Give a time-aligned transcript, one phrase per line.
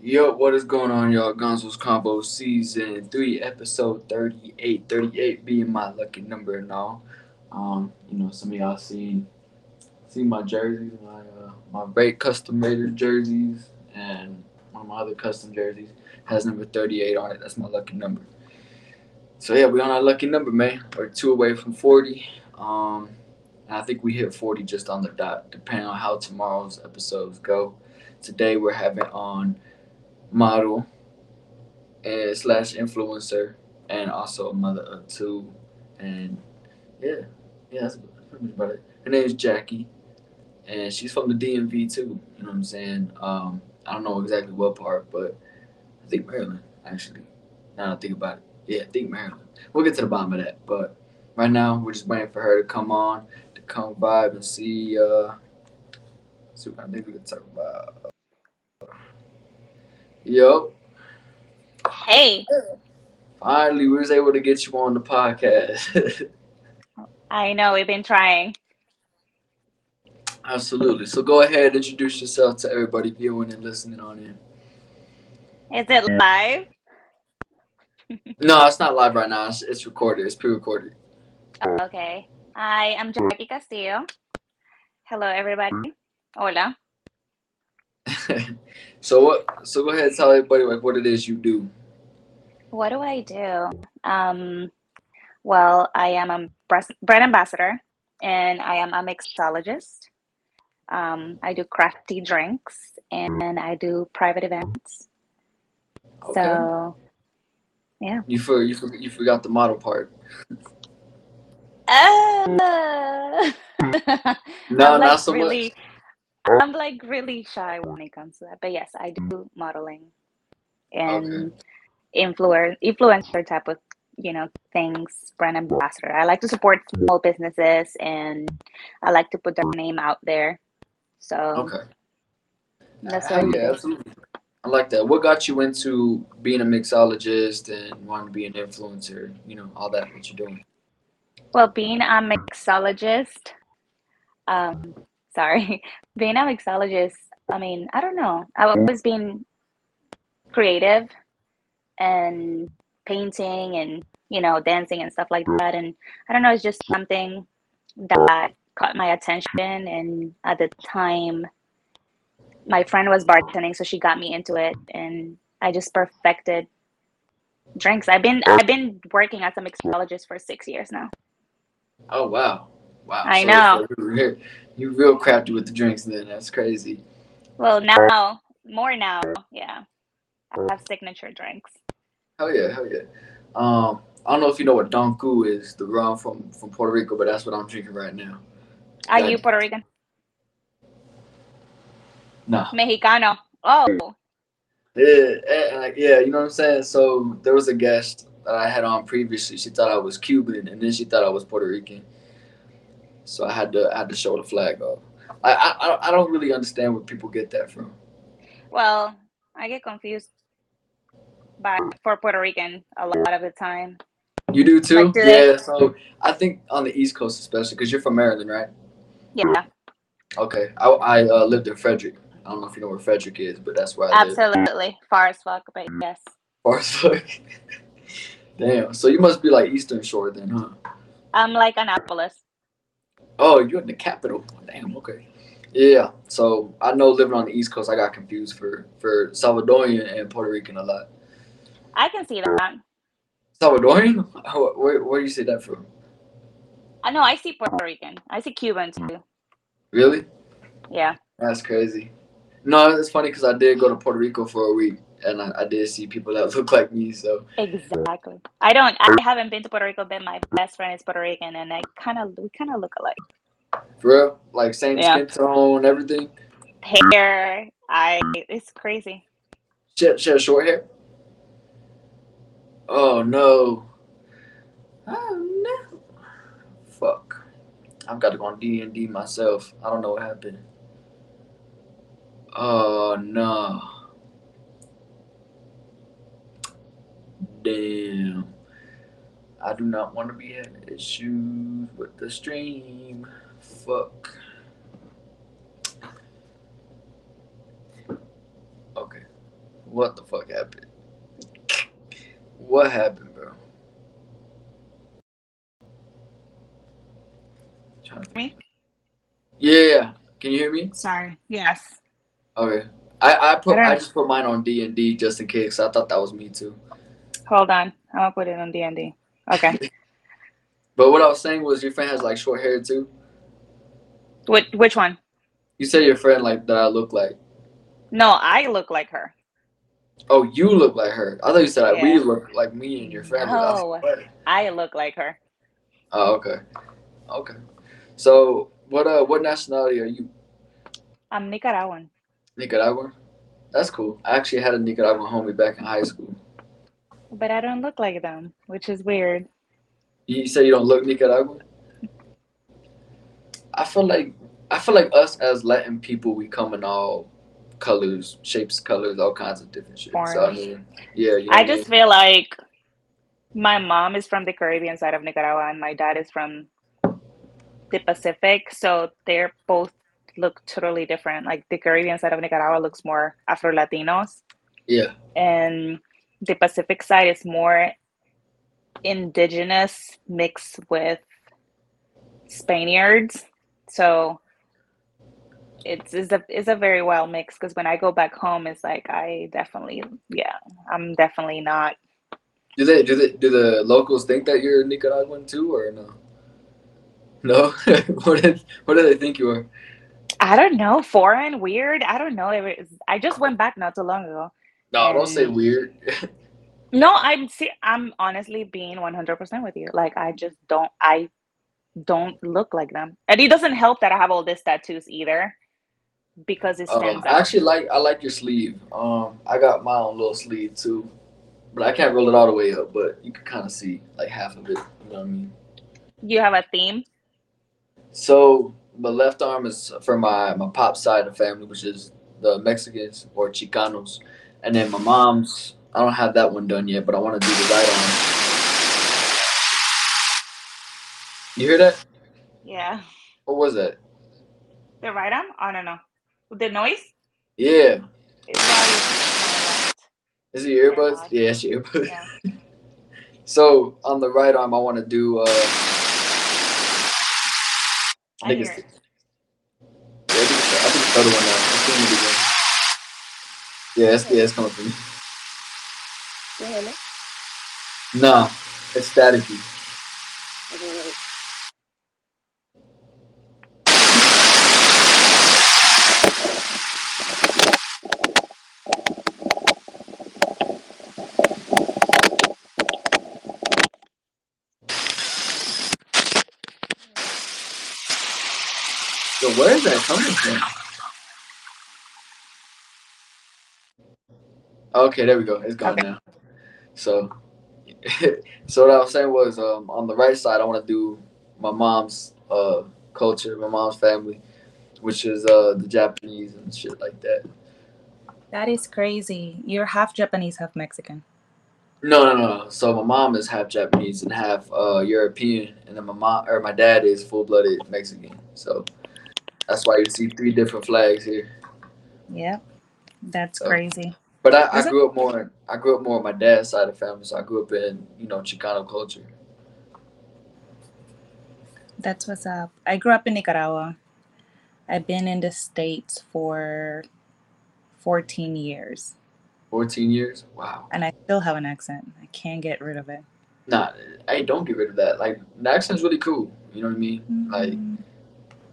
[0.00, 1.34] Yo, what is going on, y'all?
[1.34, 4.84] Gonzo's Combo Season 3, Episode 38.
[4.88, 7.02] 38 being my lucky number and all.
[7.50, 9.26] Um, you know, some of y'all seen
[10.06, 15.16] seen my jerseys, my uh, my great custom made jerseys, and one of my other
[15.16, 15.90] custom jerseys
[16.26, 17.40] has number 38 on it.
[17.40, 18.22] That's my lucky number.
[19.40, 20.84] So yeah, we on our lucky number, man.
[20.96, 22.24] We're two away from 40.
[22.56, 23.08] Um,
[23.66, 27.40] and I think we hit 40 just on the dot, depending on how tomorrow's episodes
[27.40, 27.74] go.
[28.22, 29.58] Today we're having on
[30.30, 30.86] model
[32.04, 33.54] and slash influencer
[33.88, 35.52] and also a mother of two.
[35.98, 36.38] And
[37.00, 37.22] yeah,
[37.70, 37.98] yeah, that's
[38.30, 38.82] pretty much about it.
[39.04, 39.86] Her name is Jackie,
[40.66, 42.20] and she's from the DMV too.
[42.36, 43.12] You know what I'm saying?
[43.20, 45.36] Um, I don't know exactly what part, but
[46.04, 47.22] I think Maryland actually.
[47.76, 49.48] Now I think about it, yeah, I think Maryland.
[49.72, 50.96] We'll get to the bottom of that, but
[51.36, 54.98] right now we're just waiting for her to come on to come vibe and see.
[54.98, 55.34] Uh,
[56.54, 58.12] see what I think we can talk about.
[60.28, 60.72] Yo,
[62.04, 62.44] Hey,
[63.40, 66.30] finally we was able to get you on the podcast.
[67.30, 68.54] I know we've been trying.
[70.44, 71.06] Absolutely.
[71.06, 74.38] So go ahead, introduce yourself to everybody viewing and listening on in.
[75.74, 76.66] Is it live?
[78.40, 79.48] No, it's not live right now.
[79.48, 80.24] It's, it's recorded.
[80.24, 80.94] It's pre-recorded.
[81.62, 82.26] Oh, okay.
[82.54, 84.06] I am Jackie Castillo.
[85.04, 85.92] Hello, everybody.
[86.34, 86.74] Hola.
[89.00, 89.66] so what?
[89.66, 91.68] So go ahead and tell everybody like what it is you do.
[92.70, 93.70] What do I do?
[94.04, 94.70] Um,
[95.42, 97.80] well, I am a breast- brand ambassador
[98.22, 100.00] and I am a mixologist.
[100.90, 102.76] Um, I do crafty drinks
[103.10, 105.08] and I do private events.
[106.24, 106.34] Okay.
[106.34, 106.96] So,
[108.00, 108.20] yeah.
[108.26, 110.12] You for you for, you forgot the model part.
[111.86, 113.52] Uh,
[114.70, 115.72] No, not so really, much.
[116.56, 118.58] I'm like really shy when it comes to that.
[118.60, 120.04] But yes, I do modeling
[120.92, 121.52] and
[122.16, 123.78] influencer influencer type of
[124.16, 125.32] you know things.
[125.38, 126.12] Brand ambassador.
[126.12, 128.48] I like to support small businesses and
[129.02, 130.58] I like to put their name out there.
[131.20, 131.84] So Okay.
[133.02, 134.12] that's what yeah, absolutely.
[134.64, 135.06] I like that.
[135.06, 139.32] What got you into being a mixologist and wanting to be an influencer?
[139.46, 140.64] You know, all that what you're doing.
[141.54, 143.52] Well, being a mixologist,
[144.48, 144.94] um,
[145.34, 145.82] sorry,
[146.18, 147.14] being a mixologist,
[147.50, 148.44] I mean, I don't know.
[148.56, 149.44] I've always been
[150.52, 151.08] creative
[151.98, 152.70] and
[153.06, 155.74] painting and, you know, dancing and stuff like that.
[155.74, 155.94] And
[156.28, 157.46] I don't know, it's just something
[157.96, 159.88] that caught my attention.
[159.88, 161.46] And at the time,
[162.68, 166.66] my friend was bartending, so she got me into it, and I just perfected
[167.76, 168.08] drinks.
[168.08, 171.10] I've been I've been working as a mixologist for six years now.
[172.10, 172.68] Oh wow,
[173.08, 173.22] wow!
[173.26, 173.86] I So- know.
[173.96, 174.36] you're, real-
[174.76, 176.04] you're real crafty with the drinks.
[176.04, 177.02] Then that's crazy.
[177.56, 179.20] Well, now more now,
[179.50, 179.82] yeah.
[180.52, 181.72] I have signature drinks.
[182.38, 183.02] Hell yeah, hell yeah.
[183.56, 186.70] Um, I don't know if you know what Don Q is, the rum from from
[186.70, 188.38] Puerto Rico, but that's what I'm drinking right now.
[189.08, 189.28] Are Yeah.
[189.28, 189.82] you Puerto Rican?
[192.46, 192.66] No.
[192.72, 193.38] Mexicano.
[193.64, 194.14] Oh,
[194.94, 196.82] Yeah, eh, like yeah, you know what I'm saying.
[196.84, 199.56] So there was a guest that I had on previously.
[199.58, 202.02] She thought I was Cuban, and then she thought I was Puerto Rican.
[203.28, 205.00] So I had to I had to show the flag off.
[205.44, 207.92] I I, I don't- really understand where people get that from.
[208.70, 209.14] well,
[209.54, 210.30] I get confused
[211.60, 213.98] by for Puerto Rican a lot of the time.
[214.52, 215.04] You do too?
[215.04, 215.56] Like, do they- yeah.
[215.56, 218.68] So I think on the East Coast, especially because you're from Maryland, right?
[219.34, 219.64] Yeah,
[220.38, 220.72] Okay.
[220.78, 222.16] I I uh, lived in Frederick.
[222.46, 224.38] I don't know if you know where Frederick is, but that's where I live.
[224.38, 224.98] absolutely.
[225.10, 226.20] Far as fuck, but yes.
[226.62, 227.24] Far as fuck.
[228.58, 228.94] Damn.
[228.94, 230.70] So you must be like Eastern Shore then, huh?
[231.34, 232.34] I'm like Annapolis.
[233.38, 234.44] Oh, you're in the capital.
[234.66, 234.96] Damn.
[234.96, 235.26] Okay.
[235.72, 236.10] Yeah.
[236.28, 240.28] So I know living on the East Coast, I got confused for for Salvadorian and
[240.30, 241.08] Puerto Rican a lot.
[241.94, 242.74] I can see that.
[243.60, 244.26] Salvadorian?
[244.76, 245.86] Where where, do you see that from?
[247.02, 248.18] I know I see Puerto Rican.
[248.30, 249.22] I see Cuban too.
[249.92, 250.26] Really?
[250.90, 251.16] Yeah.
[251.38, 252.12] That's crazy.
[252.64, 255.52] No, it's funny because I did go to Puerto Rico for a week, and I,
[255.58, 257.12] I did see people that look like me.
[257.12, 258.40] So Exactly.
[258.60, 258.96] I don't.
[259.00, 261.82] I haven't been to Puerto Rico, but my best friend is Puerto Rican, and I
[262.00, 263.16] kind of we kind of look alike.
[264.00, 265.14] for real, like same Yeah.
[265.14, 266.28] skin tone, everything.
[266.82, 268.20] Hair, I.
[268.48, 269.24] It's crazy.
[269.96, 270.84] She had, she had short hair.
[272.88, 273.90] Oh no.
[275.06, 276.00] Oh no.
[276.86, 277.44] Fuck.
[278.08, 279.74] I've got to go on D and D myself.
[279.84, 280.58] I don't know what happened.
[282.56, 283.80] Oh no.
[287.68, 288.54] Damn.
[289.62, 293.26] I do not want to be having issues with the stream.
[293.60, 294.34] Fuck.
[298.96, 299.22] Okay.
[299.84, 300.86] What the fuck happened?
[302.58, 303.52] What happened, bro?
[308.34, 308.56] Me?
[309.58, 310.12] Yeah.
[310.40, 310.90] Can you hear me?
[310.94, 311.36] Sorry.
[311.48, 312.00] Yes.
[312.56, 312.88] Okay.
[313.20, 315.80] I, I put I just put mine on D and D just in case.
[315.80, 316.78] I thought that was me too.
[317.48, 317.92] Hold on.
[318.12, 319.14] I'm gonna put it on D and D.
[319.50, 319.78] Okay.
[320.96, 323.08] But what I was saying was your friend has like short hair too.
[324.46, 325.16] which which one?
[325.78, 327.38] You said your friend like that I look like.
[328.10, 329.34] No, I look like her.
[330.28, 331.38] Oh, you look like her.
[331.42, 333.48] I thought you said like, we look like me and your friend.
[333.48, 334.00] No.
[334.46, 335.38] I look like her.
[336.12, 336.56] Oh, okay.
[337.30, 337.54] Okay.
[338.16, 340.28] So what uh what nationality are you?
[341.30, 342.10] I'm Nicaraguan.
[342.56, 343.12] Nicaraguan?
[343.70, 344.20] That's cool.
[344.24, 346.34] I actually had a Nicaraguan homie back in high school.
[347.30, 349.46] But I don't look like them, which is weird.
[350.26, 351.62] You say you don't look Nicaraguan?
[353.74, 354.32] I feel like
[354.70, 357.30] I feel like us as Latin people we come in all
[357.78, 360.12] colors, shapes, colors, all kinds of different shit.
[360.12, 360.58] So I Orange.
[360.58, 362.56] mean, yeah, you know I just feel like
[363.54, 366.66] my mom is from the Caribbean side of Nicaragua and my dad is from
[367.90, 368.70] the Pacific.
[368.72, 369.92] So they're both
[370.36, 371.46] look totally different.
[371.46, 374.42] Like the Caribbean side of Nicaragua looks more Afro Latinos
[374.88, 376.00] yeah, and
[376.40, 377.92] the Pacific side is more
[379.04, 381.18] indigenous mixed with
[382.48, 383.44] Spaniards.
[383.88, 384.40] So
[385.84, 388.84] it's, it's a it's a very well mix because when I go back home, it's
[388.84, 390.52] like I definitely yeah
[390.92, 391.96] I'm definitely not
[392.76, 396.14] Do they do they do the locals think that you're Nicaraguan too or no?
[397.42, 397.70] No?
[398.24, 399.66] what did what do they think you are?
[400.40, 403.94] I don't know foreign weird I don't know it was, I just went back not
[403.94, 404.52] too long ago.
[404.92, 405.94] No, don't say Um, weird.
[406.92, 409.88] No, I'm see, I'm honestly being 100% with you.
[409.92, 411.28] Like I just don't I
[412.04, 413.16] don't look like them.
[413.28, 415.54] And it doesn't help that I have all these tattoos either
[416.46, 417.40] because it stands I out.
[417.40, 418.80] actually like I like your sleeve.
[418.92, 421.08] Um, I got my own little sleeve too,
[421.74, 422.92] but I can't roll it all the way up.
[422.92, 424.78] But you can kind of see like half of it.
[424.78, 425.52] You know what I mean?
[426.22, 427.04] You have a theme?
[428.12, 432.12] So my left arm is for my my pop side of the family, which is
[432.40, 434.20] the Mexicans or Chicanos,
[434.62, 435.74] and then my mom's.
[435.94, 438.10] I don't have that one done yet, but I want to do the right arm.
[441.56, 442.04] You hear that?
[442.64, 443.00] Yeah.
[443.46, 443.96] What was that?
[445.00, 445.46] The right arm?
[445.58, 445.96] I don't know.
[446.50, 447.00] The noise?
[447.56, 447.98] Yeah.
[450.52, 451.26] Is it your earbuds?
[451.30, 452.06] Yeah, it's your earbuds.
[452.08, 452.24] Yeah.
[453.44, 455.38] So on the right arm, I want to do.
[455.38, 455.48] Uh, I
[458.48, 458.84] think hear it's- it.
[459.80, 461.56] Yeah, I think it's, I think it's the other one now.
[461.56, 462.36] It's doing it again.
[463.98, 464.92] Yeah, it's, yeah, it's coming from me.
[466.60, 466.92] Really?
[468.14, 468.48] No,
[468.94, 469.58] it's staticky.
[489.40, 490.60] So where is that coming from?
[495.08, 495.56] Okay, there we go.
[495.62, 496.02] It's gone Okay.
[496.10, 496.18] now.
[496.94, 497.32] So,
[498.66, 501.18] so what I was saying was, um, on the right side, I want to do
[501.58, 502.82] my mom's uh
[503.14, 504.40] culture, my mom's family,
[505.00, 507.42] which is uh the Japanese and shit like that.
[508.50, 509.56] That is crazy.
[509.66, 511.24] You're half Japanese, half Mexican.
[512.02, 512.68] No, no, no.
[512.68, 516.60] So my mom is half Japanese and half uh European, and then my mom or
[516.60, 518.38] my dad is full blooded Mexican.
[518.54, 518.84] So
[519.66, 521.48] that's why you see three different flags here.
[522.32, 522.62] Yep.
[523.22, 524.14] That's So- crazy.
[524.50, 525.50] But I, I grew up more.
[525.68, 527.72] I grew up more on my dad's side of the family, so I grew up
[527.72, 529.26] in you know Chicano culture.
[531.98, 532.70] That's what's up.
[532.86, 533.96] I grew up in Nicaragua.
[534.88, 537.04] I've been in the States for
[537.98, 539.14] 14 years
[539.70, 540.44] Fourteen years.
[540.56, 540.88] Wow.
[540.92, 542.10] and I still have an accent.
[542.22, 543.20] I can't get rid of it.
[543.66, 543.92] Nah,
[544.26, 545.18] hey, don't get rid of that.
[545.18, 546.50] Like the accent's really cool.
[546.72, 547.48] You know what I mean?
[547.50, 547.98] Like Mm,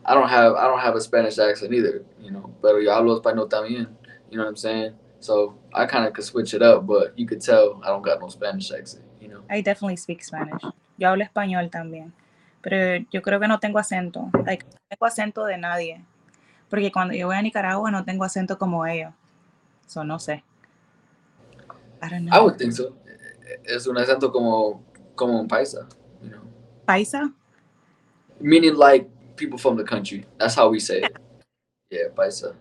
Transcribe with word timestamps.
I 0.05 0.13
don't 0.13 0.29
have 0.29 0.53
I 0.53 0.67
don't 0.67 0.79
have 0.79 0.95
a 0.95 1.01
Spanish 1.01 1.37
accent 1.37 1.73
either. 1.73 2.05
You 2.21 2.31
know, 2.31 2.49
pero 2.61 2.77
yo 2.77 2.91
hablo 2.91 3.19
español 3.19 3.49
también. 3.49 3.87
You 4.31 4.37
know 4.37 4.43
what 4.43 4.49
I'm 4.49 4.55
saying? 4.55 4.93
So 5.19 5.55
I 5.75 5.85
kind 5.85 6.07
of 6.07 6.13
could 6.13 6.23
switch 6.23 6.53
it 6.53 6.61
up, 6.61 6.87
but 6.87 7.17
you 7.17 7.25
could 7.27 7.41
tell 7.41 7.81
I 7.83 7.87
don't 7.87 8.01
got 8.01 8.19
no 8.19 8.27
Spanish 8.29 8.71
accent. 8.71 9.03
You 9.19 9.27
know? 9.27 9.41
I 9.49 9.61
definitely 9.61 9.97
speak 9.97 10.23
Spanish. 10.23 10.61
Yo 10.97 11.09
hablo 11.09 11.23
español 11.23 11.69
también. 11.69 12.13
Pero 12.61 13.05
yo 13.11 13.21
creo 13.21 13.39
que 13.39 13.47
no 13.47 13.59
tengo 13.59 13.79
acento. 13.79 14.31
Like, 14.45 14.65
no 14.65 14.79
tengo 14.89 15.05
acento 15.05 15.45
de 15.45 15.57
nadie. 15.57 16.03
Porque 16.69 16.91
cuando 16.91 17.13
yo 17.13 17.27
voy 17.27 17.35
a 17.35 17.41
Nicaragua 17.41 17.91
no 17.91 18.03
tengo 18.05 18.23
acento 18.23 18.57
como 18.57 18.85
ellos. 18.85 19.13
So 19.85 20.03
no 20.03 20.17
sé. 20.17 20.43
I 22.01 22.09
don't 22.09 22.25
know. 22.25 22.33
I 22.33 22.41
would 22.41 22.57
think 22.57 22.73
so. 22.73 22.95
Es 23.63 23.85
un 23.85 23.97
acento 23.97 24.31
como 24.31 24.83
como 25.15 25.39
un 25.39 25.47
paisa. 25.47 25.87
You 26.21 26.29
know, 26.29 26.41
Paisa? 26.87 27.31
meaning 28.39 28.75
like 28.75 29.07
people 29.35 29.57
from 29.57 29.77
the 29.77 29.83
country. 29.83 30.25
That's 30.37 30.55
how 30.55 30.69
we 30.69 30.79
say 30.79 31.01
it. 31.03 31.17
Yeah, 31.89 32.09
paisa. 32.15 32.55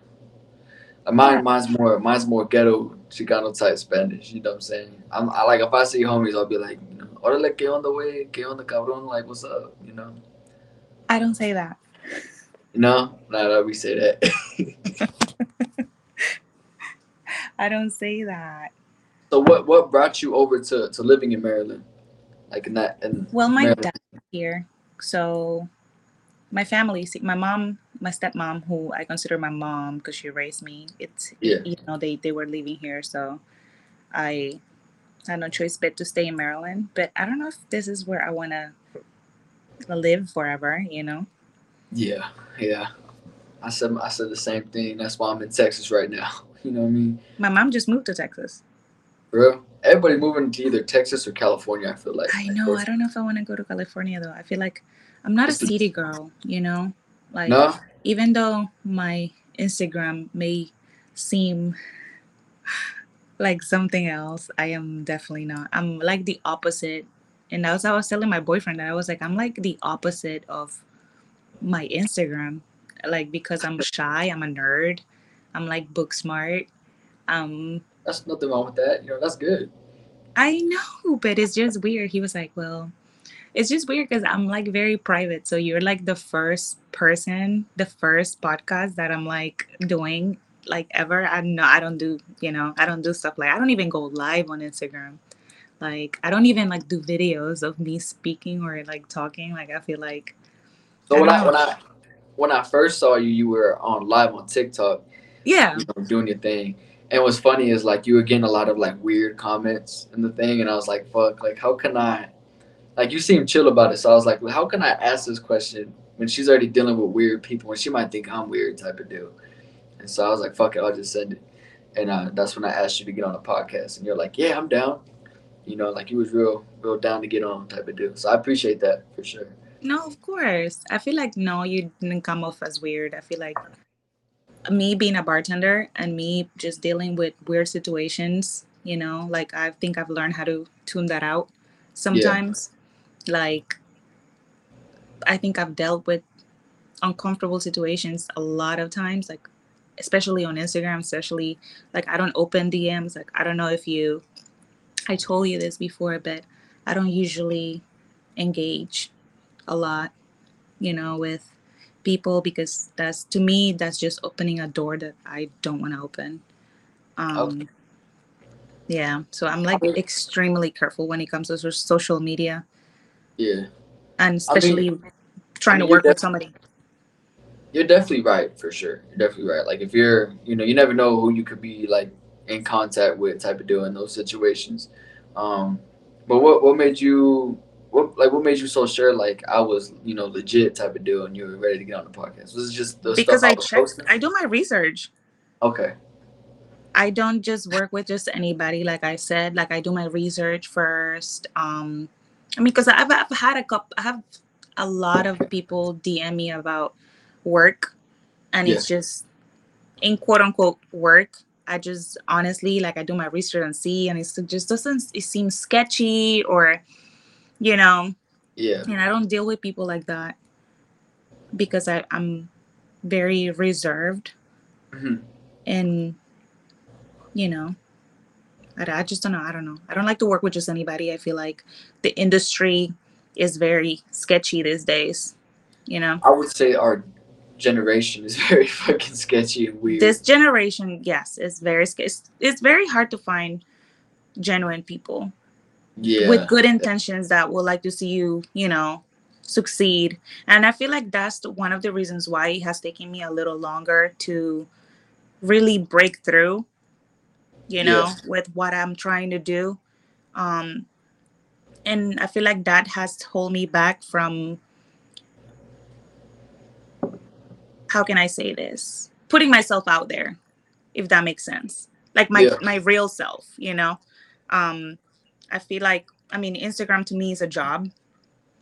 Mine, 1.11 1.43
mine's 1.43 1.69
more, 1.69 1.99
mine's 1.99 2.25
more 2.25 2.47
ghetto 2.47 2.97
Chicano 3.15 3.57
type 3.57 3.77
Spanish. 3.77 4.31
You 4.31 4.41
know 4.41 4.51
what 4.51 4.55
I'm 4.55 4.61
saying? 4.61 5.03
I'm 5.11 5.29
I, 5.29 5.43
like 5.43 5.61
if 5.61 5.73
I 5.73 5.85
see 5.85 6.03
homies, 6.03 6.35
I'll 6.35 6.45
be 6.45 6.57
like, 6.57 6.79
you 6.91 6.97
know, 6.97 7.07
órale, 7.23 7.57
que 7.57 7.67
the 7.81 7.91
way, 7.91 8.25
que 8.31 8.43
the 8.43 8.63
cabrón, 8.63 9.05
like 9.05 9.25
what's 9.25 9.43
up, 9.43 9.73
you 9.85 9.93
know? 9.93 10.13
I 11.07 11.19
don't 11.19 11.35
say 11.35 11.53
that. 11.53 11.77
No, 12.73 13.17
not 13.29 13.49
nah, 13.49 13.61
we 13.61 13.73
say 13.73 13.97
that. 13.97 15.07
I 17.57 17.69
don't 17.69 17.91
say 17.91 18.23
that. 18.23 18.71
So 19.31 19.39
what 19.39 19.65
what 19.65 19.91
brought 19.91 20.21
you 20.21 20.35
over 20.35 20.59
to 20.59 20.89
to 20.89 21.03
living 21.03 21.31
in 21.31 21.41
Maryland? 21.41 21.83
Like 22.51 22.67
in 22.67 22.73
that 22.73 22.97
and 23.01 23.27
Well, 23.31 23.47
my 23.49 23.63
Maryland. 23.63 23.81
dad 23.81 24.21
here, 24.31 24.67
so 24.99 25.69
my 26.51 26.65
family, 26.65 27.05
see, 27.05 27.19
my 27.19 27.35
mom, 27.35 27.79
my 27.99 28.09
stepmom, 28.09 28.65
who 28.65 28.91
I 28.93 29.03
consider 29.03 29.37
my 29.37 29.49
mom 29.49 29.97
because 29.97 30.15
she 30.15 30.29
raised 30.29 30.61
me. 30.63 30.87
It's 30.99 31.33
Yeah. 31.41 31.57
you 31.63 31.75
know 31.87 31.97
they 31.97 32.15
they 32.17 32.31
were 32.31 32.45
living 32.45 32.77
here, 32.77 33.01
so 33.03 33.39
I 34.13 34.59
had 35.27 35.39
no 35.39 35.49
choice 35.49 35.77
but 35.77 35.97
to 35.97 36.05
stay 36.05 36.27
in 36.27 36.35
Maryland. 36.35 36.89
But 36.93 37.11
I 37.15 37.25
don't 37.25 37.39
know 37.39 37.47
if 37.47 37.57
this 37.69 37.87
is 37.87 38.05
where 38.05 38.23
I 38.23 38.29
want 38.31 38.51
to 38.51 38.71
live 39.89 40.29
forever. 40.29 40.85
You 40.89 41.03
know. 41.03 41.25
Yeah, 41.91 42.29
yeah. 42.59 42.87
I 43.61 43.69
said 43.69 43.95
I 44.01 44.09
said 44.09 44.29
the 44.29 44.35
same 44.35 44.63
thing. 44.65 44.97
That's 44.97 45.17
why 45.17 45.31
I'm 45.31 45.41
in 45.41 45.49
Texas 45.49 45.91
right 45.91 46.09
now. 46.09 46.29
You 46.65 46.71
know 46.71 46.81
what 46.81 46.87
I 46.87 46.91
mean? 46.91 47.19
My 47.37 47.49
mom 47.49 47.69
just 47.69 47.87
moved 47.87 48.07
to 48.07 48.15
Texas. 48.15 48.63
Bro. 49.29 49.63
Everybody 49.83 50.17
moving 50.17 50.49
to 50.49 50.63
either 50.63 50.81
Texas 50.81 51.27
or 51.27 51.31
California. 51.31 51.91
I 51.91 51.95
feel 51.95 52.15
like. 52.15 52.33
I 52.33 52.47
know. 52.47 52.75
I 52.75 52.83
don't 52.83 52.97
know 52.97 53.05
if 53.05 53.15
I 53.15 53.21
want 53.21 53.37
to 53.37 53.43
go 53.43 53.55
to 53.55 53.63
California 53.63 54.19
though. 54.19 54.31
I 54.31 54.41
feel 54.41 54.57
like 54.57 54.81
I'm 55.23 55.35
not 55.35 55.49
a 55.49 55.51
city 55.51 55.89
girl. 55.89 56.31
You 56.43 56.61
know, 56.61 56.91
like 57.35 57.49
No. 57.49 57.75
even 58.03 58.33
though 58.33 58.65
my 58.83 59.29
Instagram 59.59 60.29
may 60.33 60.71
seem 61.13 61.75
like 63.37 63.61
something 63.61 64.07
else, 64.07 64.49
I 64.57 64.67
am 64.67 65.03
definitely 65.03 65.45
not. 65.45 65.67
I'm 65.73 65.99
like 65.99 66.25
the 66.25 66.39
opposite. 66.45 67.05
And 67.51 67.63
that's 67.63 67.83
what 67.83 67.93
I 67.93 67.95
was 67.95 68.07
telling 68.07 68.29
my 68.29 68.39
boyfriend 68.39 68.79
that 68.79 68.87
I 68.87 68.95
was 68.95 69.07
like, 69.07 69.21
I'm 69.21 69.35
like 69.35 69.55
the 69.61 69.77
opposite 69.83 70.45
of 70.49 70.81
my 71.61 71.87
Instagram. 71.89 72.61
Like 73.05 73.29
because 73.29 73.63
I'm 73.63 73.79
shy, 73.81 74.23
I'm 74.25 74.41
a 74.41 74.47
nerd, 74.47 75.01
I'm 75.53 75.67
like 75.67 75.93
book 75.93 76.13
smart. 76.13 76.65
Um 77.27 77.81
That's 78.05 78.25
nothing 78.25 78.49
wrong 78.49 78.65
with 78.65 78.75
that. 78.75 79.03
You 79.03 79.09
know, 79.11 79.19
that's 79.19 79.35
good. 79.35 79.69
I 80.37 80.59
know, 80.59 81.17
but 81.17 81.37
it's 81.37 81.53
just 81.53 81.81
weird. 81.81 82.11
He 82.11 82.21
was 82.21 82.33
like, 82.33 82.51
Well, 82.55 82.91
it's 83.55 83.69
just 83.69 83.87
weird 83.87 84.09
because 84.09 84.23
I'm 84.27 84.47
like 84.47 84.67
very 84.67 84.97
private. 84.97 85.47
So 85.47 85.55
you're 85.55 85.81
like 85.81 86.03
the 86.03 86.15
first 86.15 86.77
person, 86.91 87.65
the 87.77 87.85
first 87.85 88.41
podcast 88.41 88.95
that 88.95 89.11
I'm 89.11 89.25
like 89.25 89.67
doing 89.87 90.37
like 90.67 90.87
ever. 90.91 91.25
I 91.25 91.39
know 91.41 91.63
I 91.63 91.79
don't 91.79 91.97
do, 91.97 92.19
you 92.41 92.51
know, 92.51 92.73
I 92.77 92.85
don't 92.85 93.01
do 93.01 93.13
stuff 93.13 93.37
like 93.37 93.49
I 93.49 93.57
don't 93.57 93.69
even 93.69 93.87
go 93.87 94.03
live 94.03 94.49
on 94.49 94.59
Instagram. 94.59 95.17
Like 95.79 96.19
I 96.21 96.29
don't 96.29 96.45
even 96.45 96.67
like 96.67 96.87
do 96.89 96.99
videos 97.01 97.63
of 97.63 97.79
me 97.79 97.97
speaking 97.97 98.61
or 98.61 98.83
like 98.83 99.07
talking. 99.07 99.53
Like 99.53 99.71
I 99.71 99.79
feel 99.79 100.01
like 100.01 100.35
So 101.07 101.15
I 101.15 101.21
when 101.21 101.29
I 101.29 101.45
when 101.45 101.55
I 101.55 101.77
when 102.35 102.51
I 102.51 102.61
first 102.61 102.99
saw 102.99 103.15
you, 103.15 103.29
you 103.29 103.47
were 103.47 103.79
on 103.79 104.05
live 104.05 104.35
on 104.35 104.47
TikTok, 104.47 105.01
yeah, 105.45 105.77
you 105.77 105.85
know, 105.95 106.03
doing 106.03 106.27
your 106.27 106.37
thing. 106.37 106.75
And 107.09 107.23
what's 107.23 107.39
funny 107.39 107.69
is 107.69 107.85
like 107.85 108.05
you 108.05 108.15
were 108.15 108.23
getting 108.23 108.43
a 108.43 108.51
lot 108.51 108.67
of 108.67 108.77
like 108.77 109.01
weird 109.01 109.37
comments 109.37 110.07
in 110.13 110.21
the 110.21 110.29
thing, 110.29 110.59
and 110.59 110.69
I 110.69 110.75
was 110.75 110.87
like, 110.87 111.09
"Fuck! 111.11 111.41
Like, 111.41 111.57
how 111.57 111.75
can 111.75 111.95
I?" 111.95 112.29
Like, 112.97 113.11
you 113.11 113.19
seem 113.19 113.45
chill 113.45 113.67
about 113.67 113.91
it, 113.93 113.97
so 113.97 114.11
I 114.11 114.15
was 114.15 114.25
like, 114.25 114.41
well, 114.41 114.53
"How 114.53 114.65
can 114.65 114.81
I 114.81 114.91
ask 114.91 115.25
this 115.25 115.39
question 115.39 115.93
when 116.17 116.27
she's 116.27 116.47
already 116.47 116.67
dealing 116.67 116.97
with 116.97 117.11
weird 117.11 117.43
people, 117.43 117.71
and 117.71 117.79
she 117.79 117.89
might 117.89 118.11
think 118.11 118.31
I'm 118.31 118.49
weird 118.49 118.77
type 118.77 118.99
of 118.99 119.09
deal?" 119.09 119.31
And 119.99 120.09
so 120.09 120.25
I 120.25 120.29
was 120.29 120.39
like, 120.39 120.55
"Fuck 120.55 120.75
it, 120.75 120.79
I'll 120.79 120.95
just 120.95 121.11
send 121.11 121.33
it." 121.33 121.41
And 121.97 122.09
uh, 122.09 122.29
that's 122.33 122.55
when 122.55 122.65
I 122.65 122.69
asked 122.69 122.99
you 122.99 123.05
to 123.05 123.11
get 123.11 123.25
on 123.25 123.35
a 123.35 123.39
podcast, 123.39 123.97
and 123.97 124.05
you're 124.05 124.15
like, 124.17 124.37
"Yeah, 124.37 124.57
I'm 124.57 124.67
down." 124.69 125.01
You 125.65 125.75
know, 125.75 125.89
like 125.89 126.11
you 126.11 126.17
was 126.17 126.31
real, 126.31 126.63
real 126.81 126.97
down 126.97 127.21
to 127.21 127.27
get 127.27 127.43
on 127.43 127.67
type 127.67 127.87
of 127.87 127.95
deal. 127.95 128.15
So 128.15 128.29
I 128.29 128.35
appreciate 128.35 128.79
that 128.81 129.03
for 129.15 129.23
sure. 129.23 129.47
No, 129.81 130.05
of 130.05 130.21
course. 130.21 130.83
I 130.89 130.97
feel 130.97 131.15
like 131.15 131.35
no, 131.37 131.63
you 131.63 131.91
didn't 131.99 132.21
come 132.21 132.43
off 132.43 132.61
as 132.63 132.81
weird. 132.81 133.13
I 133.13 133.21
feel 133.21 133.39
like 133.39 133.57
me 134.69 134.95
being 134.95 135.15
a 135.15 135.23
bartender 135.23 135.89
and 135.95 136.15
me 136.15 136.49
just 136.57 136.81
dealing 136.81 137.15
with 137.15 137.33
weird 137.47 137.67
situations, 137.67 138.65
you 138.83 138.97
know, 138.97 139.27
like 139.29 139.53
I 139.53 139.71
think 139.71 139.97
I've 139.97 140.09
learned 140.09 140.35
how 140.35 140.43
to 140.45 140.65
tune 140.85 141.07
that 141.07 141.23
out 141.23 141.49
sometimes. 141.93 142.71
Like 143.27 143.77
I 145.27 145.37
think 145.37 145.57
I've 145.59 145.75
dealt 145.75 146.05
with 146.07 146.21
uncomfortable 147.01 147.59
situations 147.59 148.27
a 148.35 148.41
lot 148.41 148.79
of 148.79 148.89
times, 148.89 149.29
like 149.29 149.47
especially 149.99 150.45
on 150.45 150.55
Instagram, 150.55 150.99
especially 150.99 151.57
like 151.93 152.07
I 152.07 152.17
don't 152.17 152.33
open 152.35 152.69
DMs. 152.69 153.15
Like 153.15 153.31
I 153.35 153.43
don't 153.43 153.57
know 153.57 153.69
if 153.69 153.87
you 153.87 154.23
I 155.07 155.15
told 155.15 155.47
you 155.49 155.59
this 155.59 155.77
before, 155.77 156.19
but 156.19 156.43
I 156.85 156.93
don't 156.93 157.09
usually 157.09 157.81
engage 158.37 159.11
a 159.67 159.75
lot, 159.75 160.11
you 160.79 160.93
know, 160.93 161.17
with 161.17 161.51
people 162.03 162.41
because 162.41 162.91
that's 162.95 163.23
to 163.25 163.39
me 163.39 163.73
that's 163.73 163.97
just 163.97 164.19
opening 164.23 164.59
a 164.59 164.67
door 164.67 164.97
that 164.97 165.15
I 165.25 165.49
don't 165.61 165.81
want 165.81 165.93
to 165.93 166.01
open. 166.01 166.41
Um 167.17 167.61
Okay. 167.61 167.69
yeah, 168.87 169.23
so 169.31 169.47
I'm 169.47 169.63
like 169.63 169.81
extremely 169.97 170.69
careful 170.69 171.07
when 171.07 171.21
it 171.21 171.27
comes 171.27 171.47
to 171.47 171.71
social 171.71 172.19
media 172.19 172.65
Yeah. 173.37 173.65
and 174.19 174.37
especially 174.37 174.99
trying 175.59 175.79
mean, 175.79 175.87
to 175.87 175.91
work 175.91 176.03
you're 176.03 176.11
with 176.11 176.19
somebody. 176.19 176.53
You're 177.73 177.87
definitely 177.87 178.21
right 178.21 178.57
for 178.57 178.71
sure. 178.71 179.03
You're 179.09 179.27
definitely 179.27 179.51
right. 179.51 179.65
Like 179.65 179.81
if 179.81 179.93
you're, 179.93 180.33
you 180.45 180.55
know, 180.55 180.63
you 180.63 180.73
never 180.73 180.93
know 180.93 181.19
who 181.19 181.33
you 181.33 181.43
could 181.43 181.61
be 181.61 181.87
like 181.87 182.09
in 182.47 182.63
contact 182.63 183.17
with, 183.17 183.39
type 183.39 183.59
of 183.59 183.67
deal 183.67 183.85
in 183.85 183.93
those 183.93 184.13
situations. 184.13 184.89
Um, 185.35 185.79
but 186.27 186.39
what 186.39 186.63
what 186.63 186.77
made 186.77 186.99
you 186.99 187.59
what 187.91 188.17
like 188.17 188.31
what 188.31 188.43
made 188.43 188.57
you 188.57 188.67
so 188.67 188.85
sure 188.85 189.13
like 189.13 189.43
I 189.47 189.59
was 189.59 189.93
you 190.03 190.15
know 190.15 190.25
legit 190.25 190.75
type 190.75 190.95
of 190.95 191.03
deal 191.03 191.25
and 191.25 191.35
you 191.35 191.45
were 191.45 191.57
ready 191.57 191.77
to 191.77 191.83
get 191.83 191.95
on 191.95 192.05
the 192.05 192.11
podcast? 192.11 192.55
Was 192.55 192.69
it 192.69 192.73
just 192.73 193.03
the 193.03 193.13
Because 193.13 193.43
I 193.43 193.53
was 193.53 193.67
check 193.67 193.79
posting? 193.79 194.05
I 194.07 194.17
do 194.17 194.31
my 194.31 194.47
research. 194.47 195.11
Okay. 195.61 195.93
I 196.93 197.09
don't 197.09 197.41
just 197.41 197.71
work 197.71 197.91
with 197.91 198.07
just 198.07 198.29
anybody. 198.33 198.85
Like 198.85 199.03
I 199.03 199.17
said, 199.17 199.55
like 199.55 199.71
I 199.71 199.81
do 199.81 199.91
my 199.91 200.05
research 200.05 200.67
first. 200.67 201.47
Um, 201.55 202.07
I 202.57 202.61
mean, 202.61 202.65
because 202.65 202.87
I've, 202.87 203.11
I've 203.11 203.37
had 203.37 203.57
a 203.57 203.63
couple, 203.63 203.89
I 203.97 204.01
have 204.01 204.23
a 204.77 204.87
lot 204.87 205.27
of 205.27 205.39
people 205.49 205.95
DM 205.95 206.35
me 206.35 206.51
about 206.51 206.93
work, 207.43 207.95
and 208.53 208.67
it's 208.67 208.87
just 208.87 209.25
in 210.01 210.17
quote 210.17 210.41
unquote 210.41 210.79
work. 210.91 211.37
I 211.67 211.77
just 211.79 212.17
honestly 212.27 212.79
like 212.79 212.97
I 212.97 213.03
do 213.03 213.15
my 213.15 213.27
research 213.27 213.63
and 213.65 213.75
see, 213.75 214.09
and 214.09 214.19
it 214.19 214.27
just 214.45 214.69
doesn't 214.69 215.03
it 215.13 215.21
seems 215.21 215.57
sketchy 215.57 216.43
or, 216.43 216.81
you 217.59 217.75
know, 217.75 218.13
Yeah. 218.55 218.83
and 218.87 219.01
I 219.01 219.07
don't 219.07 219.27
deal 219.27 219.45
with 219.45 219.61
people 219.61 219.85
like 219.85 220.05
that 220.05 220.37
because 221.55 221.87
I, 221.87 222.03
I'm 222.11 222.49
very 223.03 223.49
reserved 223.51 224.33
Mhm. 224.91 225.21
and 225.65 226.15
you 227.33 227.49
know 227.49 227.75
I, 228.77 228.99
I 228.99 229.03
just 229.03 229.23
don't 229.23 229.31
know 229.31 229.41
i 229.41 229.51
don't 229.51 229.65
know 229.65 229.77
i 229.89 229.93
don't 229.93 230.05
like 230.05 230.19
to 230.19 230.25
work 230.25 230.43
with 230.43 230.53
just 230.53 230.69
anybody 230.69 231.13
i 231.13 231.17
feel 231.17 231.35
like 231.35 231.63
the 232.01 232.15
industry 232.17 232.93
is 233.35 233.57
very 233.57 234.01
sketchy 234.11 234.63
these 234.63 234.85
days 234.85 235.35
you 235.85 235.99
know 235.99 236.19
I 236.23 236.31
would 236.31 236.55
say 236.55 236.73
our 236.73 237.03
generation 237.57 238.25
is 238.25 238.35
very 238.49 238.67
fucking 238.67 239.13
sketchy 239.13 239.67
and 239.67 239.81
weird. 239.81 240.01
this 240.01 240.21
generation 240.21 241.01
yes 241.03 241.37
is 241.37 241.59
very 241.59 241.85
ske- 241.85 242.01
it's, 242.01 242.23
it's 242.39 242.61
very 242.61 242.87
hard 242.87 243.11
to 243.11 243.17
find 243.17 243.63
genuine 244.39 244.83
people 244.83 245.31
yeah. 245.97 246.27
with 246.29 246.47
good 246.47 246.65
intentions 246.65 247.29
that 247.29 247.51
would 247.51 247.63
like 247.63 247.81
to 247.83 247.91
see 247.91 248.09
you 248.09 248.43
you 248.53 248.67
know 248.67 249.03
succeed 249.41 250.17
and 250.47 250.65
i 250.65 250.71
feel 250.71 250.89
like 250.89 251.11
that's 251.11 251.45
one 251.45 251.71
of 251.71 251.81
the 251.81 251.91
reasons 251.91 252.27
why 252.27 252.49
it 252.49 252.61
has 252.61 252.81
taken 252.81 253.11
me 253.11 253.21
a 253.21 253.31
little 253.31 253.57
longer 253.57 254.13
to 254.17 254.67
really 255.41 255.77
break 255.77 256.17
through 256.23 256.65
you 257.67 257.83
know 257.83 258.03
Yes. 258.03 258.21
with 258.27 258.47
what 258.55 258.73
i'm 258.73 258.95
trying 258.95 259.29
to 259.29 259.39
do 259.39 259.77
um 260.35 260.85
and 261.85 262.19
i 262.19 262.27
feel 262.27 262.43
like 262.43 262.63
that 262.63 262.87
has 262.87 263.21
held 263.31 263.51
me 263.51 263.65
back 263.65 264.03
from 264.03 264.59
how 267.89 268.03
can 268.03 268.17
i 268.17 268.27
say 268.27 268.53
this 268.53 269.09
putting 269.29 269.49
myself 269.49 269.87
out 269.87 270.09
there 270.09 270.37
if 270.93 271.07
that 271.09 271.23
makes 271.23 271.43
sense 271.43 271.87
like 272.13 272.29
my 272.29 272.41
Yeah. 272.41 272.55
my 272.61 272.75
real 272.75 273.07
self 273.07 273.47
you 273.57 273.73
know 273.73 273.97
um 274.49 274.97
i 275.51 275.59
feel 275.59 275.81
like 275.81 276.05
i 276.31 276.37
mean 276.37 276.55
instagram 276.55 277.05
to 277.05 277.15
me 277.15 277.31
is 277.31 277.41
a 277.41 277.47
job 277.47 277.89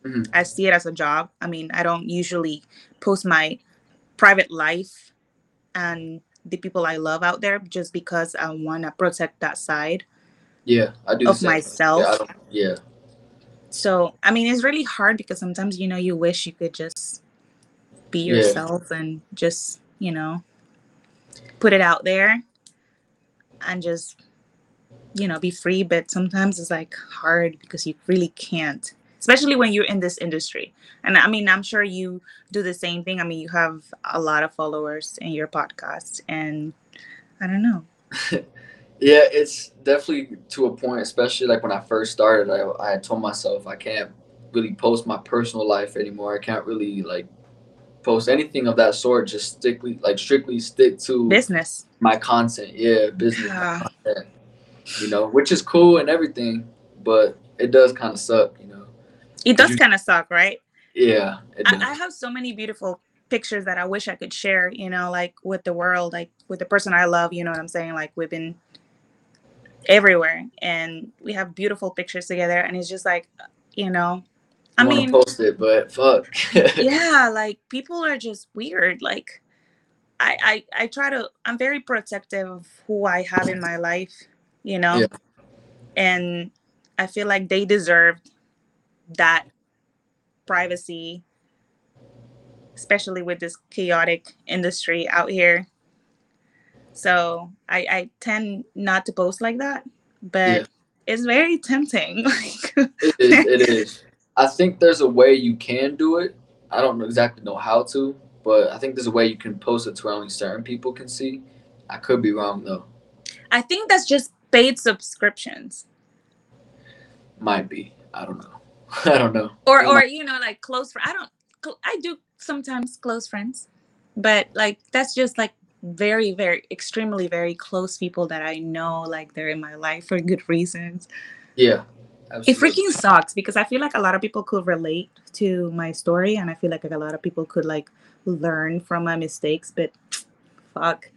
Mhm. 0.03 0.27
i 0.33 0.43
see 0.43 0.67
it 0.67 0.73
as 0.73 0.85
a 0.85 0.91
job 0.91 1.29
i 1.41 1.47
mean 1.47 1.69
i 1.73 1.83
don't 1.83 2.09
usually 2.09 2.63
post 2.99 3.25
my 3.25 3.57
private 4.17 4.51
life 4.51 5.11
and 5.75 6.21
the 6.45 6.57
people 6.57 6.85
i 6.85 6.97
love 6.97 7.23
out 7.23 7.41
there 7.41 7.59
just 7.59 7.93
because 7.93 8.35
i 8.35 8.49
want 8.49 8.83
to 8.83 8.91
protect 8.91 9.39
that 9.39 9.57
side 9.57 10.05
yeah, 10.65 10.91
I 11.05 11.15
do 11.15 11.27
of 11.29 11.41
myself. 11.43 12.19
Yeah, 12.21 12.35
yeah. 12.69 12.75
so 13.69 14.15
i 14.23 14.31
mean 14.31 14.47
it's 14.47 14.63
really 14.63 14.83
hard 14.83 15.17
because 15.17 15.39
sometimes 15.39 15.79
you 15.79 15.87
know 15.87 15.97
you 15.97 16.15
wish 16.15 16.45
you 16.45 16.53
could 16.53 16.73
just 16.73 17.21
be 18.11 18.19
Yeah. 18.19 18.35
yourself 18.35 18.91
and 18.91 19.21
just 19.33 19.81
you 19.99 20.11
know 20.11 20.43
put 21.59 21.73
it 21.73 21.81
out 21.81 22.03
there 22.03 22.41
and 23.67 23.81
just 23.81 24.21
you 25.13 25.27
know 25.27 25.39
be 25.39 25.51
free 25.51 25.83
but 25.83 26.11
sometimes 26.11 26.59
it's 26.59 26.71
like 26.71 26.95
hard 27.11 27.57
because 27.59 27.85
you 27.85 27.95
really 28.07 28.29
can't 28.29 28.93
especially 29.23 29.55
when 29.55 29.71
you're 29.71 29.85
in 29.93 29.99
this 30.01 30.17
industry 30.17 30.73
and 31.05 31.17
i 31.17 31.27
mean 31.33 31.47
i'm 31.47 31.63
sure 31.63 31.81
you 31.81 32.21
do 32.51 32.61
the 32.61 32.73
same 32.73 33.03
thing 33.05 33.21
i 33.21 33.23
mean 33.23 33.39
you 33.39 33.47
have 33.47 33.75
a 34.13 34.19
lot 34.19 34.43
of 34.43 34.53
followers 34.53 35.17
in 35.21 35.31
your 35.31 35.47
podcast 35.47 36.19
and 36.27 36.73
i 37.41 37.47
don't 37.47 37.63
know 37.63 37.81
Yeah, 38.99 39.25
it's 39.39 39.55
definitely 39.83 40.37
to 40.49 40.67
a 40.67 40.75
point, 40.77 41.01
especially 41.01 41.47
like 41.47 41.61
when 41.61 41.73
I 41.73 41.81
first 41.81 42.13
started. 42.13 42.47
I 42.49 42.93
I 42.93 42.97
told 42.97 43.21
myself 43.21 43.67
I 43.67 43.75
can't 43.75 44.11
really 44.53 44.73
post 44.75 45.05
my 45.05 45.17
personal 45.17 45.67
life 45.67 45.97
anymore. 45.97 46.31
I 46.39 46.39
can't 46.39 46.63
really 46.65 47.01
like 47.01 47.27
post 48.01 48.29
anything 48.29 48.65
of 48.67 48.77
that 48.77 48.95
sort. 48.95 49.27
Just 49.27 49.57
strictly 49.57 49.99
like 50.07 50.17
strictly 50.17 50.57
stick 50.59 50.99
to 50.99 51.27
Business. 51.27 51.87
my 51.99 52.15
content. 52.15 52.71
Yeah, 52.75 53.09
business 53.09 53.47
Yeah. 53.51 53.79
content. 53.83 54.27
You 55.01 55.09
know, 55.09 55.27
which 55.27 55.51
is 55.51 55.61
cool 55.61 55.97
and 55.97 56.07
everything, 56.07 56.55
but 57.03 57.37
it 57.57 57.71
does 57.71 57.91
kind 57.91 58.13
of 58.13 58.19
suck. 58.19 58.51
You 58.61 58.67
know. 58.67 58.82
It 59.45 59.57
does 59.57 59.75
kind 59.75 59.93
of 59.93 59.99
suck, 59.99 60.29
right? 60.29 60.59
Yeah. 60.93 61.39
I, 61.65 61.75
I 61.75 61.93
have 61.93 62.13
so 62.13 62.29
many 62.29 62.53
beautiful 62.53 63.01
pictures 63.29 63.65
that 63.65 63.77
I 63.77 63.85
wish 63.85 64.07
I 64.07 64.15
could 64.15 64.33
share, 64.33 64.69
you 64.69 64.89
know, 64.89 65.09
like 65.09 65.33
with 65.43 65.63
the 65.63 65.73
world, 65.73 66.13
like 66.13 66.29
with 66.47 66.59
the 66.59 66.65
person 66.65 66.93
I 66.93 67.05
love, 67.05 67.33
you 67.33 67.43
know 67.43 67.51
what 67.51 67.59
I'm 67.59 67.67
saying? 67.67 67.93
Like 67.93 68.11
we've 68.15 68.29
been 68.29 68.55
everywhere 69.87 70.45
and 70.61 71.11
we 71.21 71.33
have 71.33 71.55
beautiful 71.55 71.91
pictures 71.91 72.27
together 72.27 72.59
and 72.59 72.77
it's 72.77 72.87
just 72.87 73.05
like, 73.05 73.27
you 73.73 73.89
know, 73.89 74.23
I 74.77 74.83
I 74.83 74.85
mean, 74.85 75.11
post 75.11 75.39
it, 75.39 75.59
but 75.59 75.91
fuck. 75.91 76.27
yeah, 76.77 77.29
like 77.33 77.59
people 77.69 78.03
are 78.03 78.17
just 78.17 78.47
weird. 78.53 79.01
Like 79.01 79.41
I, 80.19 80.37
I 80.43 80.83
I 80.83 80.87
try 80.87 81.09
to 81.09 81.29
I'm 81.45 81.57
very 81.57 81.79
protective 81.79 82.49
of 82.49 82.67
who 82.87 83.05
I 83.05 83.23
have 83.23 83.49
in 83.49 83.59
my 83.59 83.77
life, 83.77 84.13
you 84.63 84.79
know. 84.79 84.99
Yeah. 84.99 85.07
And 85.95 86.51
I 86.97 87.07
feel 87.07 87.27
like 87.27 87.49
they 87.49 87.65
deserve 87.65 88.19
that 89.17 89.45
privacy 90.47 91.23
especially 92.77 93.21
with 93.21 93.39
this 93.39 93.57
chaotic 93.69 94.33
industry 94.47 95.07
out 95.09 95.29
here. 95.29 95.67
So 96.93 97.51
I 97.69 97.79
I 97.89 98.09
tend 98.19 98.65
not 98.75 99.05
to 99.07 99.13
post 99.13 99.41
like 99.41 99.59
that, 99.59 99.83
but 100.21 100.61
Yeah. 100.61 100.65
it's 101.07 101.25
very 101.25 101.57
tempting. 101.71 102.25
Like 102.25 102.75
It 103.01 103.15
is. 103.19 103.45
It 103.45 103.61
is. 103.69 104.03
I 104.37 104.47
think 104.47 104.79
there's 104.79 105.01
a 105.01 105.07
way 105.07 105.33
you 105.35 105.55
can 105.55 105.95
do 105.95 106.17
it. 106.17 106.35
I 106.71 106.81
don't 106.81 107.01
exactly 107.03 107.43
know 107.43 107.57
how 107.57 107.83
to, 107.85 108.15
but 108.43 108.71
I 108.71 108.79
think 108.79 108.95
there's 108.95 109.07
a 109.07 109.11
way 109.11 109.27
you 109.27 109.37
can 109.37 109.59
post 109.59 109.87
it 109.87 109.95
to 109.97 110.05
where 110.05 110.15
only 110.15 110.29
certain 110.29 110.63
people 110.63 110.93
can 110.93 111.07
see. 111.07 111.43
I 111.89 111.97
could 111.97 112.21
be 112.21 112.33
wrong 112.33 112.63
though. 112.63 112.85
I 113.51 113.61
think 113.61 113.89
that's 113.89 114.07
just 114.07 114.31
paid 114.51 114.79
subscriptions. 114.79 115.85
Might 117.39 117.69
be. 117.69 117.93
I 118.13 118.25
don't 118.25 118.39
know. 118.39 118.52
I 119.05 119.17
don't 119.17 119.33
know. 119.33 119.51
or 119.67 119.85
or 119.87 120.03
you 120.05 120.25
know 120.25 120.39
like 120.41 120.61
close 120.61 120.93
friends 120.93 121.09
i 121.09 121.13
don't 121.13 121.31
i 121.85 121.97
do 122.03 122.17
sometimes 122.37 122.97
close 122.97 123.27
friends 123.27 123.69
but 124.17 124.49
like 124.55 124.79
that's 124.91 125.15
just 125.15 125.37
like 125.39 125.53
very 125.83 126.33
very 126.33 126.63
extremely 126.71 127.27
very 127.27 127.55
close 127.55 127.97
people 127.97 128.27
that 128.27 128.43
i 128.43 128.57
know 128.59 129.03
like 129.03 129.33
they're 129.35 129.49
in 129.49 129.61
my 129.61 129.75
life 129.75 130.07
for 130.07 130.19
good 130.19 130.47
reasons 130.49 131.07
Yeah. 131.55 131.83
it 132.47 132.57
freaking 132.57 132.91
sucks 132.91 133.33
because 133.33 133.57
i 133.57 133.63
feel 133.65 133.81
like 133.81 133.95
a 133.95 134.01
lot 134.01 134.15
of 134.15 134.21
people 134.21 134.43
could 134.43 134.67
relate 134.67 135.11
to 135.33 135.71
my 135.71 135.91
story 135.91 136.37
and 136.37 136.49
i 136.51 136.55
feel 136.55 136.71
like 136.71 136.85
a 136.85 136.97
lot 136.97 137.13
of 137.15 137.21
people 137.21 137.45
could 137.45 137.65
like 137.65 137.89
learn 138.25 138.79
from 138.81 139.03
my 139.05 139.15
mistakes 139.17 139.71
but 139.75 139.91
fuck 140.75 141.09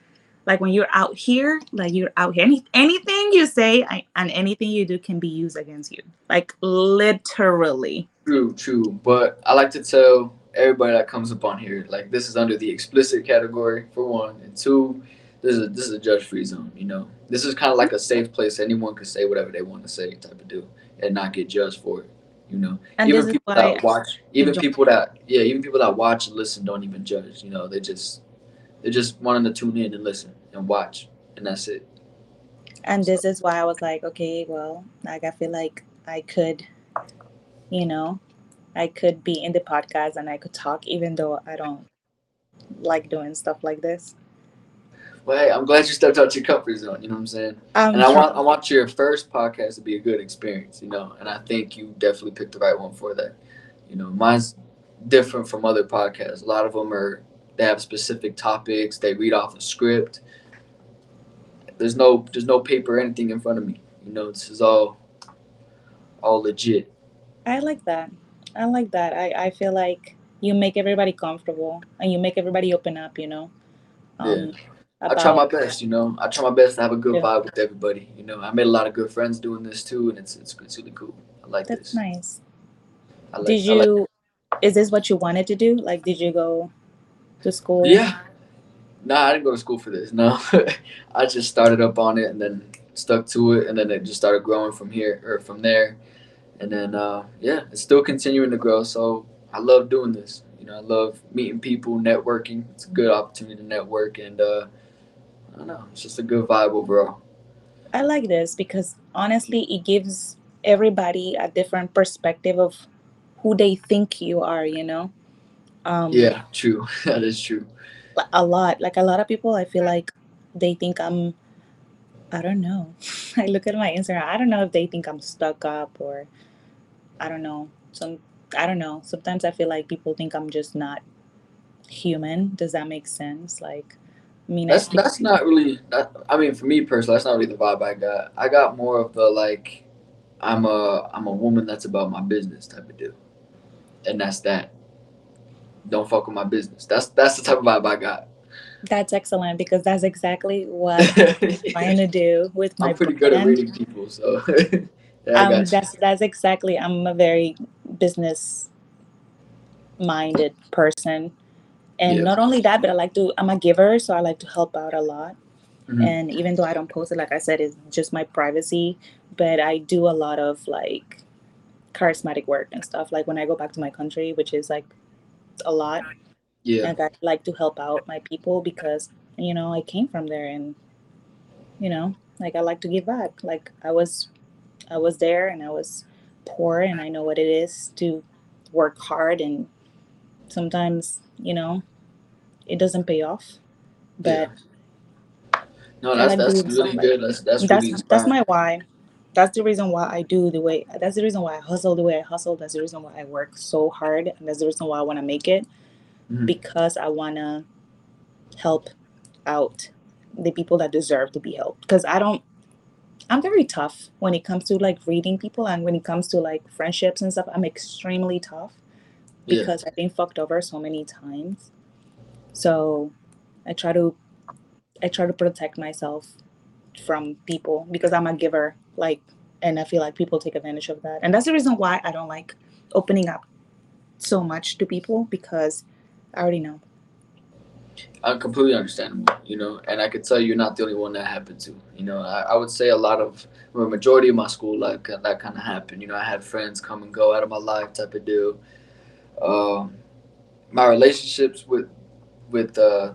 like 0.46 0.60
when 0.60 0.72
you're 0.72 0.88
out 0.92 1.14
here 1.16 1.60
like 1.72 1.92
you're 1.92 2.12
out 2.16 2.34
here 2.34 2.44
any, 2.44 2.64
anything 2.72 3.32
you 3.32 3.46
say 3.46 3.84
I, 3.84 4.04
and 4.16 4.30
anything 4.30 4.70
you 4.70 4.86
do 4.86 4.98
can 4.98 5.18
be 5.18 5.28
used 5.28 5.56
against 5.56 5.92
you 5.92 6.02
like 6.28 6.54
literally 6.60 8.08
True, 8.26 8.52
true. 8.54 8.90
But 9.04 9.40
I 9.46 9.54
like 9.54 9.70
to 9.70 9.84
tell 9.84 10.34
everybody 10.52 10.92
that 10.94 11.06
comes 11.06 11.30
up 11.30 11.44
on 11.44 11.58
here, 11.58 11.86
like 11.88 12.10
this 12.10 12.28
is 12.28 12.36
under 12.36 12.58
the 12.58 12.68
explicit 12.68 13.24
category 13.24 13.86
for 13.94 14.04
one, 14.04 14.40
and 14.42 14.56
two, 14.56 15.00
this 15.42 15.54
is 15.54 15.62
a, 15.62 15.68
this 15.68 15.86
is 15.86 15.92
a 15.92 15.98
judge 15.98 16.24
free 16.24 16.44
zone. 16.44 16.72
You 16.74 16.86
know, 16.86 17.08
this 17.28 17.44
is 17.44 17.54
kind 17.54 17.70
of 17.70 17.78
like 17.78 17.92
a 17.92 17.98
safe 18.00 18.32
place. 18.32 18.58
Anyone 18.58 18.96
can 18.96 19.04
say 19.04 19.26
whatever 19.26 19.52
they 19.52 19.62
want 19.62 19.84
to 19.84 19.88
say, 19.88 20.12
type 20.14 20.32
of 20.32 20.48
deal, 20.48 20.68
and 21.00 21.14
not 21.14 21.34
get 21.34 21.48
judged 21.48 21.80
for 21.82 22.00
it. 22.00 22.10
You 22.50 22.58
know, 22.58 22.78
and 22.98 23.08
even 23.08 23.30
people 23.30 23.54
that 23.54 23.82
watch, 23.84 24.20
even 24.32 24.54
people 24.54 24.84
that 24.86 25.16
yeah, 25.28 25.42
even 25.42 25.62
people 25.62 25.78
that 25.78 25.96
watch 25.96 26.26
and 26.26 26.34
listen 26.34 26.64
don't 26.64 26.82
even 26.82 27.04
judge. 27.04 27.44
You 27.44 27.50
know, 27.50 27.68
they 27.68 27.78
just 27.78 28.22
they 28.82 28.90
just 28.90 29.20
wanting 29.20 29.44
to 29.44 29.52
tune 29.58 29.76
in 29.76 29.94
and 29.94 30.04
listen 30.04 30.34
and 30.52 30.66
watch, 30.68 31.08
and 31.36 31.46
that's 31.46 31.68
it. 31.68 31.86
and 32.84 33.04
this 33.04 33.24
is 33.24 33.42
why 33.42 33.58
I 33.60 33.64
was 33.64 33.82
like, 33.82 34.04
okay, 34.04 34.46
well, 34.48 34.84
like 35.04 35.24
I 35.24 35.30
feel 35.32 35.50
like 35.50 35.84
I 36.06 36.20
could, 36.22 36.66
you 37.70 37.84
know, 37.86 38.20
I 38.76 38.86
could 38.88 39.24
be 39.24 39.42
in 39.42 39.52
the 39.52 39.60
podcast 39.60 40.16
and 40.16 40.28
I 40.30 40.36
could 40.38 40.52
talk, 40.52 40.86
even 40.86 41.14
though 41.14 41.40
I 41.46 41.56
don't 41.56 41.86
like 42.80 43.08
doing 43.10 43.34
stuff 43.34 43.64
like 43.64 43.80
this. 43.80 44.14
Well, 45.24 45.38
hey, 45.38 45.50
I'm 45.50 45.64
glad 45.66 45.86
you 45.86 45.92
stepped 45.92 46.18
out 46.18 46.34
your 46.36 46.44
comfort 46.44 46.76
zone. 46.78 47.02
You 47.02 47.08
know 47.08 47.14
what 47.14 47.20
I'm 47.20 47.26
saying? 47.26 47.56
Um, 47.74 47.94
and 47.94 48.02
I 48.04 48.08
want 48.12 48.36
I 48.36 48.40
want 48.40 48.70
your 48.70 48.86
first 48.86 49.32
podcast 49.32 49.74
to 49.74 49.80
be 49.80 49.96
a 49.96 49.98
good 49.98 50.20
experience, 50.20 50.80
you 50.80 50.88
know. 50.88 51.16
And 51.18 51.28
I 51.28 51.38
think 51.38 51.76
you 51.76 51.94
definitely 51.98 52.30
picked 52.32 52.52
the 52.52 52.60
right 52.60 52.78
one 52.78 52.92
for 52.92 53.12
that. 53.14 53.34
You 53.90 53.96
know, 53.96 54.10
mine's 54.10 54.54
different 55.08 55.48
from 55.48 55.64
other 55.64 55.82
podcasts. 55.82 56.42
A 56.42 56.46
lot 56.46 56.64
of 56.64 56.72
them 56.72 56.92
are 56.92 57.22
they 57.56 57.64
have 57.64 57.80
specific 57.80 58.36
topics. 58.36 58.98
They 58.98 59.14
read 59.14 59.32
off 59.32 59.56
a 59.56 59.60
script. 59.60 60.20
There's 61.78 61.96
no 61.96 62.24
there's 62.32 62.46
no 62.46 62.60
paper 62.60 62.96
or 62.96 63.00
anything 63.00 63.30
in 63.30 63.40
front 63.40 63.58
of 63.58 63.66
me. 63.66 63.80
You 64.06 64.12
know, 64.12 64.30
this 64.30 64.48
is 64.50 64.60
all 64.62 64.98
all 66.22 66.42
legit. 66.42 66.92
I 67.44 67.58
like 67.60 67.84
that. 67.84 68.10
I 68.54 68.64
like 68.64 68.90
that. 68.92 69.12
I, 69.12 69.46
I 69.46 69.50
feel 69.50 69.72
like 69.72 70.16
you 70.40 70.54
make 70.54 70.76
everybody 70.76 71.12
comfortable 71.12 71.82
and 72.00 72.10
you 72.10 72.18
make 72.18 72.38
everybody 72.38 72.72
open 72.74 72.96
up, 72.96 73.18
you 73.18 73.26
know. 73.26 73.50
Um, 74.18 74.52
I 75.00 75.14
try 75.14 75.34
my 75.34 75.46
best, 75.46 75.82
you 75.82 75.88
know. 75.88 76.16
I 76.18 76.28
try 76.28 76.42
my 76.44 76.50
best 76.54 76.76
to 76.76 76.82
have 76.82 76.92
a 76.92 76.96
good 76.96 77.16
Yeah. 77.16 77.20
vibe 77.20 77.44
with 77.44 77.58
everybody. 77.58 78.08
You 78.16 78.24
know, 78.24 78.40
I 78.40 78.50
made 78.52 78.66
a 78.66 78.70
lot 78.70 78.86
of 78.86 78.94
good 78.94 79.10
friends 79.12 79.38
doing 79.38 79.62
this 79.62 79.84
too, 79.84 80.08
and 80.08 80.18
it's 80.18 80.36
it's, 80.36 80.56
it's 80.62 80.78
really 80.78 80.92
cool. 80.92 81.14
I 81.44 81.48
like 81.48 81.66
That's 81.66 81.92
this. 81.92 81.94
nice. 81.94 82.40
I 83.32 83.38
like, 83.38 83.46
Did 83.46 83.68
I 83.70 83.74
like- 83.74 83.86
you? 83.86 84.06
Is 84.62 84.74
this 84.74 84.90
what 84.90 85.10
you 85.10 85.16
wanted 85.16 85.46
to 85.48 85.54
do? 85.54 85.76
Like, 85.76 86.02
did 86.04 86.18
you 86.18 86.32
go 86.32 86.70
to 87.46 87.52
school? 87.52 87.86
Yeah. 87.86 88.18
Nah, 89.04 89.22
I 89.26 89.32
didn't 89.32 89.44
go 89.44 89.52
to 89.52 89.58
school 89.58 89.78
for 89.78 89.90
this. 89.90 90.12
No, 90.12 90.38
I 91.14 91.26
just 91.26 91.48
started 91.48 91.80
up 91.80 91.98
on 91.98 92.18
it 92.18 92.28
and 92.30 92.40
then 92.40 92.64
stuck 92.94 93.26
to 93.28 93.52
it, 93.52 93.68
and 93.68 93.78
then 93.78 93.90
it 93.90 94.02
just 94.02 94.16
started 94.16 94.42
growing 94.42 94.72
from 94.72 94.90
here 94.90 95.22
or 95.24 95.38
from 95.38 95.62
there, 95.62 95.96
and 96.60 96.70
then 96.70 96.94
uh, 96.94 97.24
yeah, 97.40 97.60
it's 97.70 97.82
still 97.82 98.02
continuing 98.02 98.50
to 98.50 98.56
grow. 98.56 98.82
So 98.82 99.26
I 99.52 99.60
love 99.60 99.88
doing 99.88 100.12
this. 100.12 100.42
You 100.58 100.66
know, 100.66 100.76
I 100.76 100.80
love 100.80 101.22
meeting 101.32 101.60
people, 101.60 102.00
networking. 102.00 102.64
It's 102.74 102.86
a 102.86 102.90
good 102.90 103.10
opportunity 103.10 103.56
to 103.56 103.62
network, 103.62 104.18
and 104.18 104.40
uh, 104.40 104.66
I 105.54 105.58
don't 105.58 105.68
know, 105.68 105.84
it's 105.92 106.02
just 106.02 106.18
a 106.18 106.22
good 106.22 106.46
vibe 106.46 106.72
overall. 106.72 107.22
I 107.94 108.02
like 108.02 108.26
this 108.26 108.56
because 108.56 108.96
honestly, 109.14 109.62
it 109.72 109.84
gives 109.84 110.36
everybody 110.64 111.36
a 111.38 111.48
different 111.48 111.94
perspective 111.94 112.58
of 112.58 112.88
who 113.38 113.56
they 113.56 113.76
think 113.76 114.20
you 114.20 114.42
are, 114.42 114.66
you 114.66 114.82
know? 114.82 115.12
Um, 115.86 116.12
Yeah, 116.12 116.42
true. 116.52 116.86
that 117.04 117.22
is 117.22 117.40
true. 117.40 117.66
A 118.32 118.44
lot. 118.44 118.80
Like 118.80 118.96
a 118.96 119.02
lot 119.02 119.20
of 119.20 119.28
people, 119.28 119.54
I 119.54 119.64
feel 119.64 119.84
like 119.84 120.12
they 120.54 120.74
think 120.74 121.00
I'm, 121.00 121.34
I 122.32 122.42
don't 122.42 122.60
know. 122.60 122.94
I 123.36 123.46
look 123.46 123.66
at 123.66 123.74
my 123.74 123.94
Instagram, 123.96 124.24
I 124.24 124.36
don't 124.36 124.50
know 124.50 124.64
if 124.64 124.72
they 124.72 124.86
think 124.86 125.06
I'm 125.06 125.20
stuck 125.20 125.64
up 125.64 125.96
or, 126.00 126.26
I 127.20 127.28
don't 127.28 127.42
know. 127.42 127.70
Some, 127.92 128.18
I 128.56 128.66
don't 128.66 128.78
know. 128.78 129.00
Sometimes 129.04 129.44
I 129.44 129.50
feel 129.52 129.68
like 129.68 129.88
people 129.88 130.14
think 130.14 130.34
I'm 130.34 130.50
just 130.50 130.74
not 130.74 131.02
human. 131.88 132.54
Does 132.56 132.72
that 132.72 132.88
make 132.88 133.06
sense? 133.06 133.60
Like, 133.60 133.96
I 134.48 134.52
mean, 134.52 134.68
That's 134.68 134.88
think- 134.88 135.02
that's 135.02 135.20
not 135.20 135.44
really. 135.44 135.78
That, 135.90 136.10
I 136.28 136.36
mean, 136.36 136.54
for 136.54 136.66
me 136.66 136.80
personally, 136.82 137.16
that's 137.16 137.24
not 137.24 137.38
really 137.38 137.46
the 137.52 137.58
vibe 137.58 137.82
I 137.82 137.94
got. 137.94 138.32
I 138.36 138.48
got 138.48 138.76
more 138.76 139.00
of 139.00 139.12
the 139.12 139.28
like, 139.28 139.84
I'm 140.40 140.64
a 140.64 141.10
I'm 141.12 141.26
a 141.26 141.32
woman 141.32 141.66
that's 141.66 141.84
about 141.84 142.10
my 142.10 142.20
business 142.20 142.66
type 142.66 142.88
of 142.88 142.96
deal, 142.96 143.14
and 144.06 144.20
that's 144.20 144.40
that. 144.40 144.72
Don't 145.88 146.08
fuck 146.08 146.26
with 146.26 146.34
my 146.34 146.44
business. 146.44 146.86
That's 146.86 147.08
that's 147.08 147.36
the 147.36 147.42
type 147.42 147.58
of 147.58 147.64
vibe 147.64 147.86
I 147.86 147.96
got. 147.96 148.28
that's 148.88 149.12
excellent 149.12 149.58
because 149.58 149.82
that's 149.82 150.02
exactly 150.04 150.64
what 150.66 151.00
I'm 151.42 151.58
trying 151.72 151.96
to 151.96 152.06
do 152.06 152.50
with 152.54 152.78
my 152.78 152.90
I'm 152.90 152.96
pretty 152.96 153.14
good 153.14 153.32
at 153.32 153.46
reading 153.46 153.72
people, 153.72 154.08
so 154.08 154.42
yeah, 155.26 155.48
um, 155.48 155.64
that's 155.64 155.96
that's 155.96 156.20
exactly. 156.20 156.78
I'm 156.78 157.06
a 157.06 157.14
very 157.14 157.56
business 157.98 158.68
minded 159.98 160.54
person, 160.70 161.32
and 161.98 162.18
Yeah. 162.18 162.24
not 162.24 162.38
only 162.38 162.60
that, 162.60 162.80
but 162.80 162.90
I 162.90 162.92
like 162.92 163.14
to. 163.14 163.32
I'm 163.38 163.50
a 163.50 163.58
giver, 163.58 163.98
so 163.98 164.14
I 164.14 164.20
like 164.20 164.38
to 164.40 164.46
help 164.48 164.76
out 164.76 164.94
a 164.94 165.00
lot. 165.00 165.36
Mhm. 165.88 166.06
And 166.06 166.30
even 166.30 166.54
though 166.56 166.64
I 166.64 166.74
don't 166.74 166.88
post 166.88 167.12
it, 167.12 167.18
like 167.18 167.32
I 167.32 167.38
said, 167.38 167.60
it's 167.60 167.76
just 167.90 168.12
my 168.12 168.24
privacy. 168.24 168.98
But 169.36 169.60
I 169.60 169.78
do 169.78 170.08
a 170.08 170.10
lot 170.24 170.38
of 170.38 170.66
like 170.66 171.22
charismatic 171.94 172.46
work 172.46 172.68
and 172.72 172.84
stuff. 172.84 173.12
Like 173.12 173.26
when 173.26 173.38
I 173.38 173.46
go 173.46 173.56
back 173.56 173.72
to 173.72 173.80
my 173.80 173.90
country, 173.90 174.32
which 174.32 174.52
is 174.52 174.68
like 174.68 174.84
a 175.64 175.72
lot, 175.72 176.04
Yeah, 176.62 176.88
and 176.88 177.00
I 177.00 177.10
like 177.22 177.44
to 177.44 177.52
help 177.52 177.78
out 177.80 178.06
my 178.06 178.20
people 178.20 178.60
because 178.60 179.10
you 179.36 179.54
know 179.54 179.72
I 179.72 179.82
came 179.82 180.08
from 180.08 180.26
there 180.26 180.46
and 180.46 180.74
you 181.78 181.90
know 181.90 182.16
like 182.38 182.54
I 182.56 182.60
like 182.60 182.80
to 182.82 182.88
give 182.88 183.06
back. 183.06 183.42
Like 183.42 183.70
I 183.82 183.92
was 183.92 184.28
I 184.90 184.98
was 184.98 185.18
there 185.18 185.48
and 185.48 185.62
I 185.62 185.70
was 185.70 186.04
poor 186.44 186.80
and 186.80 187.00
I 187.00 187.08
know 187.08 187.24
what 187.24 187.38
it 187.38 187.46
is 187.46 187.92
to 187.96 188.22
work 188.72 188.98
hard 188.98 189.40
and 189.40 189.68
sometimes 190.48 191.20
you 191.38 191.54
know 191.54 191.82
it 192.66 192.78
doesn't 192.78 193.04
pay 193.04 193.22
off. 193.22 193.58
But 194.18 194.50
No, 196.02 196.16
that's 196.16 196.36
that's 196.36 196.62
really 196.62 196.70
stuff 196.70 196.96
good. 196.96 197.22
That's 197.22 197.40
that's, 197.42 197.66
that's 197.66 197.84
really 197.86 198.02
that's 198.08 198.26
my 198.26 198.42
why. 198.46 198.80
That's 199.36 199.56
the 199.56 199.64
reason 199.64 199.90
why 199.90 200.08
I 200.10 200.22
do 200.22 200.50
the 200.50 200.62
way. 200.62 200.86
That's 201.00 201.16
the 201.16 201.24
reason 201.24 201.42
why 201.42 201.58
I 201.58 201.60
hustle 201.60 201.96
the 201.96 202.02
way 202.04 202.18
I 202.18 202.22
hustle. 202.22 202.56
That's 202.56 202.74
the 202.74 202.82
reason 202.82 203.02
why 203.04 203.20
I 203.20 203.24
work 203.24 203.58
so 203.58 203.90
hard, 203.90 204.28
and 204.28 204.48
that's 204.48 204.60
the 204.60 204.66
reason 204.66 204.88
why 204.88 204.98
I 204.98 205.02
want 205.02 205.18
to 205.20 205.24
make 205.24 205.48
it 205.48 205.66
Mhm. 206.32 206.46
because 206.46 206.96
I 206.96 207.08
want 207.08 207.36
to 207.36 207.64
help 208.58 208.90
out 209.46 209.90
the 210.36 210.52
people 210.52 210.78
that 210.78 210.92
deserve 210.92 211.32
to 211.32 211.40
be 211.40 211.52
helped. 211.52 211.82
Because 211.82 212.04
I 212.06 212.18
don't. 212.18 212.42
I'm 213.30 213.42
very 213.42 213.64
tough 213.64 214.10
when 214.20 214.34
it 214.34 214.44
comes 214.44 214.64
to 214.66 214.78
like 214.78 214.98
reading 215.06 215.38
people, 215.38 215.68
and 215.68 215.84
when 215.84 215.94
it 215.96 216.04
comes 216.04 216.28
to 216.28 216.40
like 216.40 216.68
friendships 216.70 217.22
and 217.22 217.32
stuff. 217.32 217.48
I'm 217.54 217.64
extremely 217.64 218.40
tough 218.40 218.74
Yeah. 219.46 219.58
because 219.60 219.84
I've 219.84 219.96
been 219.96 220.10
fucked 220.10 220.38
over 220.38 220.60
so 220.62 220.78
many 220.80 221.04
times. 221.04 221.72
So 222.52 223.12
I 223.66 223.74
try 223.74 223.92
to 223.92 224.16
I 225.02 225.08
try 225.08 225.26
to 225.26 225.32
protect 225.34 225.78
myself 225.78 226.28
from 227.06 227.36
people 227.46 227.86
because 227.90 228.12
I'm 228.12 228.26
a 228.26 228.34
giver. 228.34 228.76
Like 228.96 229.20
and 229.62 229.78
I 229.80 229.84
feel 229.84 230.00
like 230.00 230.14
people 230.14 230.38
take 230.38 230.54
advantage 230.54 230.88
of 230.88 231.02
that. 231.02 231.20
And 231.22 231.32
that's 231.32 231.46
the 231.46 231.52
reason 231.52 231.76
why 231.76 232.00
I 232.04 232.12
don't 232.12 232.28
like 232.28 232.54
opening 232.92 233.28
up 233.28 233.46
so 234.18 234.42
much 234.42 234.78
to 234.78 234.86
people 234.86 235.24
because 235.24 235.84
I 236.34 236.40
already 236.42 236.60
know. 236.60 236.80
I'm 238.22 238.38
completely 238.38 238.74
understandable, 238.74 239.34
you 239.44 239.56
know, 239.56 239.80
and 239.88 240.00
I 240.00 240.08
could 240.08 240.24
tell 240.24 240.40
you 240.40 240.48
you're 240.48 240.56
not 240.56 240.76
the 240.76 240.82
only 240.82 240.94
one 240.94 241.12
that 241.12 241.26
happened 241.26 241.60
to. 241.60 241.74
You 241.96 242.04
know, 242.04 242.18
I, 242.18 242.42
I 242.42 242.56
would 242.56 242.70
say 242.70 242.88
a 242.88 242.96
lot 242.96 243.20
of, 243.20 243.46
or 243.72 243.88
majority 243.88 244.28
of 244.28 244.34
my 244.34 244.48
school, 244.48 244.78
like 244.78 245.06
that 245.06 245.38
kind 245.40 245.56
of 245.56 245.62
happened. 245.62 246.02
You 246.02 246.08
know, 246.08 246.16
I 246.16 246.24
had 246.24 246.42
friends 246.42 246.80
come 246.80 247.02
and 247.02 247.12
go 247.12 247.34
out 247.34 247.42
of 247.42 247.48
my 247.48 247.56
life, 247.56 247.92
type 247.92 248.14
of 248.14 248.24
deal. 248.24 248.58
Um, 249.40 249.96
my 250.70 250.86
relationships 250.88 251.66
with 251.66 251.88
with 252.50 252.78
uh, 252.78 253.12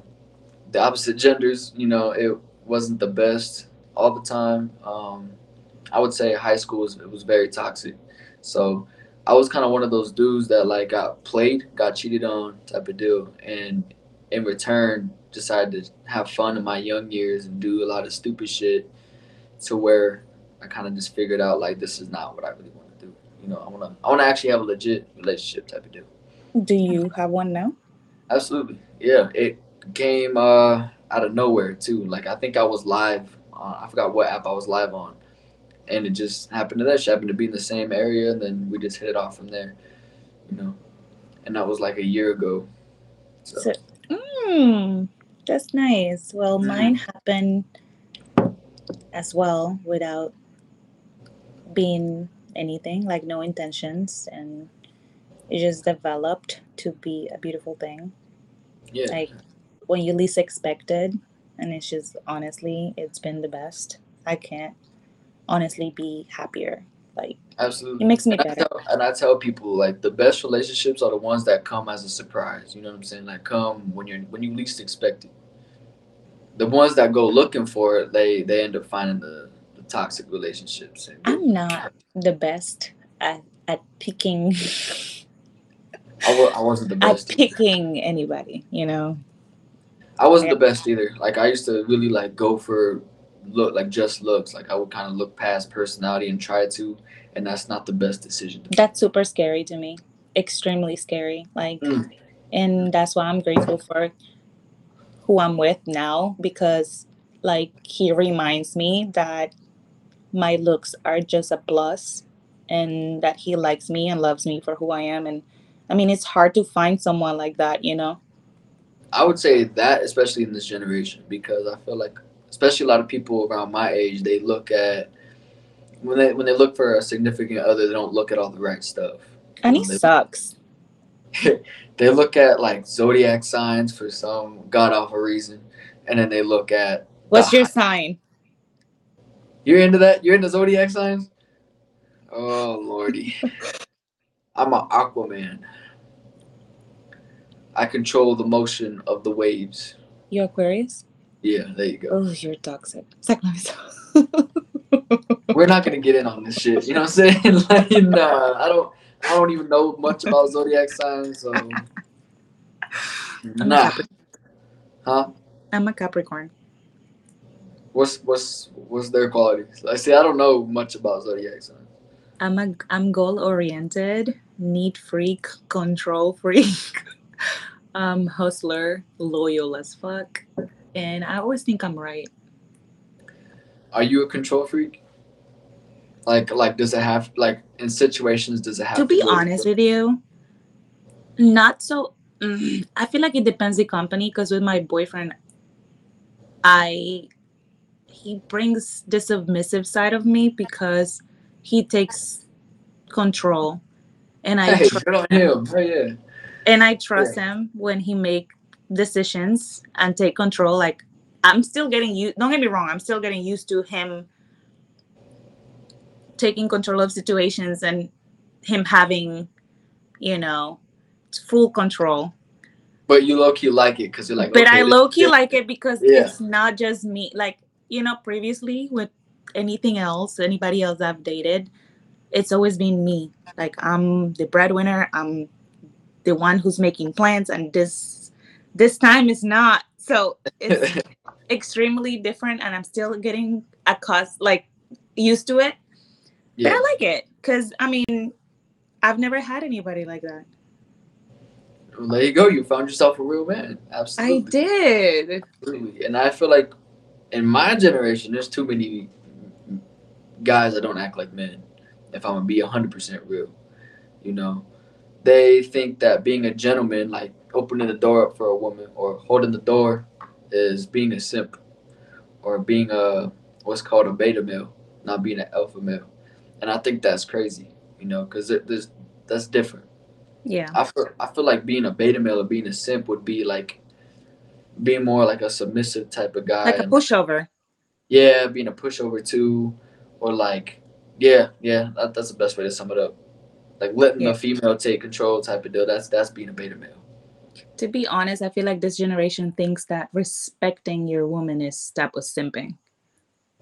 the 0.71 0.79
opposite 0.79 1.17
genders, 1.17 1.73
you 1.75 1.87
know, 1.87 2.11
it 2.11 2.37
wasn't 2.65 2.99
the 2.99 3.07
best 3.07 3.67
all 3.95 4.13
the 4.13 4.21
time. 4.21 4.71
Um, 4.83 5.31
I 5.91 5.99
would 5.99 6.13
say 6.13 6.33
high 6.33 6.55
school 6.55 6.81
was 6.81 6.97
it 6.97 7.09
was 7.09 7.23
very 7.23 7.49
toxic, 7.49 7.95
so 8.41 8.87
I 9.27 9.33
was 9.33 9.49
kind 9.49 9.63
of 9.63 9.71
one 9.71 9.83
of 9.83 9.91
those 9.91 10.11
dudes 10.11 10.47
that 10.47 10.65
like 10.65 10.89
got 10.89 11.23
played, 11.23 11.67
got 11.75 11.95
cheated 11.95 12.23
on, 12.23 12.57
type 12.65 12.87
of 12.87 12.97
deal, 12.97 13.33
and 13.43 13.93
in 14.31 14.43
return 14.43 15.11
decided 15.31 15.85
to 15.85 15.91
have 16.05 16.29
fun 16.29 16.57
in 16.57 16.63
my 16.63 16.77
young 16.77 17.11
years 17.11 17.45
and 17.45 17.59
do 17.59 17.83
a 17.83 17.85
lot 17.85 18.05
of 18.05 18.13
stupid 18.13 18.49
shit 18.49 18.89
to 19.61 19.77
where 19.77 20.23
I 20.61 20.67
kind 20.67 20.87
of 20.87 20.93
just 20.95 21.15
figured 21.15 21.41
out 21.41 21.59
like 21.59 21.79
this 21.79 22.01
is 22.01 22.09
not 22.09 22.35
what 22.35 22.45
I 22.45 22.49
really 22.49 22.71
want 22.71 22.99
to 22.99 23.05
do. 23.05 23.13
You 23.41 23.49
know, 23.49 23.57
I 23.57 23.69
want 23.69 23.83
to 23.83 24.05
I 24.05 24.09
want 24.09 24.21
to 24.21 24.25
actually 24.25 24.51
have 24.51 24.61
a 24.61 24.63
legit 24.63 25.07
relationship 25.15 25.67
type 25.67 25.85
of 25.85 25.91
deal. 25.91 26.05
Do 26.63 26.75
you 26.75 27.09
have 27.15 27.29
one 27.29 27.53
now? 27.53 27.73
Absolutely. 28.29 28.79
Yeah, 28.99 29.29
it 29.33 29.61
came 29.93 30.37
uh 30.37 30.89
out 31.09 31.25
of 31.25 31.33
nowhere 31.33 31.73
too. 31.73 32.05
Like 32.05 32.27
I 32.27 32.35
think 32.35 32.57
I 32.57 32.63
was 32.63 32.85
live 32.85 33.37
on 33.53 33.83
I 33.83 33.87
forgot 33.87 34.13
what 34.13 34.27
app 34.27 34.45
I 34.45 34.51
was 34.51 34.67
live 34.67 34.93
on. 34.93 35.15
And 35.91 36.05
it 36.05 36.11
just 36.11 36.49
happened 36.51 36.79
to 36.79 36.85
that. 36.85 37.01
She 37.01 37.11
happened 37.11 37.27
to 37.27 37.33
be 37.33 37.45
in 37.45 37.51
the 37.51 37.59
same 37.59 37.91
area 37.91 38.31
and 38.31 38.41
then 38.41 38.69
we 38.69 38.79
just 38.79 38.97
hit 38.97 39.09
it 39.09 39.15
off 39.15 39.37
from 39.37 39.47
there. 39.47 39.75
You 40.49 40.57
know. 40.57 40.75
And 41.45 41.55
that 41.55 41.67
was 41.67 41.79
like 41.79 41.97
a 41.97 42.05
year 42.05 42.31
ago. 42.31 42.67
So, 43.43 43.59
So- 43.61 43.73
Hmm, 44.09 45.05
that's 45.47 45.73
nice. 45.73 46.33
Well, 46.33 46.59
Mhm. 46.59 46.67
mine 46.67 46.95
happened 46.95 47.63
as 49.13 49.33
well 49.33 49.79
without 49.85 50.33
being 51.73 52.27
anything, 52.55 53.05
like 53.05 53.23
no 53.23 53.41
intentions, 53.41 54.27
and 54.31 54.67
it 55.49 55.59
just 55.59 55.85
developed 55.85 56.61
to 56.77 56.91
be 56.93 57.29
a 57.33 57.37
beautiful 57.37 57.75
thing. 57.75 58.11
yeah. 58.93 59.05
Like 59.09 59.31
when 59.87 60.01
you 60.01 60.11
least 60.11 60.37
expected, 60.37 61.17
and 61.57 61.71
it's 61.71 61.89
just 61.89 62.17
honestly, 62.27 62.93
it's 62.97 63.19
been 63.19 63.41
the 63.41 63.47
best. 63.47 63.99
I 64.25 64.35
can't 64.35 64.75
honestly 65.51 65.93
be 65.95 66.25
happier. 66.29 66.83
Like 67.15 67.37
Absolutely. 67.59 68.05
it 68.05 68.07
makes 68.07 68.25
me 68.25 68.33
and 68.33 68.41
I, 68.41 68.43
better. 68.45 68.67
tell, 68.69 68.81
and 68.89 69.03
I 69.03 69.11
tell 69.11 69.35
people 69.35 69.75
like 69.75 70.01
the 70.01 70.09
best 70.09 70.43
relationships 70.43 71.01
are 71.01 71.11
the 71.11 71.17
ones 71.17 71.43
that 71.43 71.65
come 71.65 71.89
as 71.89 72.05
a 72.05 72.09
surprise. 72.09 72.73
You 72.73 72.81
know 72.81 72.89
what 72.89 72.95
I'm 72.95 73.03
saying? 73.03 73.25
Like 73.25 73.43
come 73.43 73.93
when 73.93 74.07
you're 74.07 74.19
when 74.19 74.41
you 74.41 74.55
least 74.55 74.79
expect 74.79 75.25
it. 75.25 75.31
The 76.57 76.67
ones 76.67 76.95
that 76.95 77.11
go 77.11 77.27
looking 77.27 77.65
for 77.65 77.99
it, 77.99 78.13
they 78.13 78.43
they 78.43 78.63
end 78.63 78.75
up 78.77 78.85
finding 78.85 79.19
the, 79.19 79.49
the 79.75 79.83
toxic 79.83 80.25
relationships. 80.31 81.09
And 81.09 81.19
I'm 81.25 81.51
not 81.51 81.91
the 82.15 82.31
best 82.31 82.93
at 83.19 83.41
at 83.67 83.81
picking 83.99 84.53
I, 86.27 86.61
wasn't 86.61 86.89
the 86.89 86.95
at 87.05 87.13
best. 87.15 87.31
either. 87.31 87.37
picking 87.37 88.01
anybody. 88.01 88.65
You 88.71 88.85
know. 88.85 89.17
I 90.17 90.27
wasn't 90.27 90.51
the 90.51 90.55
best 90.55 90.87
either. 90.87 91.15
Like 91.19 91.37
I 91.37 91.47
used 91.47 91.65
to 91.65 91.83
really 91.85 92.09
like 92.09 92.35
go 92.35 92.57
for 92.57 93.01
look 93.47 93.73
like 93.73 93.89
just 93.89 94.21
looks. 94.21 94.53
Like 94.53 94.69
I 94.69 94.75
would 94.75 94.91
kind 94.91 95.07
of 95.07 95.13
look 95.13 95.35
past 95.35 95.69
personality 95.69 96.29
and 96.29 96.39
try 96.39 96.67
to, 96.67 96.97
and 97.35 97.45
that's 97.45 97.67
not 97.69 97.85
the 97.85 97.93
best 97.93 98.21
decision. 98.21 98.63
To 98.63 98.69
make. 98.69 98.77
that's 98.77 98.99
super 98.99 99.23
scary 99.23 99.63
to 99.65 99.77
me 99.77 99.97
extremely 100.35 100.95
scary 100.95 101.45
like 101.55 101.81
Mm. 101.81 102.09
and 102.53 102.93
that's 102.93 103.17
why 103.17 103.25
i'm 103.25 103.41
grateful 103.41 103.77
for 103.77 104.11
who 105.23 105.39
i'm 105.39 105.57
with 105.57 105.79
now 105.85 106.37
because 106.39 107.05
like 107.41 107.73
he 107.83 108.13
reminds 108.13 108.75
me 108.77 109.09
that 109.13 109.53
my 110.31 110.55
looks 110.55 110.95
are 111.03 111.19
just 111.19 111.51
a 111.51 111.57
plus 111.57 112.23
and 112.69 113.21
that 113.21 113.35
he 113.37 113.57
likes 113.57 113.89
me 113.89 114.07
and 114.07 114.21
loves 114.21 114.45
me 114.45 114.61
for 114.61 114.75
who 114.75 114.91
i 114.91 115.01
am 115.01 115.27
and 115.27 115.43
i 115.89 115.93
mean 115.93 116.09
it's 116.09 116.23
hard 116.23 116.55
to 116.55 116.63
find 116.63 117.01
someone 117.01 117.35
like 117.35 117.57
that 117.57 117.83
you 117.83 117.95
know 117.95 118.19
I 119.13 119.25
would 119.25 119.37
say 119.37 119.65
that, 119.65 120.03
especially 120.03 120.43
in 120.43 120.53
this 120.53 120.65
generation, 120.65 121.25
because 121.27 121.67
I 121.67 121.75
feel 121.83 121.97
like, 121.97 122.17
especially 122.51 122.83
a 122.83 122.87
lot 122.89 122.99
of 122.99 123.07
people 123.07 123.47
around 123.49 123.71
my 123.71 123.91
age, 123.91 124.21
they 124.21 124.39
look 124.39 124.69
at 124.69 125.09
when 126.01 126.17
they 126.19 126.33
when 126.33 126.45
they 126.45 126.55
look 126.55 126.75
for 126.75 126.95
a 126.95 127.01
significant 127.01 127.59
other, 127.59 127.87
they 127.87 127.93
don't 127.93 128.13
look 128.13 128.31
at 128.31 128.37
all 128.37 128.49
the 128.49 128.59
right 128.59 128.83
stuff. 128.83 129.17
and 129.63 129.75
he 129.75 129.85
they- 129.85 129.97
sucks 129.97 130.55
they 131.97 132.09
look 132.09 132.35
at 132.35 132.59
like 132.59 132.85
zodiac 132.85 133.41
signs 133.43 133.97
for 133.97 134.09
some 134.11 134.67
god 134.69 134.91
awful 134.93 135.17
reason, 135.17 135.61
and 136.07 136.19
then 136.19 136.29
they 136.29 136.41
look 136.43 136.71
at 136.73 137.07
what's 137.29 137.53
your 137.53 137.63
height. 137.63 137.71
sign 137.73 138.19
You're 139.63 139.79
into 139.79 139.97
that? 139.99 140.23
You're 140.23 140.35
into 140.35 140.49
zodiac 140.49 140.89
signs? 140.89 141.29
Oh 142.31 142.79
lordy, 142.83 143.35
I'm 144.55 144.73
an 144.73 144.81
Aquaman. 144.89 145.59
I 147.73 147.85
control 147.85 148.35
the 148.35 148.43
motion 148.45 149.01
of 149.07 149.23
the 149.23 149.31
waves. 149.31 149.95
you're 150.29 150.45
aquarius 150.45 151.05
Yeah, 151.41 151.63
there 151.75 151.85
you 151.85 151.97
go. 151.97 152.09
oh 152.11 152.31
you're 152.31 152.55
toxic 152.55 153.05
Suck 153.21 153.41
my. 153.43 153.55
We're 155.55 155.65
not 155.67 155.83
gonna 155.83 155.99
get 155.99 156.15
in 156.15 156.27
on 156.27 156.43
this 156.43 156.55
shit. 156.55 156.87
You 156.87 156.93
know 156.93 157.01
what 157.01 157.17
I'm 157.19 157.33
saying? 157.33 157.41
like, 157.69 157.91
nah, 158.03 158.53
I 158.53 158.67
don't. 158.67 158.93
I 159.23 159.29
don't 159.35 159.51
even 159.51 159.69
know 159.69 159.95
much 159.97 160.25
about 160.25 160.49
zodiac 160.49 160.89
signs, 160.89 161.41
so 161.41 161.53
I'm 163.43 163.69
nah. 163.69 163.91
Huh? 165.05 165.29
i'm 165.73 165.87
a 165.87 165.93
capricorn 165.93 166.51
What's 167.93 168.17
what's 168.23 168.69
what's 168.87 169.09
their 169.09 169.29
qualities? 169.29 169.83
I 169.83 169.95
see. 169.97 170.13
I 170.13 170.23
don't 170.23 170.37
know 170.37 170.65
much 170.65 170.95
about 170.95 171.23
zodiac 171.23 171.61
signs. 171.61 171.89
I'm 172.39 172.57
a 172.57 172.73
I'm 172.89 173.11
goal 173.11 173.39
oriented, 173.43 174.39
neat 174.57 174.97
freak, 174.97 175.45
control 175.67 176.33
freak, 176.33 177.03
um, 177.95 178.27
hustler, 178.27 179.03
loyal 179.17 179.75
as 179.75 179.93
fuck, 179.93 180.45
and 180.95 181.23
I 181.23 181.37
always 181.37 181.63
think 181.63 181.83
I'm 181.83 181.97
right. 181.97 182.29
Are 183.93 184.03
you 184.03 184.23
a 184.23 184.27
control 184.27 184.65
freak? 184.65 185.01
Like 186.25 186.51
like 186.51 186.77
does 186.77 186.93
it 186.93 187.01
have 187.01 187.31
like 187.35 187.61
in 187.79 187.89
situations 187.89 188.61
does 188.61 188.79
it 188.79 188.85
have 188.85 188.97
To 188.99 189.05
be 189.05 189.21
honest 189.27 189.65
with 189.65 189.79
you, 189.79 190.21
not 191.37 191.81
so. 191.81 192.13
mm, 192.39 192.87
I 192.95 193.05
feel 193.05 193.21
like 193.21 193.35
it 193.35 193.43
depends 193.43 193.77
the 193.77 193.85
company 193.85 194.29
because 194.29 194.51
with 194.51 194.63
my 194.63 194.81
boyfriend, 194.81 195.33
I 196.63 197.27
he 198.07 198.41
brings 198.47 199.03
the 199.07 199.19
submissive 199.19 199.87
side 199.87 200.13
of 200.13 200.25
me 200.25 200.49
because 200.49 201.21
he 201.63 201.83
takes 201.83 202.45
control, 203.09 203.81
and 204.43 204.61
I 204.61 204.75
Hey, 204.75 204.87
tr- 204.89 204.99
good 204.99 205.31
him. 205.31 205.67
Oh 205.75 205.79
yeah. 205.79 206.07
and 206.67 206.83
I 206.83 206.95
trust 206.95 207.35
him 207.35 207.71
when 207.73 207.99
he 207.99 208.13
make 208.13 208.49
decisions 208.93 209.81
and 209.95 210.15
take 210.15 210.35
control. 210.35 210.77
Like 210.77 211.03
I'm 211.43 211.63
still 211.63 211.89
getting 211.89 212.15
used. 212.15 212.35
Don't 212.37 212.51
get 212.51 212.59
me 212.59 212.67
wrong. 212.67 212.89
I'm 212.89 212.99
still 212.99 213.19
getting 213.19 213.43
used 213.43 213.67
to 213.69 213.81
him 213.83 214.27
taking 216.37 216.67
control 216.67 217.01
of 217.01 217.11
situations 217.11 217.83
and 217.83 218.09
him 218.63 218.83
having, 218.85 219.47
you 220.19 220.37
know, 220.37 220.79
full 221.47 221.69
control. 221.69 222.33
But 223.07 223.23
you 223.23 223.39
low 223.39 223.51
key 223.53 223.69
like 223.69 223.99
it 223.99 224.11
because 224.11 224.29
you're 224.29 224.37
like. 224.37 224.53
but 224.53 224.67
okay, 224.67 224.79
I 224.79 224.81
low 224.83 225.07
key 225.09 225.27
like 225.27 225.53
it 225.53 225.67
because 225.67 226.01
Yeah. 226.01 226.21
it's 226.21 226.39
not 226.39 226.77
just 226.77 227.03
me. 227.03 227.31
Like 227.33 227.59
you 227.89 228.01
know, 228.03 228.15
previously 228.23 228.87
with 228.91 229.09
anything 229.53 229.97
else, 229.97 230.39
anybody 230.39 230.81
else 230.81 231.01
I've 231.01 231.23
dated, 231.23 231.69
it's 232.31 232.51
always 232.51 232.77
been 232.77 233.03
me. 233.03 233.31
Like 233.57 233.75
I'm 233.83 234.33
the 234.33 234.45
breadwinner. 234.45 235.09
I'm 235.13 235.49
the 236.23 236.35
one 236.35 236.59
who's 236.59 236.79
making 236.79 237.13
plans, 237.13 237.49
and 237.49 237.73
this 237.73 238.20
this 238.75 238.97
time 238.97 239.29
is 239.29 239.43
not. 239.43 239.83
So 239.97 240.37
it's 240.59 241.01
extremely 241.49 242.17
different 242.17 242.61
and 242.61 242.75
I'm 242.75 242.83
still 242.83 243.13
getting 243.13 243.63
accustomed 243.87 244.41
like 244.41 244.65
used 245.15 245.47
to 245.47 245.59
it. 245.59 245.75
Yeah. 246.55 246.69
But 246.69 246.77
I 246.77 246.81
like 246.81 247.01
it 247.01 247.27
because 247.37 247.73
I 247.79 247.89
mean, 247.89 248.33
I've 249.03 249.19
never 249.19 249.39
had 249.39 249.63
anybody 249.63 250.05
like 250.05 250.21
that. 250.21 250.45
Well, 251.97 252.07
there 252.07 252.23
you 252.23 252.33
go. 252.33 252.47
You 252.47 252.63
found 252.63 252.87
yourself 252.87 253.19
a 253.19 253.23
real 253.23 253.45
man. 253.45 253.77
Absolutely. 253.91 254.37
I 254.37 254.49
did. 254.49 255.43
Absolutely. 255.61 256.05
And 256.05 256.17
I 256.17 256.29
feel 256.29 256.49
like 256.49 256.73
in 257.31 257.45
my 257.45 257.75
generation, 257.75 258.31
there's 258.31 258.47
too 258.47 258.65
many 258.65 259.09
guys 260.43 260.73
that 260.73 260.81
don't 260.81 260.97
act 260.97 261.17
like 261.17 261.33
men. 261.33 261.63
If 262.13 262.25
I'm 262.25 262.33
gonna 262.33 262.45
be 262.45 262.59
hundred 262.59 262.91
percent 262.91 263.23
real, 263.25 263.53
you 264.23 264.33
know, 264.33 264.65
they 265.23 265.63
think 265.63 265.99
that 265.99 266.23
being 266.23 266.45
a 266.45 266.53
gentleman, 266.53 267.09
like 267.09 267.33
opening 267.53 267.87
the 267.87 267.93
door 267.93 268.27
up 268.27 268.37
for 268.37 268.47
a 268.47 268.55
woman 268.55 268.89
or 268.95 269.17
holding 269.19 269.51
the 269.51 269.57
door, 269.59 270.07
is 270.51 270.85
being 270.85 271.13
a 271.13 271.19
simp, 271.19 271.57
or 272.43 272.59
being 272.59 272.91
a 272.91 273.31
what's 273.63 273.81
called 273.81 274.07
a 274.07 274.13
beta 274.13 274.41
male, 274.41 274.75
not 275.03 275.23
being 275.23 275.39
an 275.39 275.47
alpha 275.53 275.79
male. 275.79 276.09
And 276.61 276.69
I 276.69 276.77
think 276.77 277.01
that's 277.01 277.25
crazy, 277.25 277.69
you 277.99 278.05
know, 278.07 278.25
because 278.25 278.47
there's 278.49 278.89
that's 279.27 279.47
different. 279.47 279.85
Yeah. 280.43 280.69
I 280.75 280.83
feel 280.83 281.07
I 281.19 281.27
feel 281.27 281.43
like 281.45 281.65
being 281.65 281.85
a 281.85 281.91
beta 281.91 282.19
male 282.19 282.39
or 282.39 282.43
being 282.43 282.67
a 282.67 282.73
simp 282.73 283.07
would 283.07 283.23
be 283.23 283.43
like 283.43 283.79
being 284.81 285.03
more 285.05 285.25
like 285.25 285.41
a 285.41 285.49
submissive 285.49 286.09
type 286.09 286.35
of 286.35 286.45
guy. 286.45 286.65
Like 286.65 286.79
a 286.79 286.83
pushover. 286.83 287.47
yeah, 288.09 288.47
being 288.47 288.67
a 288.67 288.71
pushover 288.71 289.25
too, 289.25 289.77
or 290.19 290.33
like 290.33 290.81
yeah, 291.19 291.49
yeah, 291.61 291.91
that, 291.95 292.13
that's 292.13 292.31
the 292.31 292.37
best 292.37 292.57
way 292.57 292.63
to 292.63 292.71
sum 292.71 292.91
it 292.91 292.97
up. 292.97 293.15
Like 293.79 293.91
letting 293.95 294.21
Yeah. 294.21 294.29
a 294.29 294.33
female 294.33 294.75
take 294.75 295.01
control 295.01 295.41
type 295.41 295.65
of 295.65 295.71
deal. 295.71 295.85
That's 295.85 296.07
that's 296.09 296.29
being 296.29 296.49
a 296.49 296.53
beta 296.53 296.75
male. 296.75 297.00
To 297.77 297.87
be 297.87 298.07
honest, 298.07 298.41
I 298.41 298.49
feel 298.49 298.65
like 298.65 298.81
this 298.81 298.97
generation 298.97 299.51
thinks 299.53 299.85
that 299.85 300.09
respecting 300.13 301.07
your 301.07 301.27
woman 301.27 301.61
is 301.61 301.91
type 301.91 302.15
of 302.15 302.23
simping. 302.23 302.77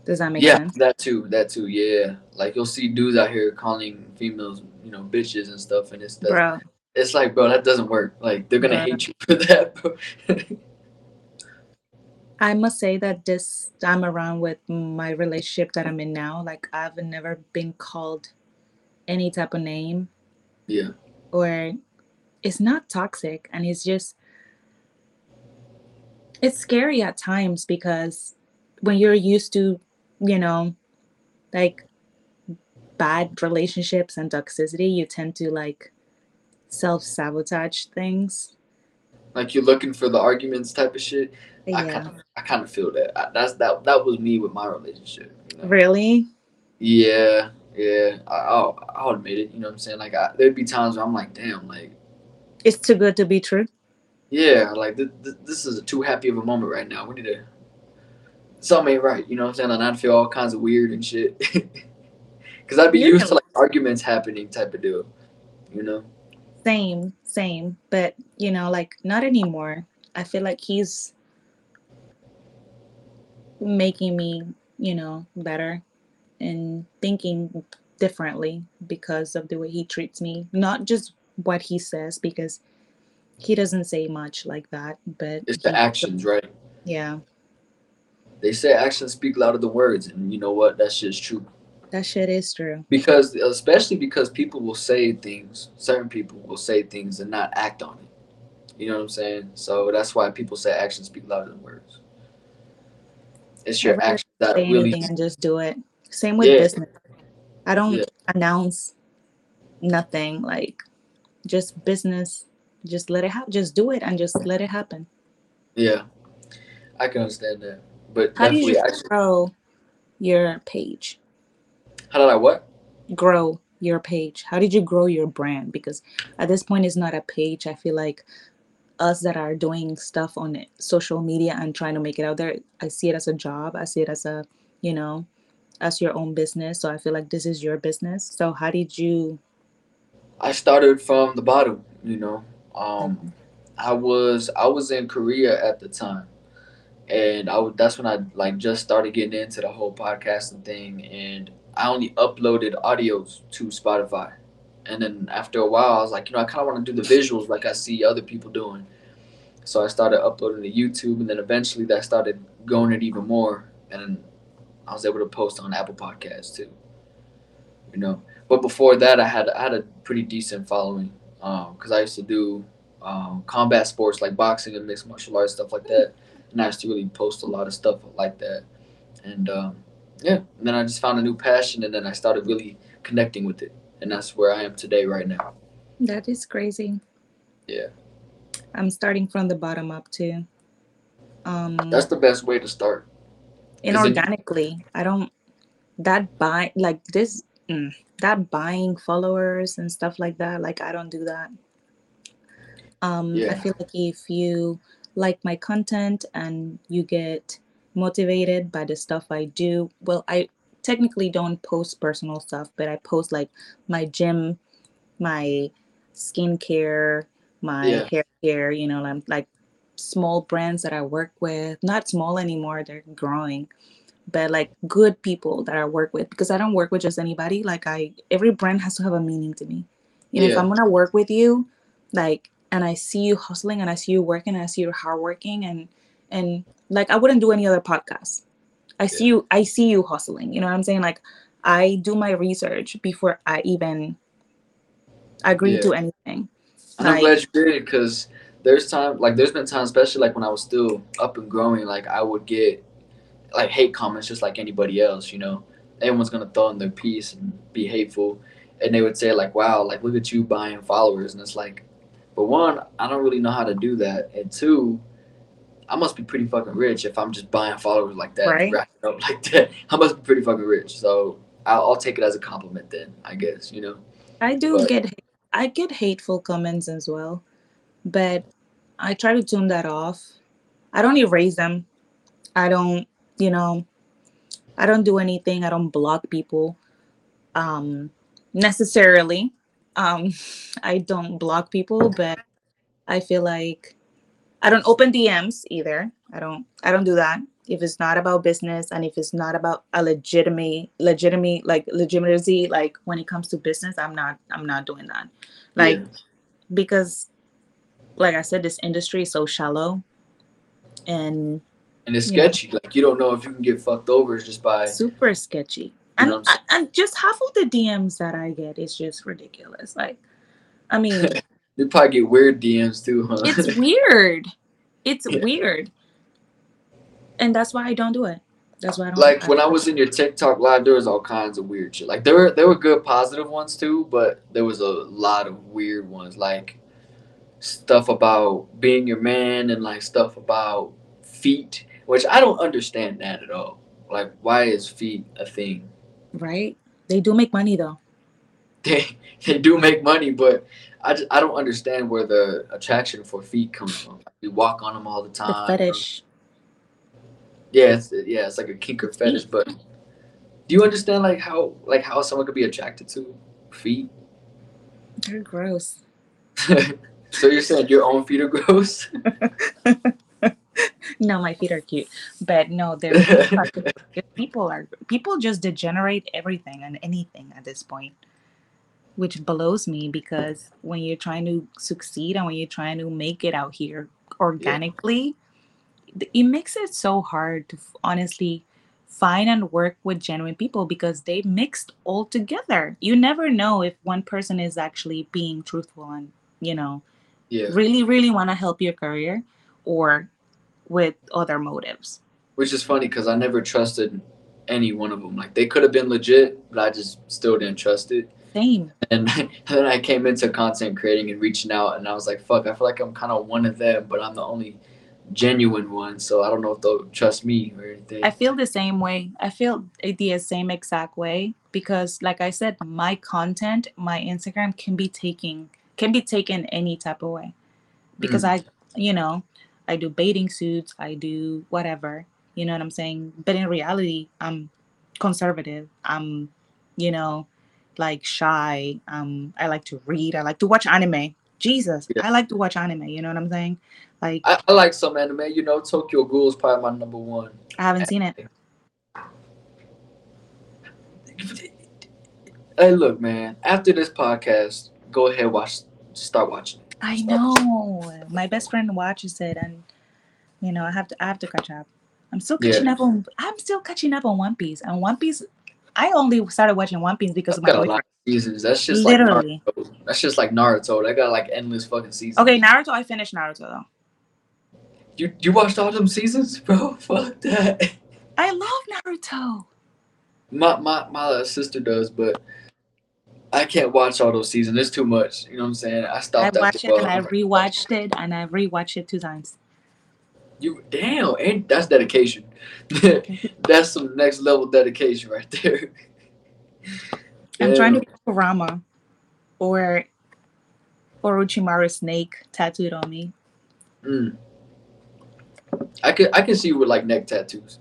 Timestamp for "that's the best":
191.90-192.44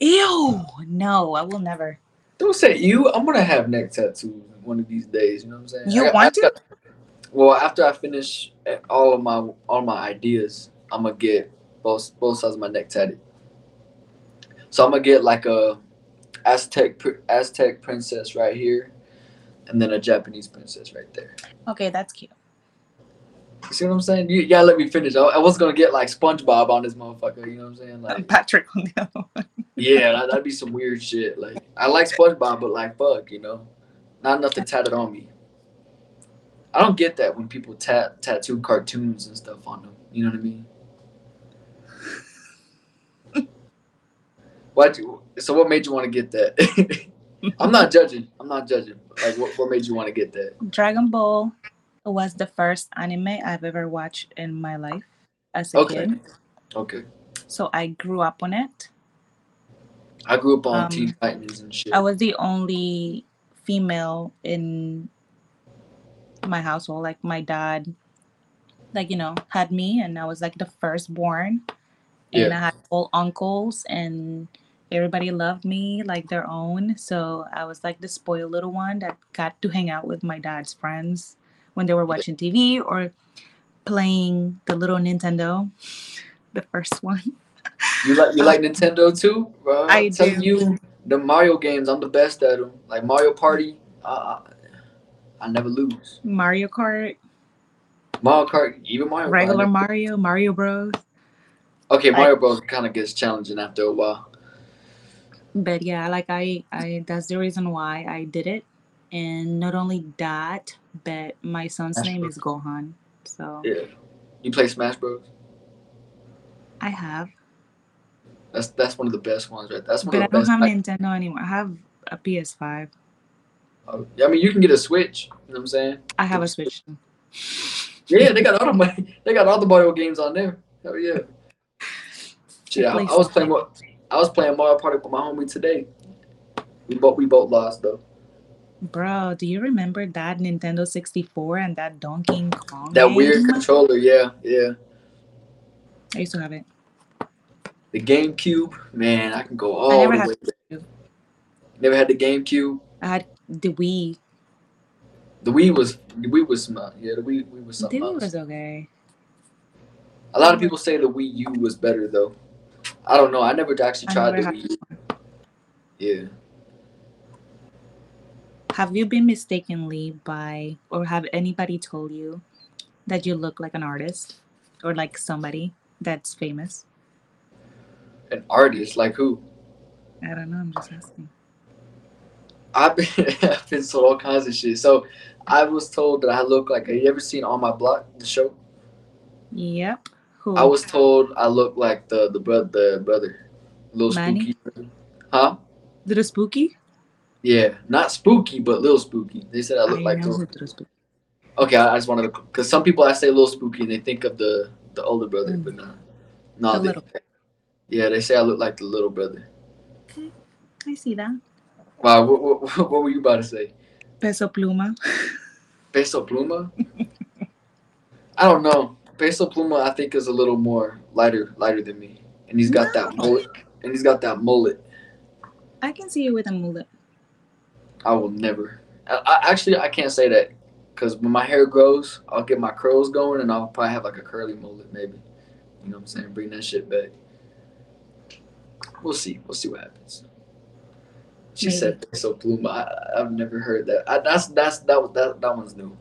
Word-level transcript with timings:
Ew! 0.00 0.60
No, 0.86 1.34
I 1.34 1.42
will 1.42 1.58
never. 1.58 1.98
Don't 2.38 2.54
say 2.54 2.76
you. 2.76 3.10
I'm 3.12 3.24
gonna 3.26 3.42
have 3.42 3.68
neck 3.68 3.90
tattoos 3.90 4.42
one 4.62 4.80
of 4.80 4.88
these 4.88 5.06
days. 5.06 5.44
You 5.44 5.50
know 5.50 5.56
what 5.56 5.62
I'm 5.62 5.68
saying? 5.68 5.90
You 5.90 6.06
I 6.06 6.12
want 6.12 6.38
I 6.38 6.48
to? 6.48 6.52
well, 7.32 7.54
after 7.54 7.84
I 7.84 7.92
finish 7.92 8.52
eh, 8.66 8.78
all 8.88 9.12
of 9.14 9.22
my 9.22 9.48
all 9.68 9.82
my 9.82 9.96
ideas, 9.96 10.70
I'm 10.90 11.04
gonna 11.04 11.14
get 11.14 11.50
both 11.82 12.18
both 12.18 12.38
sides 12.38 12.54
of 12.54 12.60
my 12.60 12.68
neck 12.68 12.88
tatted. 12.88 13.20
So 14.70 14.84
I'm 14.84 14.90
gonna 14.90 15.02
get 15.02 15.24
like 15.24 15.46
a 15.46 15.78
Aztec 16.44 17.00
Aztec 17.28 17.82
princess 17.82 18.34
right 18.34 18.56
here, 18.56 18.92
and 19.68 19.80
then 19.80 19.92
a 19.92 19.98
Japanese 19.98 20.48
princess 20.48 20.94
right 20.94 21.12
there. 21.14 21.36
Okay, 21.68 21.90
that's 21.90 22.12
cute. 22.12 22.32
You 23.68 23.74
see 23.74 23.84
what 23.86 23.92
I'm 23.92 24.00
saying? 24.00 24.28
You, 24.28 24.42
you 24.42 24.48
gotta 24.48 24.66
let 24.66 24.76
me 24.76 24.88
finish. 24.88 25.16
I, 25.16 25.20
I 25.20 25.38
was 25.38 25.56
gonna 25.56 25.72
get 25.72 25.92
like 25.92 26.08
SpongeBob 26.08 26.68
on 26.68 26.82
this 26.82 26.94
motherfucker. 26.94 27.46
You 27.46 27.56
know 27.56 27.62
what 27.62 27.68
I'm 27.68 27.76
saying? 27.76 28.02
Like, 28.02 28.28
Patrick 28.28 28.66
on 28.76 28.84
the 28.84 29.02
other 29.02 29.26
one. 29.32 29.46
yeah, 29.76 30.12
that, 30.12 30.28
that'd 30.28 30.44
be 30.44 30.50
some 30.50 30.72
weird 30.72 31.02
shit. 31.02 31.38
Like, 31.38 31.58
I 31.76 31.86
like 31.86 32.08
SpongeBob, 32.08 32.60
but 32.60 32.70
like, 32.70 32.96
fuck, 32.96 33.30
you 33.30 33.40
know, 33.40 33.66
not 34.22 34.40
nothing 34.40 34.64
tatted 34.64 34.92
on 34.92 35.12
me. 35.12 35.28
I 36.74 36.80
don't 36.80 36.96
get 36.96 37.16
that 37.16 37.36
when 37.36 37.48
people 37.48 37.74
tat 37.74 38.22
tattoo 38.22 38.60
cartoons 38.60 39.26
and 39.26 39.36
stuff 39.36 39.66
on 39.66 39.82
them. 39.82 39.94
You 40.12 40.24
know 40.24 40.30
what 40.30 40.38
I 40.38 40.42
mean? 40.42 40.66
What? 44.74 44.98
So 45.38 45.54
what 45.54 45.68
made 45.68 45.86
you 45.86 45.92
want 45.92 46.04
to 46.04 46.10
get 46.10 46.30
that? 46.32 47.06
I'm 47.60 47.70
not 47.72 47.90
judging. 47.90 48.28
I'm 48.40 48.48
not 48.48 48.66
judging. 48.66 48.98
Like, 49.22 49.36
what, 49.36 49.58
what 49.58 49.70
made 49.70 49.84
you 49.86 49.94
want 49.94 50.06
to 50.08 50.12
get 50.12 50.32
that? 50.32 50.70
Dragon 50.70 51.08
Ball 51.08 51.52
was 52.06 52.34
the 52.34 52.46
first 52.46 52.88
anime 52.96 53.28
I've 53.44 53.64
ever 53.64 53.88
watched 53.88 54.32
in 54.36 54.54
my 54.54 54.76
life 54.76 55.04
as 55.54 55.74
a 55.74 55.78
Okay. 55.78 56.06
kid. 56.06 56.20
Okay. 56.74 57.04
So 57.48 57.68
I 57.72 57.88
grew 57.88 58.20
up 58.22 58.42
on 58.42 58.54
it. 58.54 58.88
I 60.26 60.36
grew 60.38 60.56
up 60.58 60.66
on 60.66 60.84
Um, 60.84 60.88
Teen 60.90 61.16
Titans 61.20 61.60
and 61.60 61.74
shit. 61.74 61.92
I 61.92 62.00
was 62.00 62.16
the 62.16 62.34
only 62.36 63.26
female 63.64 64.32
in 64.42 65.08
my 66.46 66.60
household. 66.60 67.02
Like 67.02 67.22
my 67.22 67.40
dad, 67.40 67.92
like 68.94 69.10
you 69.10 69.16
know, 69.16 69.34
had 69.48 69.70
me, 69.70 70.00
and 70.00 70.18
I 70.18 70.24
was 70.24 70.40
like 70.40 70.56
the 70.58 70.66
firstborn. 70.66 71.62
And 72.32 72.48
Yeah. 72.48 72.56
I 72.56 72.60
had 72.70 72.74
all 72.90 73.10
uncles, 73.12 73.84
and 73.88 74.48
everybody 74.90 75.30
loved 75.30 75.64
me 75.64 76.02
like 76.02 76.28
their 76.28 76.48
own. 76.48 76.96
So 76.96 77.46
I 77.52 77.64
was 77.64 77.84
like 77.84 78.00
the 78.00 78.08
spoiled 78.08 78.52
little 78.52 78.72
one 78.72 78.98
that 79.00 79.16
got 79.32 79.60
to 79.62 79.68
hang 79.68 79.90
out 79.90 80.06
with 80.06 80.22
my 80.22 80.38
dad's 80.38 80.72
friends 80.72 81.36
when 81.74 81.86
they 81.86 81.94
were 81.94 82.04
watching 82.04 82.36
TV 82.36 82.80
or 82.84 83.12
playing 83.84 84.60
the 84.66 84.76
little 84.76 84.98
Nintendo, 84.98 85.70
the 86.52 86.62
first 86.62 87.02
one. 87.02 87.22
You 88.06 88.14
like 88.14 88.36
you 88.36 88.44
like 88.44 88.60
Nintendo 88.66 89.12
too, 89.18 89.52
bro? 89.62 89.86
I 89.88 90.08
do. 90.08 90.36
you, 90.40 90.78
the 91.06 91.18
Mario 91.18 91.58
games, 91.58 91.88
I'm 91.88 92.00
the 92.00 92.08
best 92.08 92.42
at 92.42 92.58
them. 92.58 92.72
Like 92.88 93.04
Mario 93.04 93.32
Party, 93.32 93.76
uh, 94.04 94.40
I 95.40 95.48
never 95.48 95.68
lose. 95.68 96.20
Mario 96.24 96.68
Kart, 96.68 97.16
Mario 98.22 98.46
Kart, 98.48 98.80
even 98.84 99.08
Mario. 99.08 99.30
Regular 99.30 99.58
never- 99.66 99.70
Mario, 99.70 100.16
Mario 100.16 100.52
Bros. 100.52 100.92
Okay, 101.90 102.08
I- 102.08 102.12
Mario 102.12 102.36
Bros. 102.36 102.60
kind 102.60 102.86
of 102.86 102.92
gets 102.92 103.12
challenging 103.12 103.58
after 103.58 103.82
a 103.84 103.92
while. 103.92 104.28
but 105.54 105.82
yeah 105.82 106.08
like 106.08 106.24
i 106.30 106.64
i 106.72 107.04
that's 107.06 107.26
the 107.26 107.36
reason 107.36 107.68
why 107.70 108.06
i 108.08 108.24
did 108.24 108.46
it 108.46 108.64
and 109.12 109.60
not 109.60 109.74
only 109.74 110.02
that 110.16 110.74
but 111.04 111.36
my 111.42 111.68
son's 111.68 111.96
Smash 111.96 112.06
name 112.06 112.20
Bros. 112.22 112.32
is 112.38 112.42
gohan 112.42 112.92
so 113.24 113.60
Yeah, 113.62 113.84
you 114.42 114.50
play 114.50 114.66
Smash 114.66 114.96
Bros. 114.96 115.20
i 116.80 116.88
have 116.88 117.28
That's 118.52 118.68
that's 118.68 118.98
one 118.98 119.06
of 119.06 119.12
the 119.12 119.18
best 119.18 119.50
ones, 119.50 119.70
right? 119.70 119.84
That's 119.84 120.04
one 120.04 120.12
but 120.12 120.22
i 120.22 120.24
of 120.26 120.30
the 120.30 120.36
don't 120.38 120.42
best. 120.42 120.50
have 120.50 120.60
like- 120.60 120.72
nintendo 120.76 121.16
anymore 121.16 121.40
i 121.40 121.46
have 121.46 121.70
a 122.08 122.16
ps5 122.18 122.88
oh, 123.88 124.06
I 124.22 124.28
mean, 124.28 124.40
you 124.40 124.50
can 124.52 124.60
get 124.60 124.70
a 124.70 124.76
Switch. 124.76 125.26
You 125.26 125.30
know 125.30 125.38
what 125.54 125.58
I'm 125.60 125.66
saying? 125.66 125.98
i 126.18 126.24
have 126.24 126.42
a 126.42 126.48
switch. 126.48 126.82
Yeah, 128.08 128.32
they 128.32 128.42
got 128.42 128.60
all 128.60 128.66
the 128.66 128.72
money. 128.74 129.16
They 129.24 129.32
got 129.32 129.46
all 129.48 129.58
the 129.58 129.66
Mario 129.66 129.92
games 129.92 130.18
on 130.18 130.34
there. 130.34 130.58
Hell 130.82 130.98
yeah. 130.98 131.18
Shit, 132.68 132.84
I, 132.86 132.98
I 132.98 133.16
was 133.16 133.28
playing 133.28 133.48
what 133.50 133.80
I 134.10 134.16
was 134.16 134.30
playing 134.30 134.56
Mario 134.56 134.78
Party 134.78 134.98
with 135.02 135.10
my 135.12 135.20
homie 135.20 135.50
today. 135.50 135.86
We 136.88 136.96
both 136.98 137.16
we 137.16 137.26
both 137.26 137.50
lost 137.50 137.82
though. 137.82 138.00
bro 138.82 139.34
do 139.38 139.46
you 139.46 139.60
remember 139.62 140.02
that 140.06 140.38
nintendo 140.42 140.82
64 140.84 141.58
and 141.58 141.76
that 141.76 142.00
donkey 142.00 142.50
kong 142.66 142.90
That 142.98 143.14
weird 143.14 143.46
controller, 143.46 143.96
yeah, 143.96 144.30
yeah. 144.42 144.70
i 146.16 146.18
used 146.26 146.32
to 146.34 146.40
have 146.42 146.50
it 146.52 146.64
The 147.92 148.00
GameCube, 148.00 148.72
man, 148.94 149.32
I 149.34 149.42
can 149.42 149.56
go 149.56 149.76
all 149.76 150.00
never 150.00 150.12
the 150.14 150.18
had 150.18 150.28
way. 150.28 150.34
back. 150.70 150.80
Never 151.80 151.96
had 151.96 152.08
the 152.08 152.14
GameCube. 152.16 152.80
i 153.02 153.06
had 153.06 153.26
the 153.48 153.68
wii 153.74 154.16
The 155.42 155.50
Wii 155.50 155.76
was 155.76 155.96
the 156.16 156.28
Wii 156.28 156.46
was 156.46 156.64
smart. 156.64 156.94
Yeah, 157.00 157.14
the 157.16 157.22
Wii, 157.22 157.44
Wii 157.44 157.66
was 157.66 157.78
something. 157.78 158.00
the 158.00 158.06
wii 158.06 158.12
else. 158.14 158.22
was 158.22 158.34
okay 158.36 158.88
A 160.34 160.40
lot 160.40 160.54
of 160.54 160.60
people 160.60 160.78
say 160.78 160.96
the 160.96 161.08
Wii 161.08 161.28
U 161.46 161.52
was 161.60 161.74
better 161.76 162.06
though. 162.08 162.34
I 163.06 163.16
don't 163.18 163.32
know. 163.32 163.42
I 163.42 163.52
never 163.52 163.74
actually 163.82 164.08
I 164.08 164.12
tried 164.14 164.34
never 164.36 164.52
the 164.52 164.58
Wii 164.58 164.70
U. 164.70 165.16
Yeah. 165.98 166.22
have 168.74 168.96
you 168.96 169.04
been 169.04 169.26
mistakenly 169.26 170.16
by 170.24 170.76
or 170.88 171.04
have 171.04 171.26
anybody 171.32 171.76
told 171.78 172.10
you 172.10 172.40
that 173.06 173.26
you 173.26 173.34
look 173.34 173.60
like 173.60 173.74
an 173.74 173.82
artist 173.82 174.36
or 174.82 174.94
like 174.94 175.18
somebody 175.18 175.74
that's 176.00 176.32
famous 176.34 176.86
An 178.32 178.44
artist 178.50 178.96
like 178.96 179.14
who? 179.14 179.40
i 180.22 180.28
don't 180.34 180.50
know 180.50 180.58
i'm 180.58 180.72
just 180.72 180.92
asking 180.92 181.28
I've 182.74 182.96
been, 182.96 183.06
I've 183.42 183.68
been 183.68 183.82
told 183.86 184.04
all 184.06 184.18
kinds 184.18 184.46
of 184.46 184.54
shit. 184.54 184.78
So 184.78 185.06
I 185.46 185.62
was 185.64 185.90
told 185.90 186.22
that 186.22 186.30
I 186.30 186.40
look 186.40 186.70
like. 186.70 186.86
Have 186.86 186.96
you 186.96 187.06
ever 187.06 187.20
seen 187.20 187.44
On 187.44 187.60
My 187.60 187.70
Block, 187.70 188.06
the 188.18 188.24
show? 188.24 188.54
Yep. 189.52 190.08
Who? 190.38 190.56
I 190.56 190.62
was 190.64 190.82
told 190.82 191.34
I 191.36 191.48
look 191.48 191.76
like 191.76 192.08
the 192.08 192.30
the 192.30 192.40
brother, 192.40 192.70
the 192.96 193.00
brother, 193.04 193.50
little 193.92 194.14
Manny? 194.14 194.52
spooky. 194.52 194.88
Huh? 195.30 195.56
Little 196.06 196.24
Spooky? 196.24 196.76
Yeah, 197.42 197.74
not 197.90 198.10
spooky, 198.10 198.58
but 198.58 198.80
little 198.80 198.98
spooky. 198.98 199.44
They 199.52 199.60
said 199.60 199.76
I 199.76 199.84
look 199.84 200.00
like. 200.00 200.24
Little, 200.24 200.38
Little 200.38 200.66
Spooky. 200.66 200.90
okay, 201.58 201.76
I, 201.76 201.92
I 201.92 201.96
just 201.98 202.08
wanted 202.08 202.32
to, 202.32 202.40
because 202.40 202.70
some 202.70 202.82
people 202.82 203.04
I 203.04 203.12
say 203.12 203.26
little 203.28 203.46
spooky 203.48 203.82
and 203.82 203.90
they 203.90 203.98
think 203.98 204.24
of 204.24 204.38
the 204.38 204.70
the 204.94 205.04
older 205.04 205.26
brother, 205.28 205.52
Mm. 205.58 205.64
but 205.64 205.74
not. 205.74 205.94
No, 206.58 206.78
The 206.80 206.92
they. 207.12 207.20
Yeah, 207.92 208.08
they 208.08 208.22
say 208.22 208.36
I 208.36 208.40
look 208.40 208.58
like 208.58 208.78
the 208.78 208.84
little 208.84 209.10
brother. 209.10 209.48
Okay. 210.04 210.32
I 210.86 210.94
see 210.94 211.14
that. 211.14 211.38
Wow, 212.02 212.24
what, 212.24 212.42
what, 212.42 212.78
what 212.90 213.02
were 213.02 213.10
you 213.10 213.20
about 213.20 213.36
to 213.36 213.42
say? 213.42 213.74
Peso 214.18 214.48
Pluma. 214.48 214.96
Peso 215.92 216.24
Pluma? 216.24 216.70
I 218.38 218.44
don't 218.44 218.62
know. 218.62 218.96
Peso 219.18 219.46
Pluma, 219.46 219.82
I 219.82 219.90
think, 219.90 220.14
is 220.14 220.26
a 220.26 220.32
little 220.32 220.56
more 220.56 221.00
lighter, 221.12 221.52
lighter 221.58 221.82
than 221.82 221.98
me, 221.98 222.22
and 222.48 222.58
he's 222.58 222.70
got 222.70 222.94
that 222.94 223.14
mullet. 223.14 223.46
And 223.82 223.92
he's 223.92 224.02
got 224.02 224.22
that 224.22 224.42
mullet. 224.42 224.82
I 225.82 225.92
can 225.92 226.08
see 226.08 226.22
you 226.22 226.32
with 226.32 226.46
a 226.46 226.52
mullet. 226.52 226.88
I 228.06 228.14
will 228.14 228.30
never. 228.30 228.80
I, 229.06 229.16
I, 229.16 229.50
actually, 229.50 229.76
I 229.76 229.90
can't 229.90 230.10
say 230.10 230.28
that 230.28 230.50
because 230.94 231.16
when 231.16 231.30
my 231.30 231.44
hair 231.44 231.66
grows, 231.66 232.22
I'll 232.30 232.42
get 232.42 232.58
my 232.58 232.70
curls 232.70 233.10
going, 233.10 233.42
and 233.42 233.52
I'll 233.52 233.66
probably 233.66 233.92
have 233.92 234.04
like 234.04 234.16
a 234.16 234.22
curly 234.22 234.54
mullet, 234.54 234.90
maybe. 234.94 235.20
You 235.84 235.90
know 235.90 235.98
what 235.98 236.02
I'm 236.02 236.06
saying? 236.06 236.32
Bring 236.32 236.48
that 236.50 236.64
shit 236.64 236.88
back. 236.88 237.10
We'll 239.02 239.14
see. 239.14 239.40
We'll 239.46 239.54
see 239.54 239.68
what 239.68 239.80
happens. 239.80 240.24
She 241.54 241.66
Maybe. 241.66 241.76
said 241.76 242.10
Peso 242.10 242.34
Pluma. 242.34 242.68
I, 242.70 243.20
I've 243.20 243.32
never 243.32 243.58
heard 243.58 243.86
that. 243.86 244.04
I, 244.08 244.18
that's 244.20 244.46
that's 244.48 244.78
that 244.80 245.00
was- 245.00 245.12
that 245.14 245.40
that 245.40 245.56
one's 245.56 245.76
new. 245.76 245.96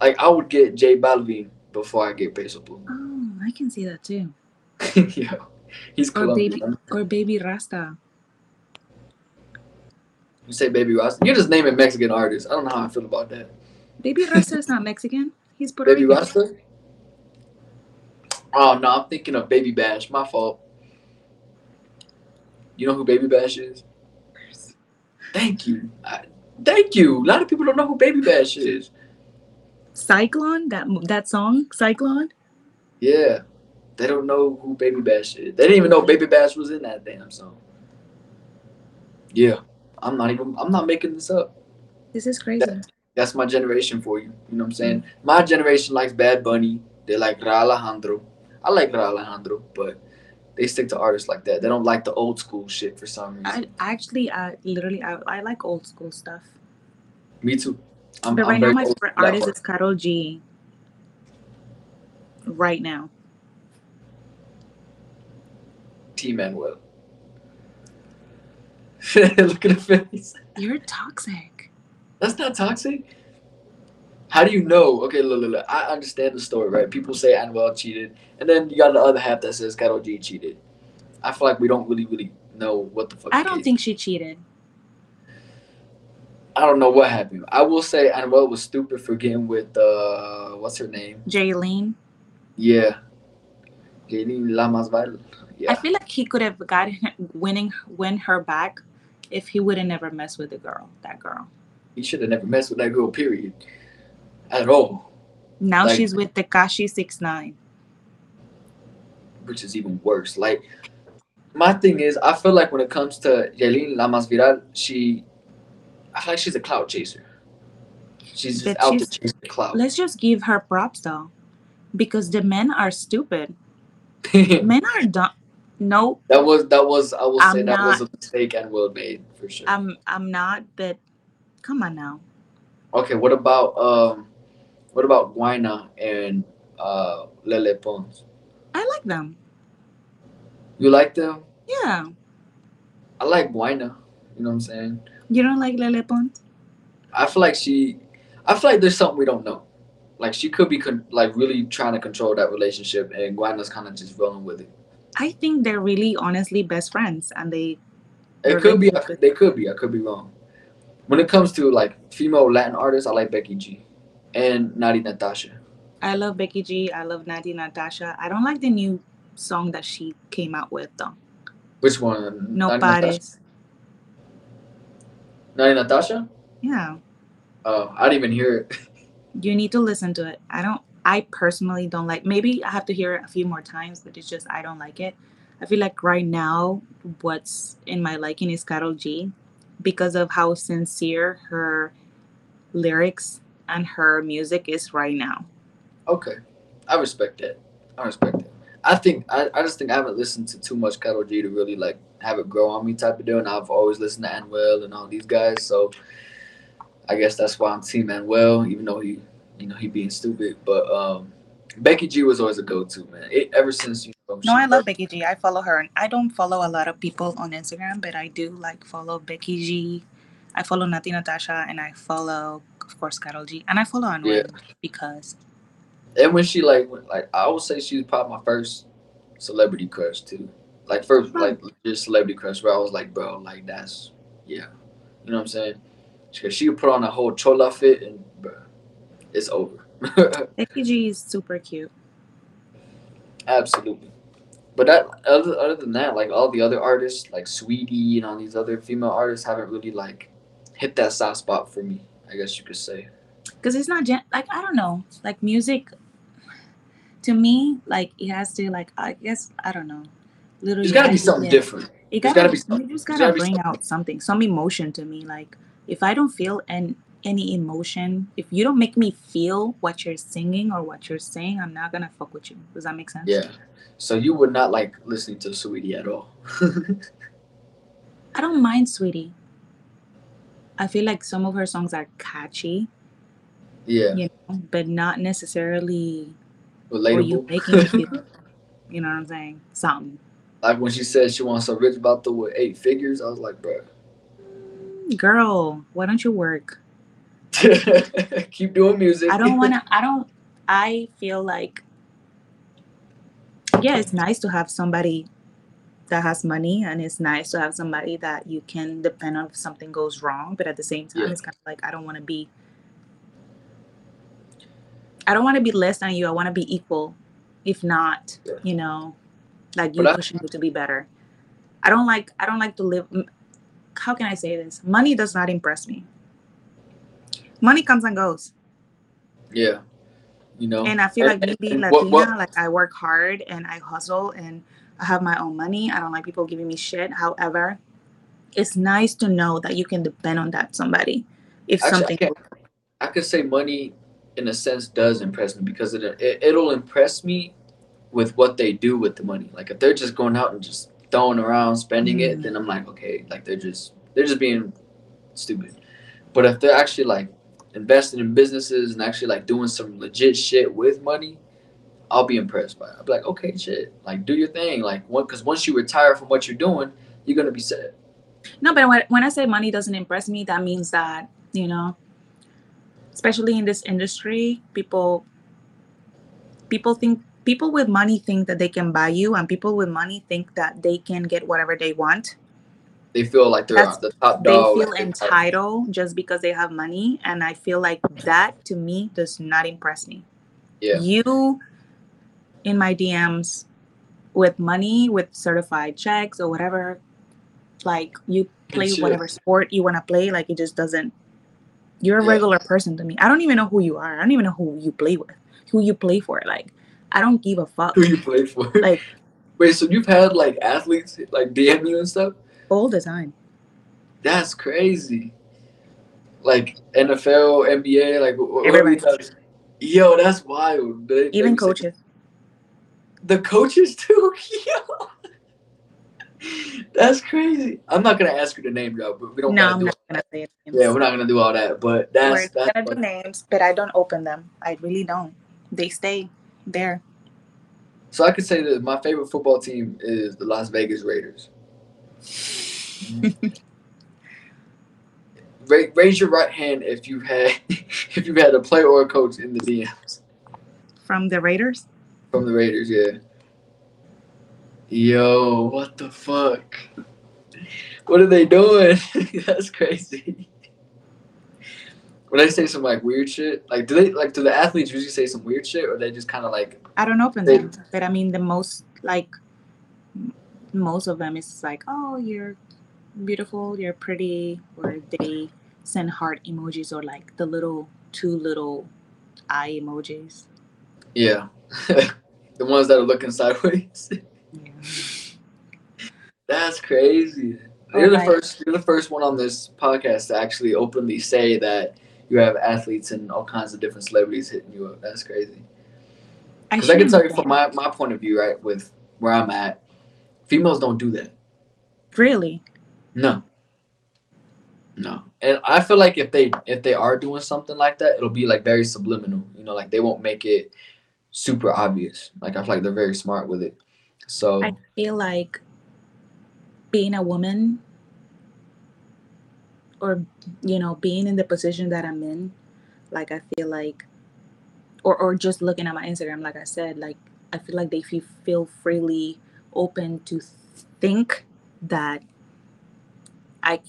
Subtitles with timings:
[0.00, 2.86] Like I would get J Balvin before I get Peso Pluma.
[2.88, 4.32] Oh, I can see that too.
[4.94, 5.46] Yo,
[5.94, 6.78] he's Or baby, Colombian.
[6.90, 7.96] or baby Rasta.
[10.46, 11.26] You say Baby Rasta.
[11.26, 12.48] You're just naming Mexican artists.
[12.48, 13.50] I don't know how I feel about that.
[14.00, 15.32] Baby Rasta is not Mexican.
[15.58, 16.16] He's Puerto Baby Rican.
[16.24, 16.54] Rasta?
[18.54, 20.08] Oh no, I'm thinking of Baby Bash.
[20.08, 20.60] My fault.
[22.78, 23.82] You know who Baby Bash is?
[25.32, 25.90] Thank you.
[26.04, 26.22] I,
[26.64, 27.24] thank you.
[27.24, 28.90] A lot of people don't know who Baby Bash is.
[29.92, 30.68] Cyclone.
[30.68, 32.28] That that song, Cyclone.
[33.00, 33.40] Yeah.
[33.96, 35.56] They don't know who Baby Bash is.
[35.56, 37.56] They didn't even know Baby Bash was in that damn song.
[39.32, 39.58] Yeah.
[40.00, 41.60] I'm not even I'm not making this up.
[42.12, 42.80] This is crazy.
[43.16, 44.32] That's my generation for you.
[44.48, 45.04] You know what I'm saying?
[45.24, 46.80] My generation likes Bad Bunny.
[47.06, 48.22] They like Rauw Alejandro.
[48.62, 49.98] I like Rauw Alejandro, but
[50.58, 51.62] they stick to artists like that.
[51.62, 53.66] They don't like the old school shit for some reason.
[53.78, 56.42] I actually, I literally, I, I like old school stuff.
[57.42, 57.78] Me too.
[58.24, 59.56] I'm, but I'm right now, my favorite artist part.
[59.56, 60.42] is Karol G.
[62.44, 63.08] Right now.
[66.16, 66.78] Team Anuel.
[69.14, 70.34] Look at the face.
[70.56, 71.70] You're toxic.
[72.18, 73.04] That's not toxic.
[74.28, 75.02] How do you know?
[75.04, 75.64] Okay, look, look, look.
[75.68, 76.90] I understand the story, right?
[76.90, 80.18] People say Anuel cheated, and then you got the other half that says Karol G
[80.18, 80.58] cheated.
[81.22, 83.34] I feel like we don't really, really know what the fuck.
[83.34, 84.38] I don't think she cheated.
[86.54, 87.44] I don't know what happened.
[87.48, 91.22] I will say Anuel was stupid for getting with uh, what's her name?
[91.28, 91.94] Jaylene.
[92.56, 92.96] Yeah,
[94.10, 95.20] Yailin La Más Viral.
[95.20, 96.98] I Yeah, I feel like he could have gotten
[97.32, 98.80] winning win her back
[99.30, 101.48] if he would have never messed with the girl, that girl.
[101.94, 103.08] he should have never messed with that girl.
[103.08, 103.52] Period.
[104.50, 105.10] At all,
[105.60, 107.54] Now Like- she's with Tekashi Six Nine.
[109.44, 110.36] which is even worse.
[110.36, 110.62] Like,
[111.54, 115.24] my thing is, I feel like when it comes to Yailin La Más Viral, she,
[116.14, 117.24] I feel like she's a cloud chaser.
[118.34, 119.74] She's just out she's- to chase the cloud.
[119.76, 121.30] Let's just give her props though,
[121.96, 123.54] because the men are stupid.
[124.34, 125.30] Men are dumb.
[125.80, 128.90] No, that was that was I will say I'm that was a mistake and Will
[128.92, 129.66] made for sure.
[129.68, 130.64] I'm I'm not.
[130.76, 130.98] But
[131.62, 132.20] come on now.
[132.92, 134.26] Okay, what about um,
[134.92, 136.44] what about Guaynaa and
[136.78, 138.24] uh Lele Pons?
[138.74, 139.36] I like them.
[140.78, 141.42] You like them?
[141.66, 142.06] Yeah.
[143.20, 143.94] I like Guaynaa.
[144.36, 145.00] You know what I'm saying?
[145.30, 146.42] You don't like Lele Pons?
[147.12, 147.98] I feel like she,
[148.46, 149.62] I feel like there's something we don't know.
[150.18, 153.86] Like she could be con- like really trying to control that relationship, and Guaynaa's kind
[153.86, 154.70] of just rolling with it.
[155.16, 157.78] I think they're really honestly best friends, and they.
[158.44, 158.90] It could be.
[159.20, 159.68] They could be.
[159.70, 160.32] I could be wrong.
[161.06, 163.84] When it comes to like female Latin artists, I like Becky G,
[164.34, 165.58] and Natti Natasha.
[166.00, 166.92] I love Becky G.
[166.92, 168.16] I love Natti Natasha.
[168.18, 169.00] I don't like the new
[169.34, 171.14] song that she came out with though.
[171.80, 172.46] Which one?
[172.50, 173.38] No Nadi pares.
[175.56, 176.28] Natti Natasha?
[176.60, 176.96] Yeah.
[177.64, 178.78] Oh, I didn't even hear it.
[179.40, 180.40] You need to listen to it.
[180.50, 180.80] I don't.
[181.04, 182.24] I personally don't like.
[182.24, 184.78] Maybe I have to hear it a few more times, but it's just I don't
[184.80, 185.14] like it.
[185.60, 186.82] I feel like right now,
[187.20, 189.30] what's in my liking is Karol G,
[189.80, 191.92] because of how sincere her
[192.72, 195.44] lyrics and her music is right now.
[196.06, 196.36] Okay,
[196.86, 197.58] I respect that.
[197.96, 198.50] I respect that.
[198.84, 201.48] I think I, I just think I haven't listened to too much Karol G to
[201.48, 204.30] really like have it grow on me type of deal, and I've always listened to
[204.30, 205.90] Anuel and all these guys, so
[207.08, 209.20] I guess that's why I'm Team Anuel, even though he,
[209.58, 210.56] you know, he being stupid.
[210.64, 211.32] But um,
[211.78, 213.28] Becky G was always a go-to man.
[213.30, 214.40] It, ever since you know.
[214.44, 215.24] No, I love Becky G.
[215.24, 218.28] I follow her, and I don't follow a lot of people on Instagram, but I
[218.28, 220.04] do like follow Becky G.
[220.54, 224.50] I follow Natti Natasha, and I follow, of course, Karol G, and I follow Anuel
[224.82, 225.36] because
[226.16, 228.86] And when she like, like I would say she was probably my first
[229.38, 230.48] celebrity crush too.
[230.86, 231.40] Like first, Huh.
[231.40, 234.12] like just celebrity crush where I was like, bro, like that's
[234.46, 234.66] yeah,
[235.24, 235.74] you know what I'm saying?
[236.32, 238.54] Because she put on a whole chola fit and bro,
[239.32, 239.86] it's over.
[240.56, 241.90] Becky G is super cute.
[243.46, 244.10] Absolutely.
[244.76, 248.38] But that other other than that, like all the other artists, like Sweetie and all
[248.38, 250.30] these other female artists, haven't really like
[250.74, 252.00] hit that soft spot for me.
[252.30, 253.08] I guess you could say.
[253.44, 255.90] because it's not gen- like I don't know, like music.
[257.22, 260.04] To me, like it has to like I guess I don't know.
[260.62, 261.90] Little There's got to be something different.
[262.10, 263.64] It gotta, gotta be you just gotta gotta bring something.
[263.66, 265.22] out something, some emotion to me.
[265.22, 265.56] Like
[265.86, 270.16] if I don't feel an any emotion, if you don't make me feel what you're
[270.16, 272.56] singing or what you're saying, I'm not gonna fuck with you.
[272.72, 273.28] Does that make sense?
[273.28, 273.50] Yeah.
[273.98, 276.30] So you would not like listening to Sweetie at all.
[278.34, 279.34] I don't mind Sweetie.
[280.78, 282.88] I feel like some of her songs are catchy,
[283.86, 284.14] yeah.
[284.14, 286.32] you know, but not necessarily
[286.90, 288.24] or you making me feel.
[288.90, 289.60] You know what I'm saying?
[289.74, 290.18] Something.
[290.62, 293.38] like when she said she wants a rich about the with eight figures, I was
[293.38, 293.82] like, bro.
[294.42, 296.80] Mm, girl, why don't you work?
[298.50, 299.30] Keep doing music.
[299.30, 299.82] I don't want to.
[299.90, 300.26] I don't.
[300.66, 301.82] I feel like,
[303.82, 305.26] yeah, it's nice to have somebody
[306.08, 309.56] that has money, and it's nice to have somebody that you can depend on if
[309.56, 310.54] something goes wrong.
[310.56, 311.30] But at the same time, Yeah.
[311.30, 312.48] it's kind of like I don't want to be.
[315.26, 316.26] I don't want to be less than you.
[316.26, 317.14] I want to be equal,
[317.64, 318.54] if not, Yeah.
[318.62, 319.14] you know,
[319.76, 321.06] like you But I- pushing me to be better.
[321.82, 322.32] I don't like.
[322.40, 323.06] I don't like to live.
[323.98, 324.82] How can I say this?
[324.84, 326.04] Money does not impress me.
[327.60, 328.52] Money comes and goes.
[329.52, 329.80] Yeah.
[330.58, 330.84] You know.
[330.84, 333.42] And I feel like me And- being and what- Latina, what- like I work hard
[333.48, 334.62] and I hustle and
[335.00, 335.90] I have my own money.
[335.90, 337.12] I don't like people giving me shit.
[337.12, 337.78] However,
[338.56, 341.24] it's nice to know that you can depend on that somebody
[341.68, 342.16] if Actually, I something.
[342.18, 342.38] can't-
[343.00, 343.92] I could say money,
[344.36, 347.54] in a sense, does impress me because it, it it'll impress me
[348.10, 349.50] with what they do with the money.
[349.52, 352.42] Like if they're just going out and just throwing around, spending it, Mm.
[352.42, 354.72] then I'm like, okay, like they're just they're just being
[355.34, 355.76] stupid.
[356.32, 357.28] But if they're actually like
[357.74, 361.38] investing in businesses and actually like doing some legit shit with money,
[362.10, 362.94] I'll be impressed by it.
[362.98, 365.28] I'll be like, okay, shit, like do your thing, like what?
[365.28, 366.92] Because once you retire from what you're doing,
[367.26, 367.94] you're gonna be set.
[368.60, 371.96] No, but when, when I say money doesn't impress me, that means that you know
[373.12, 375.26] especially in this industry, people
[376.68, 380.24] people think people with money think that they can buy you, and people with money
[380.28, 382.36] think that they can get whatever they want.
[383.14, 384.76] They feel like they're That's- the top They dog.
[384.76, 388.76] feel like they're entitled just because they have money, and I feel like that to
[388.76, 390.24] me does not impress me.
[390.80, 391.00] Yeah.
[391.00, 391.58] You
[392.68, 393.64] in my DMs
[394.34, 397.00] with money, with certified checks or whatever,
[397.84, 401.12] like you play whatever sport you want to play, like it just doesn't.
[402.00, 402.30] You're a Yeah.
[402.30, 403.16] regular person to me.
[403.18, 404.16] I don't even know who you are.
[404.18, 405.30] I don't even know who you play with,
[405.72, 406.40] who you play for.
[406.46, 406.68] Like,
[407.10, 407.94] I don't give a fuck.
[407.96, 408.70] Who you play for?
[408.74, 409.00] Like
[409.58, 412.34] Wait, so you've had like athletes like DM you and stuff?
[412.68, 413.32] all the time.
[414.22, 415.32] That's crazy.
[416.42, 419.24] Like NFL, NBA, like wh- what are we Everybody.
[419.80, 421.08] Yo, that's wild.
[421.08, 421.96] They- Even they say- coaches.
[423.28, 424.34] The coaches too.
[426.94, 427.78] That's crazy.
[427.88, 429.54] I'm not gonna ask you the name drop, but we don't.
[429.54, 430.50] No, I'm do not gonna say it.
[430.64, 431.78] Yeah, we're not gonna do all that.
[431.78, 434.50] But that's We're that's gonna do names, but I don't open them.
[434.62, 435.34] I really don't.
[435.70, 436.30] They stay
[436.66, 437.02] there.
[438.10, 441.50] so I could say that my favorite football team is the Las Vegas Raiders.
[445.66, 449.06] Ra- raise your right hand if you had if you had a player or a
[449.06, 450.22] coach in the DMs
[451.04, 451.86] From the Raiders?
[452.30, 452.90] From the Raiders.
[452.90, 453.18] Yeah.
[454.88, 456.76] Yo, what the fuck?
[458.06, 458.96] What are they doing?
[459.46, 460.48] That's crazy.
[462.30, 465.10] When they say some like weird shit, like do they like do the athletes usually
[465.10, 467.70] say some weird shit, or they just kind of like I don't open They- them,
[467.90, 469.28] but I mean the most like
[470.74, 472.54] most of them is like, oh, you're
[473.24, 475.48] beautiful, you're pretty, or they
[475.84, 478.86] send heart emojis or like the little two little
[479.48, 480.44] eye emojis.
[481.14, 481.48] yeah,
[481.88, 484.10] the ones that are looking sideways?
[486.46, 487.58] That's crazy.
[487.94, 488.62] You're the first.
[488.64, 491.96] You're the first one on this podcast to actually openly say that
[492.28, 495.00] you have athletes and all kinds of different celebrities hitting you up.
[495.00, 495.62] That's crazy.
[496.70, 499.48] Because I, can tell you from my, my point of view, right, with where I'm
[499.50, 499.82] at,
[500.46, 501.32] females don't do that.
[502.16, 502.62] really.
[503.14, 503.42] No.
[504.96, 505.22] No.
[505.40, 508.46] And I feel like if they if they are doing something like that, it'll be
[508.46, 509.42] like very subliminal.
[509.56, 510.72] You know, like they won't make it
[511.38, 512.32] super obvious.
[512.40, 513.76] Like I feel like they're very smart with it.
[514.26, 515.60] So I feel like
[516.90, 517.78] being a woman
[520.00, 520.24] or
[520.62, 522.52] you know being in the position that i'm in
[523.10, 524.06] like i feel like
[525.02, 527.16] or or just looking at my instagram like i said like
[527.52, 529.38] i feel like they feel, feel freely
[529.74, 530.40] open to
[531.00, 531.44] think
[531.82, 532.22] that
[533.62, 533.80] i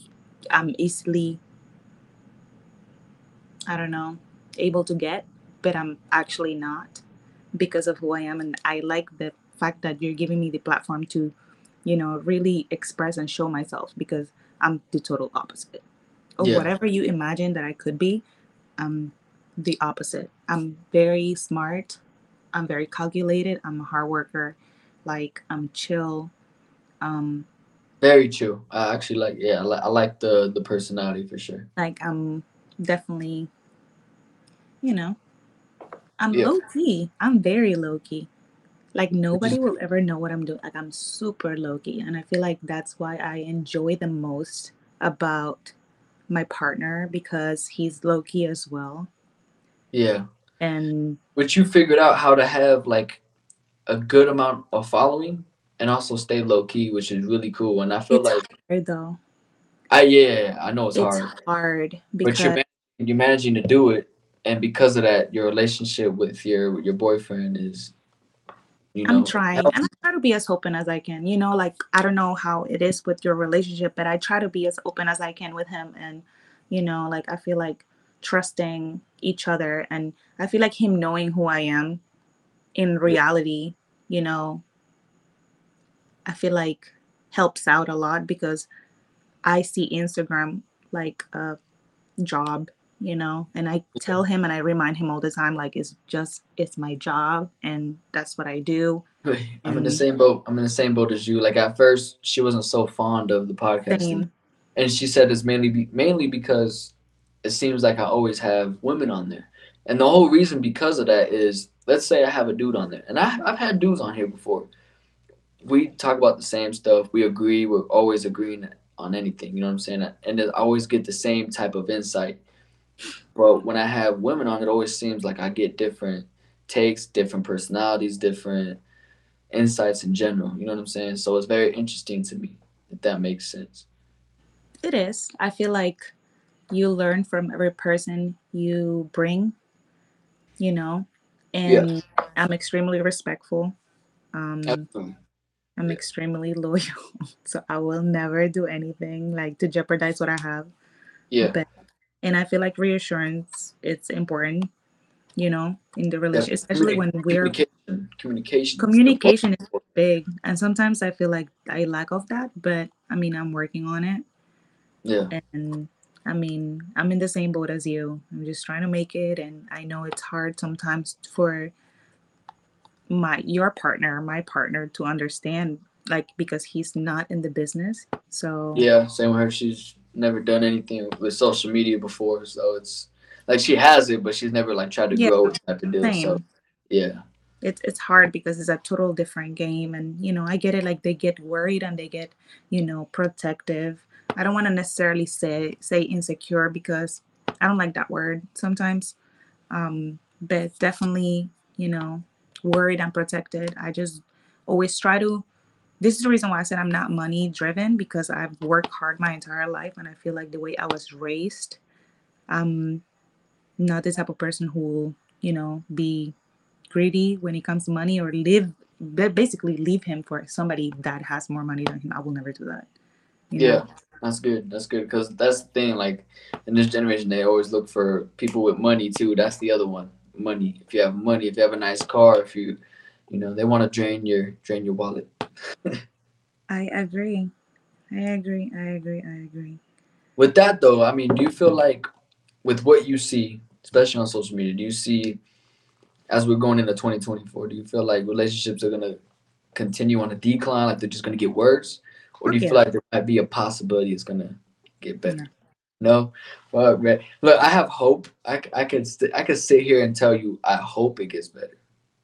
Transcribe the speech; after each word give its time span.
i'm 0.50 0.74
easily 0.78 1.39
i 3.68 3.78
don't 3.78 3.91
know 3.91 4.18
able 4.58 4.84
to 4.84 4.95
get 4.95 5.26
but 5.62 5.76
i'm 5.76 5.97
actually 6.12 6.56
not 6.56 7.02
because 7.58 7.88
of 7.88 7.97
who 7.97 8.14
i 8.16 8.22
am 8.22 8.39
and 8.39 8.56
i 8.66 8.80
like 8.82 9.10
the 9.18 9.32
fact 9.58 9.82
that 9.82 10.02
you're 10.02 10.14
giving 10.14 10.39
me 10.39 10.50
the 10.50 10.60
platform 10.60 11.04
to 11.06 11.34
you 11.84 11.95
know 11.97 12.18
really 12.20 12.68
express 12.72 13.18
and 13.18 13.30
show 13.30 13.47
myself 13.50 13.93
because 13.97 14.28
i'm 14.62 14.82
the 14.91 15.00
total 15.00 15.32
opposite 15.34 15.84
or 16.38 16.47
Yeah. 16.47 16.58
whatever 16.58 16.86
you 16.86 17.04
imagine 17.04 17.54
that 17.54 17.64
i 17.64 17.74
could 17.74 17.97
be 17.97 18.22
i'm 18.78 19.12
the 19.58 19.78
opposite 19.82 20.30
i'm 20.47 20.78
very 20.91 21.36
smart 21.36 21.97
i'm 22.54 22.68
very 22.68 22.86
calculated 22.86 23.60
i'm 23.64 23.82
a 23.82 23.84
hard 23.84 24.10
worker 24.10 24.56
like 25.06 25.43
i'm 25.50 25.70
chill 25.74 26.30
um 27.02 27.45
very 28.02 28.30
chill. 28.30 28.64
I 28.72 28.93
actually 28.93 29.20
like 29.20 29.36
yeah, 29.39 29.60
I 29.60 29.62
like 29.64 29.84
I 29.84 29.88
like 29.89 30.20
the 30.22 30.50
the 30.56 30.62
personality 30.62 31.28
for 31.28 31.38
sure. 31.38 31.68
like 31.76 32.00
i'm 32.02 32.43
definitely 32.82 33.50
you 34.82 34.93
know 34.93 35.18
i'm 36.20 36.34
Yeah. 36.34 36.48
low 36.48 36.60
key 36.74 37.10
i'm 37.20 37.42
very 37.42 37.76
low 37.76 38.00
key 38.00 38.28
like 38.94 39.12
nobody 39.12 39.60
will 39.60 39.78
ever 39.82 40.02
know 40.02 40.18
what 40.18 40.32
i'm 40.32 40.46
doing 40.46 40.60
like 40.64 40.76
i'm 40.76 40.92
super 40.92 41.58
low 41.58 41.78
key 41.80 42.00
and 42.02 42.18
i 42.18 42.22
feel 42.24 42.42
like 42.42 42.60
that's 42.64 43.00
why 43.00 43.18
i 43.18 43.38
enjoy 43.38 43.96
the 43.96 44.08
most 44.08 44.72
about 45.02 45.74
my 46.28 46.44
partner 46.46 47.08
because 47.12 47.68
he's 47.68 48.04
low 48.04 48.22
key 48.22 48.46
as 48.46 48.68
well 48.68 49.08
Yeah. 49.92 50.26
and 50.60 51.18
But 51.36 51.56
you 51.56 51.66
figured 51.66 52.00
out 52.00 52.18
how 52.18 52.36
to 52.36 52.46
have 52.46 52.86
like 52.86 53.22
a 53.88 53.98
good 53.98 54.28
amount 54.28 54.66
of 54.72 54.88
following 54.88 55.44
and 55.80 55.90
also 55.90 56.16
stay 56.18 56.44
low 56.44 56.66
key, 56.66 56.92
which 56.92 57.12
is 57.12 57.26
really 57.26 57.50
cool. 57.52 57.82
And 57.82 57.94
I 57.94 58.02
feel 58.02 58.18
it's 58.20 58.30
like 58.30 58.44
hard 58.70 58.86
though 58.86 59.18
I 59.90 60.02
yeah, 60.04 60.58
I 60.62 60.72
know 60.72 60.90
it's, 60.90 60.98
it's 60.98 61.20
hard. 61.20 61.42
hard 61.48 61.92
but 62.14 62.26
because 62.26 62.44
you're, 62.44 62.54
man- 62.54 62.66
you're 63.00 63.18
managing 63.18 63.56
to 63.56 63.62
do 63.64 63.90
it 63.92 64.08
and 64.50 64.60
because 64.60 64.97
of 64.97 65.04
that 65.04 65.34
your 65.34 65.45
relationship 65.45 66.14
with 66.14 66.45
your 66.45 66.82
your 66.82 66.95
boyfriend 66.95 67.56
is 67.58 67.93
you 68.93 69.04
know 69.04 69.18
I'm 69.18 69.24
trying, 69.24 69.56
healthy. 69.56 69.76
and 69.76 69.86
I 69.86 69.88
try 70.02 70.12
to 70.14 70.20
be 70.20 70.34
as 70.34 70.50
open 70.50 70.74
as 70.74 70.88
I 70.88 71.00
can. 71.00 71.28
You 71.28 71.38
know, 71.38 71.56
like 71.56 71.76
I 71.93 72.02
don't 72.02 72.16
know 72.16 72.34
how 72.34 72.64
it 72.64 72.82
is 72.82 73.06
with 73.06 73.24
your 73.24 73.36
relationship, 73.36 73.93
but 73.95 74.08
I 74.08 74.18
try 74.18 74.39
to 74.39 74.50
be 74.50 74.66
as 74.66 74.80
open 74.86 75.08
as 75.08 75.22
I 75.22 75.32
can 75.32 75.54
with 75.54 75.68
him. 75.68 75.93
And 75.97 76.24
you 76.70 76.82
know, 76.82 77.08
like 77.10 77.32
I 77.32 77.36
feel 77.36 77.58
like 77.58 77.86
trusting 78.22 79.02
each 79.22 79.47
other, 79.47 79.86
and 79.91 80.14
I 80.39 80.47
feel 80.47 80.62
like 80.62 80.74
him 80.74 81.00
knowing 81.00 81.32
who 81.32 81.45
I 81.45 81.60
am 81.62 82.02
in 82.74 82.97
reality. 82.97 83.76
You 84.08 84.24
know, 84.24 84.64
I 86.26 86.34
feel 86.34 86.54
like 86.54 86.91
helps 87.30 87.68
out 87.68 87.89
a 87.89 87.95
lot 87.95 88.26
because 88.26 88.68
I 89.43 89.62
see 89.62 89.88
Instagram 89.93 90.64
like 90.91 91.24
a 91.34 91.60
job, 92.24 92.72
you 93.00 93.16
know, 93.16 93.47
and 93.56 93.70
I 93.70 93.84
tell 94.02 94.24
him 94.24 94.43
and 94.43 94.52
I 94.52 94.58
remind 94.58 94.97
him 94.97 95.10
all 95.10 95.20
the 95.20 95.32
time, 95.32 95.56
like 95.56 95.76
it's 95.76 95.95
just 96.08 96.43
it's 96.58 96.78
my 96.78 96.95
job 96.95 97.50
and 97.64 97.97
that's 98.12 98.38
what 98.38 98.47
I 98.47 98.60
do. 98.60 99.04
I'm 99.66 99.78
in 99.78 99.84
the 99.84 99.91
same 99.91 100.18
boat. 100.18 100.43
I'm 100.47 100.58
in 100.58 100.64
the 100.64 100.70
same 100.70 100.93
boat 100.93 101.12
as 101.12 101.28
you. 101.28 101.41
Like 101.41 101.56
at 101.56 101.78
first, 101.78 102.18
she 102.22 102.41
wasn't 102.41 102.66
so 102.66 102.88
fond 102.88 103.32
of 103.32 103.47
the 103.47 103.54
podcast, 103.54 104.02
Same. 104.02 104.32
and 104.76 104.91
she 104.91 105.08
said 105.08 105.32
it's 105.32 105.43
mainly 105.43 105.70
be, 105.70 105.89
mainly 105.91 106.28
because 106.28 106.93
it 107.43 107.52
seems 107.52 107.84
like 107.84 108.00
I 108.00 108.06
always 108.06 108.39
have 108.39 108.78
women 108.82 109.12
on 109.12 109.30
there, 109.30 109.50
and 109.86 110.00
the 110.00 110.10
whole 110.10 110.30
reason 110.30 110.62
because 110.62 111.00
of 111.00 111.08
that 111.08 111.34
is, 111.34 111.70
let's 111.86 112.06
say 112.06 112.24
I 112.24 112.30
have 112.30 112.47
a 112.47 112.54
dude 112.54 112.78
on 112.78 112.89
there, 112.89 113.04
and 113.10 113.20
I 113.20 113.39
I've 113.45 113.60
had 113.60 113.80
dudes 113.80 114.00
on 114.00 114.16
here 114.16 114.28
before. 114.28 114.68
We 115.66 115.89
talk 115.89 116.18
about 116.18 116.38
the 116.38 116.43
same 116.43 116.72
stuff. 116.72 117.10
We 117.12 117.24
agree. 117.24 117.66
We're 117.66 117.82
always 117.88 118.24
agreeing 118.24 118.70
on 118.97 119.16
anything. 119.16 119.56
You 119.56 119.62
know 119.62 119.68
what 119.68 119.74
I'm 119.74 119.80
saying? 119.80 120.08
And 120.24 120.39
I 120.41 120.45
always 120.52 120.88
get 120.88 121.04
the 121.04 121.12
same 121.12 121.50
type 121.50 121.76
of 121.76 121.89
insight. 121.89 122.39
But 123.40 123.64
when 123.64 123.78
I 123.78 123.86
have 123.86 124.20
women 124.20 124.48
on, 124.48 124.62
it 124.62 124.68
always 124.68 124.94
seems 124.94 125.24
like 125.24 125.40
I 125.40 125.48
get 125.48 125.78
different 125.78 126.28
takes, 126.68 127.06
different 127.06 127.46
personalities, 127.46 128.18
different 128.18 128.82
insights 129.54 130.04
in 130.04 130.14
general. 130.14 130.54
You 130.60 130.66
know 130.66 130.74
what 130.74 130.80
I'm 130.80 130.88
saying? 130.88 131.16
So 131.16 131.38
it's 131.38 131.46
very 131.48 131.74
interesting 131.74 132.22
to 132.24 132.36
me, 132.36 132.58
if 132.92 133.00
that 133.00 133.22
makes 133.22 133.50
sense. 133.50 133.86
It 134.84 134.94
is. 134.94 135.30
I 135.40 135.52
feel 135.52 135.72
like 135.72 136.02
you 136.70 136.90
learn 136.90 137.24
from 137.24 137.50
every 137.50 137.72
person 137.72 138.36
you 138.52 139.10
bring, 139.14 139.54
you 140.58 140.74
know, 140.74 141.08
and 141.54 142.04
I'm 142.36 142.52
extremely 142.52 143.02
respectful. 143.02 143.74
Um, 144.34 144.64
Absolutely. 144.68 145.16
I'm 145.78 145.88
Yeah. 145.88 145.94
extremely 145.94 146.54
loyal, 146.56 146.84
so 147.46 147.64
I 147.70 147.78
will 147.78 148.04
never 148.04 148.50
do 148.50 148.66
anything 148.66 149.34
like 149.34 149.60
to 149.60 149.70
jeopardize 149.70 150.20
what 150.20 150.28
I 150.28 150.36
have. 150.42 150.68
Yeah. 151.30 151.52
But 151.54 151.70
and 152.24 152.36
I 152.36 152.44
feel 152.44 152.60
like 152.60 152.78
reassurance 152.78 153.76
it's 153.82 154.10
important, 154.10 154.70
you 155.36 155.50
know, 155.50 155.78
in 155.98 156.10
the 156.10 156.20
relationship, 156.20 156.54
especially 156.56 156.98
when 156.98 157.12
we're 157.24 157.44
communication. 157.50 158.10
Communication. 158.20 158.76
is 158.76 158.80
communication 158.80 159.54
is 159.60 159.68
big, 159.94 160.26
and 160.44 160.58
sometimes 160.58 161.02
I 161.02 161.12
feel 161.12 161.30
like 161.30 161.50
I 161.70 161.86
lack 161.86 162.12
of 162.12 162.28
that. 162.30 162.52
But 162.62 162.90
I 163.10 163.16
mean, 163.16 163.36
I'm 163.36 163.52
working 163.52 163.86
on 163.88 164.04
it, 164.04 164.24
Yeah. 165.04 165.28
and 165.54 165.88
I 166.26 166.34
mean, 166.34 166.82
I'm 166.96 167.12
in 167.12 167.20
the 167.20 167.28
same 167.28 167.52
boat 167.52 167.70
as 167.70 167.88
you. 167.88 168.22
I'm 168.32 168.46
just 168.46 168.66
trying 168.66 168.82
to 168.82 168.88
make 168.88 169.16
it, 169.16 169.40
and 169.40 169.68
I 169.72 169.84
know 169.84 170.04
it's 170.04 170.22
hard 170.22 170.60
sometimes 170.60 171.18
for 171.34 171.72
my 173.10 173.42
your 173.46 173.72
partner, 173.72 174.22
my 174.22 174.42
partner, 174.42 174.88
to 174.88 175.06
understand, 175.06 175.80
like 176.10 176.28
because 176.38 176.64
he's 176.64 176.96
not 176.96 177.26
in 177.32 177.42
the 177.42 177.50
business. 177.50 178.06
So 178.30 178.76
Yeah. 178.78 179.08
Same 179.08 179.32
with 179.32 179.40
her. 179.40 179.50
She's 179.50 179.96
never 180.14 180.39
done 180.39 180.64
anything 180.64 181.07
with 181.20 181.34
social 181.34 181.72
media 181.72 181.97
before, 181.97 182.45
so 182.45 182.76
it's 182.76 183.10
like 183.47 183.60
she 183.60 183.76
has 183.76 184.10
it, 184.10 184.24
but 184.24 184.36
she's 184.36 184.51
never 184.51 184.74
like 184.76 184.91
tried 184.91 185.10
to 185.12 185.18
Yeah. 185.18 185.30
grow 185.30 185.47
it 185.47 185.60
type 185.66 185.82
of 185.84 185.91
deal. 185.91 186.03
same. 186.03 186.22
So 186.24 186.41
yeah. 186.89 187.22
it's 187.62 187.82
it's 187.84 187.99
hard 187.99 188.32
because 188.32 188.60
it's 188.60 188.70
a 188.70 188.78
total 188.78 189.14
different 189.14 189.55
game 189.55 189.93
and 189.93 190.16
you 190.24 190.32
know 190.32 190.45
i 190.47 190.55
get 190.55 190.74
it 190.74 190.84
like 190.84 191.01
they 191.03 191.14
get 191.14 191.38
worried 191.41 191.84
and 191.84 191.99
they 191.99 192.07
get 192.07 192.32
you 192.70 192.82
know 192.82 193.03
protective 193.12 194.05
i 194.38 194.43
don't 194.43 194.53
want 194.53 194.66
to 194.66 194.72
necessarily 194.74 195.26
say 195.26 195.76
say 195.82 196.01
insecure 196.01 196.70
because 196.70 197.22
i 197.60 197.68
don't 197.68 197.78
like 197.78 197.93
that 197.93 198.10
word 198.10 198.41
sometimes 198.53 199.16
um 199.72 200.18
but 200.41 200.72
definitely 200.80 201.49
you 201.76 201.89
know 201.89 202.24
worried 202.64 203.01
and 203.01 203.14
protected 203.14 203.76
i 203.82 203.91
just 203.91 204.22
always 204.66 204.97
try 204.97 205.20
to 205.20 205.43
this 206.00 206.16
is 206.16 206.22
the 206.22 206.30
reason 206.30 206.50
why 206.50 206.60
i 206.60 206.64
said 206.64 206.80
i'm 206.80 206.91
not 206.91 207.12
money 207.12 207.50
driven 207.50 207.97
because 207.97 208.30
i've 208.30 208.60
worked 208.62 208.89
hard 208.91 209.20
my 209.20 209.34
entire 209.34 209.68
life 209.68 209.93
and 209.97 210.08
i 210.08 210.14
feel 210.14 210.34
like 210.34 210.52
the 210.52 210.60
way 210.60 210.76
i 210.78 210.86
was 210.88 211.14
raised 211.14 211.78
i'm 212.47 213.02
not 213.78 214.04
the 214.04 214.12
type 214.12 214.30
of 214.30 214.38
person 214.38 214.68
who 214.68 214.80
will 214.80 215.16
you 215.41 215.54
know 215.54 215.84
be 215.93 216.34
greedy 216.89 217.38
when 217.38 217.56
it 217.56 217.64
comes 217.64 217.86
to 217.86 217.91
money 217.91 218.20
or 218.20 218.32
live 218.32 218.74
basically 219.00 219.78
leave 219.78 220.04
him 220.04 220.24
for 220.24 220.45
somebody 220.47 220.93
that 221.00 221.24
has 221.24 221.50
more 221.50 221.64
money 221.64 221.84
than 221.84 222.02
him. 222.02 222.14
I 222.14 222.20
will 222.20 222.32
never 222.32 222.52
do 222.52 222.66
that. 222.66 222.88
know? 223.52 223.66
Yeah, 223.66 223.86
that's 224.22 224.39
good. 224.39 224.70
That's 224.70 224.88
good 224.88 225.04
because 225.04 225.30
that's 225.36 225.62
the 225.62 225.70
thing. 225.70 225.95
Like 225.95 226.26
in 226.68 226.74
this 226.74 226.88
generation, 226.88 227.30
they 227.30 227.43
always 227.43 227.72
look 227.72 227.89
for 227.89 228.30
people 228.38 228.64
with 228.64 228.78
money 228.78 229.10
too. 229.10 229.36
That's 229.36 229.58
the 229.58 229.72
other 229.72 229.88
one. 229.88 230.12
Money. 230.36 230.82
If 230.86 230.93
you 230.93 231.02
have 231.02 231.16
money, 231.16 231.47
if 231.47 231.56
you 231.56 231.64
have 231.64 231.74
a 231.74 231.78
nice 231.78 232.02
car, 232.02 232.41
if 232.41 232.56
you, 232.56 232.78
you 233.30 233.39
know, 233.39 233.54
they 233.54 233.64
want 233.64 233.84
to 233.84 233.89
drain 233.89 234.26
your 234.26 234.52
drain 234.64 234.84
your 234.84 234.93
wallet. 234.93 235.28
I 236.70 236.84
agree. 236.93 237.49
I 238.12 238.20
agree. 238.20 238.72
I 238.76 238.82
agree. 238.91 239.24
I 239.26 239.43
agree. 239.43 239.80
With 240.36 240.55
that 240.55 240.82
though, 240.82 241.03
I 241.03 241.14
mean, 241.14 241.30
do 241.36 241.43
you 241.43 241.49
feel 241.49 241.74
like 241.74 242.07
with 242.64 242.84
what 242.84 243.07
you 243.07 243.18
see, 243.18 243.62
especially 243.84 244.22
on 244.22 244.28
social 244.28 244.55
media, 244.55 244.74
do 244.74 244.84
you 244.84 244.91
see 244.91 245.39
as 246.30 246.47
we're 246.47 246.55
going 246.55 246.80
into 246.80 246.93
2024, 246.93 247.68
do 247.68 247.76
you 247.76 247.86
feel 247.86 248.03
like 248.03 248.28
relationships 248.28 248.84
are 248.84 248.89
gonna 248.89 249.16
continue 249.74 250.22
on 250.22 250.32
a 250.32 250.36
decline, 250.36 250.88
like 250.88 250.99
they're 250.99 251.10
just 251.10 251.24
gonna 251.24 251.38
get 251.38 251.53
worse, 251.53 252.01
or 252.39 252.51
do 252.51 252.57
you 252.57 252.62
feel 252.62 252.76
like 252.76 252.91
there 252.91 253.01
might 253.12 253.26
be 253.26 253.39
a 253.39 253.45
possibility 253.45 254.14
it's 254.14 254.24
gonna 254.24 254.55
get 255.01 255.20
better? 255.22 255.49
No. 256.01 256.34
Well. 256.72 256.97
Look, 257.41 257.60
I 257.60 257.68
have 257.68 257.89
hope. 257.89 258.30
I, 258.45 258.62
I 258.74 258.86
could 258.86 259.05
st- 259.05 259.34
I 259.34 259.43
could 259.43 259.57
sit 259.57 259.84
here 259.84 260.03
and 260.03 260.16
tell 260.16 260.34
you 260.34 260.60
I 260.64 260.76
hope 260.78 261.20
it 261.20 261.28
gets 261.28 261.49
better, 261.49 261.78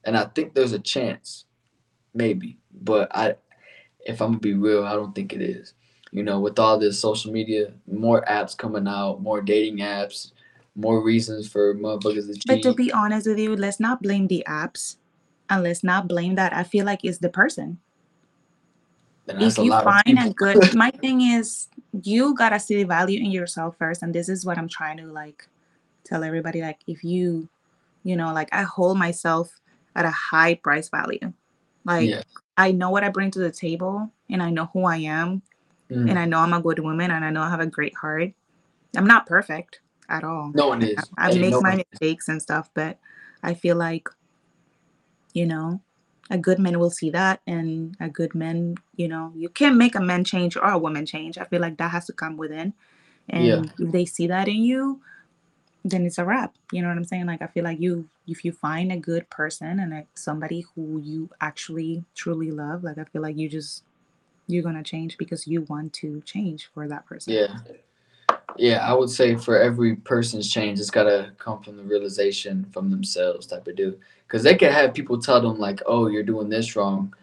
and 0.03 0.15
I 0.17 0.25
think 0.25 0.53
there's 0.53 0.73
a 0.73 0.79
chance, 0.79 1.44
maybe. 2.15 2.57
But 2.81 3.15
I, 3.15 3.35
if 4.05 4.21
I'm 4.21 4.31
gonna 4.31 4.39
be 4.39 4.53
real, 4.53 4.85
I 4.85 4.93
don't 4.93 5.13
think 5.13 5.33
it 5.33 5.41
is. 5.41 5.73
You 6.11 6.23
know, 6.23 6.39
with 6.39 6.57
all 6.59 6.79
this 6.79 6.99
social 6.99 7.31
media, 7.31 7.73
more 7.87 8.23
apps 8.27 8.57
coming 8.57 8.87
out, 8.87 9.21
more 9.21 9.41
dating 9.41 9.79
apps, 9.79 10.31
more 10.75 11.01
reasons 11.03 11.47
for 11.47 11.75
motherfuckers 11.75 12.27
to 12.27 12.33
cheat. 12.33 12.47
But 12.47 12.61
to 12.63 12.73
be 12.73 12.91
honest 12.91 13.27
with 13.27 13.37
you, 13.37 13.55
let's 13.55 13.79
not 13.79 14.01
blame 14.01 14.27
the 14.27 14.43
apps 14.47 14.97
and 15.49 15.63
let's 15.63 15.83
not 15.83 16.07
blame 16.07 16.35
that. 16.35 16.53
I 16.53 16.63
feel 16.63 16.85
like 16.85 17.01
it's 17.03 17.17
the 17.17 17.29
person. 17.29 17.79
If 19.27 19.57
you 19.57 19.71
find 19.71 20.19
a 20.19 20.29
good 20.29 20.73
my 20.75 20.91
thing 20.91 21.21
is 21.21 21.67
you 22.03 22.33
gotta 22.35 22.59
see 22.59 22.75
the 22.75 22.83
value 22.83 23.19
in 23.19 23.31
yourself 23.31 23.77
first 23.77 24.03
and 24.03 24.13
this 24.13 24.29
is 24.29 24.45
what 24.45 24.57
i'm 24.57 24.67
trying 24.67 24.97
to 24.97 25.05
like 25.05 25.47
tell 26.03 26.23
everybody 26.23 26.61
like 26.61 26.79
if 26.87 27.03
you 27.03 27.47
you 28.03 28.15
know 28.15 28.33
like 28.33 28.49
i 28.51 28.63
hold 28.63 28.97
myself 28.97 29.49
at 29.95 30.05
a 30.05 30.11
high 30.11 30.55
price 30.55 30.89
value 30.89 31.33
like 31.85 32.09
yeah, 32.09 32.21
i 32.57 32.71
know 32.71 32.89
what 32.89 33.03
i 33.03 33.09
bring 33.09 33.31
to 33.31 33.39
the 33.39 33.51
table 33.51 34.09
and 34.29 34.41
i 34.43 34.49
know 34.49 34.69
who 34.73 34.85
i 34.85 34.97
am 34.97 35.41
Mhm. 35.89 36.09
and 36.09 36.19
i 36.19 36.25
know 36.25 36.39
i'm 36.39 36.53
a 36.53 36.61
good 36.61 36.79
woman 36.79 37.11
and 37.11 37.23
i 37.25 37.29
know 37.29 37.41
i 37.41 37.49
have 37.49 37.59
a 37.61 37.65
great 37.67 37.95
heart 37.95 38.31
i'm 38.97 39.07
not 39.07 39.25
perfect 39.27 39.81
at 40.09 40.23
all 40.23 40.51
no 40.53 40.67
one 40.67 40.81
is. 40.81 41.09
I, 41.17 41.27
I 41.27 41.29
Hey, 41.31 41.39
make 41.39 41.51
no 41.51 41.61
my 41.61 41.83
mistakes 41.91 42.27
and 42.29 42.41
stuff, 42.41 42.69
but 42.73 42.99
I 43.43 43.53
feel 43.53 43.75
like, 43.75 44.07
you 45.33 45.45
know, 45.45 45.81
a 46.29 46.37
good 46.37 46.59
man 46.59 46.79
will 46.79 46.89
see 46.89 47.09
that, 47.11 47.41
and 47.47 47.95
a 47.99 48.09
good 48.09 48.33
man, 48.33 48.75
you 48.95 49.07
know, 49.07 49.31
you 49.35 49.49
can't 49.49 49.75
make 49.77 49.95
a 49.95 50.01
man 50.01 50.23
change 50.23 50.55
or 50.57 50.63
a 50.69 50.77
woman 50.77 51.05
change. 51.05 51.37
I 51.37 51.45
feel 51.45 51.61
like 51.61 51.77
that 51.77 51.91
has 51.91 52.05
to 52.07 52.13
come 52.13 52.37
within, 52.37 52.73
and 53.29 53.65
Yeah. 53.67 53.85
if 53.85 53.91
they 53.91 54.05
see 54.05 54.27
that 54.27 54.47
in 54.47 54.57
you, 54.63 55.01
then 55.85 56.05
it's 56.05 56.17
a 56.17 56.25
wrap. 56.25 56.55
You 56.71 56.81
know 56.81 56.87
what 56.87 56.97
I'm 56.97 57.05
saying? 57.05 57.27
Like 57.27 57.43
I 57.43 57.47
feel 57.47 57.63
like 57.63 57.79
you, 57.79 58.09
if 58.27 58.43
you 58.43 58.51
find 58.51 58.91
a 58.91 58.97
good 58.97 59.29
person 59.29 59.79
and 59.79 59.91
like 59.91 60.07
somebody 60.15 60.65
who 60.73 60.99
you 60.99 61.29
actually 61.39 62.03
truly 62.15 62.49
love, 62.51 62.83
like 62.83 62.97
I 62.97 63.03
feel 63.03 63.21
like 63.21 63.37
you 63.37 63.47
just 63.47 63.83
you're 64.47 64.63
gonna 64.63 64.83
change 64.83 65.17
because 65.17 65.47
you 65.47 65.61
want 65.61 65.93
to 65.93 66.21
change 66.21 66.69
for 66.73 66.87
that 66.87 67.05
person. 67.05 67.33
Yeah. 67.33 67.55
Yeah, 68.57 68.77
I 68.87 68.93
would 68.93 69.09
say 69.09 69.35
for 69.35 69.59
every 69.59 69.97
person's 69.97 70.51
change, 70.51 70.79
it's 70.79 70.89
gotta 70.89 71.33
come 71.37 71.61
from 71.61 71.77
the 71.77 71.83
realization 71.83 72.65
from 72.73 72.89
themselves 72.89 73.45
type 73.45 73.67
of 73.67 73.75
deal. 73.75 73.93
Because 74.27 74.41
they 74.43 74.55
can 74.55 74.71
have 74.71 74.93
people 74.93 75.19
tell 75.19 75.41
them 75.41 75.59
like, 75.59 75.81
"Oh, 75.85 76.07
you're 76.07 76.23
doing 76.23 76.49
this 76.49 76.75
wrong," 76.75 77.13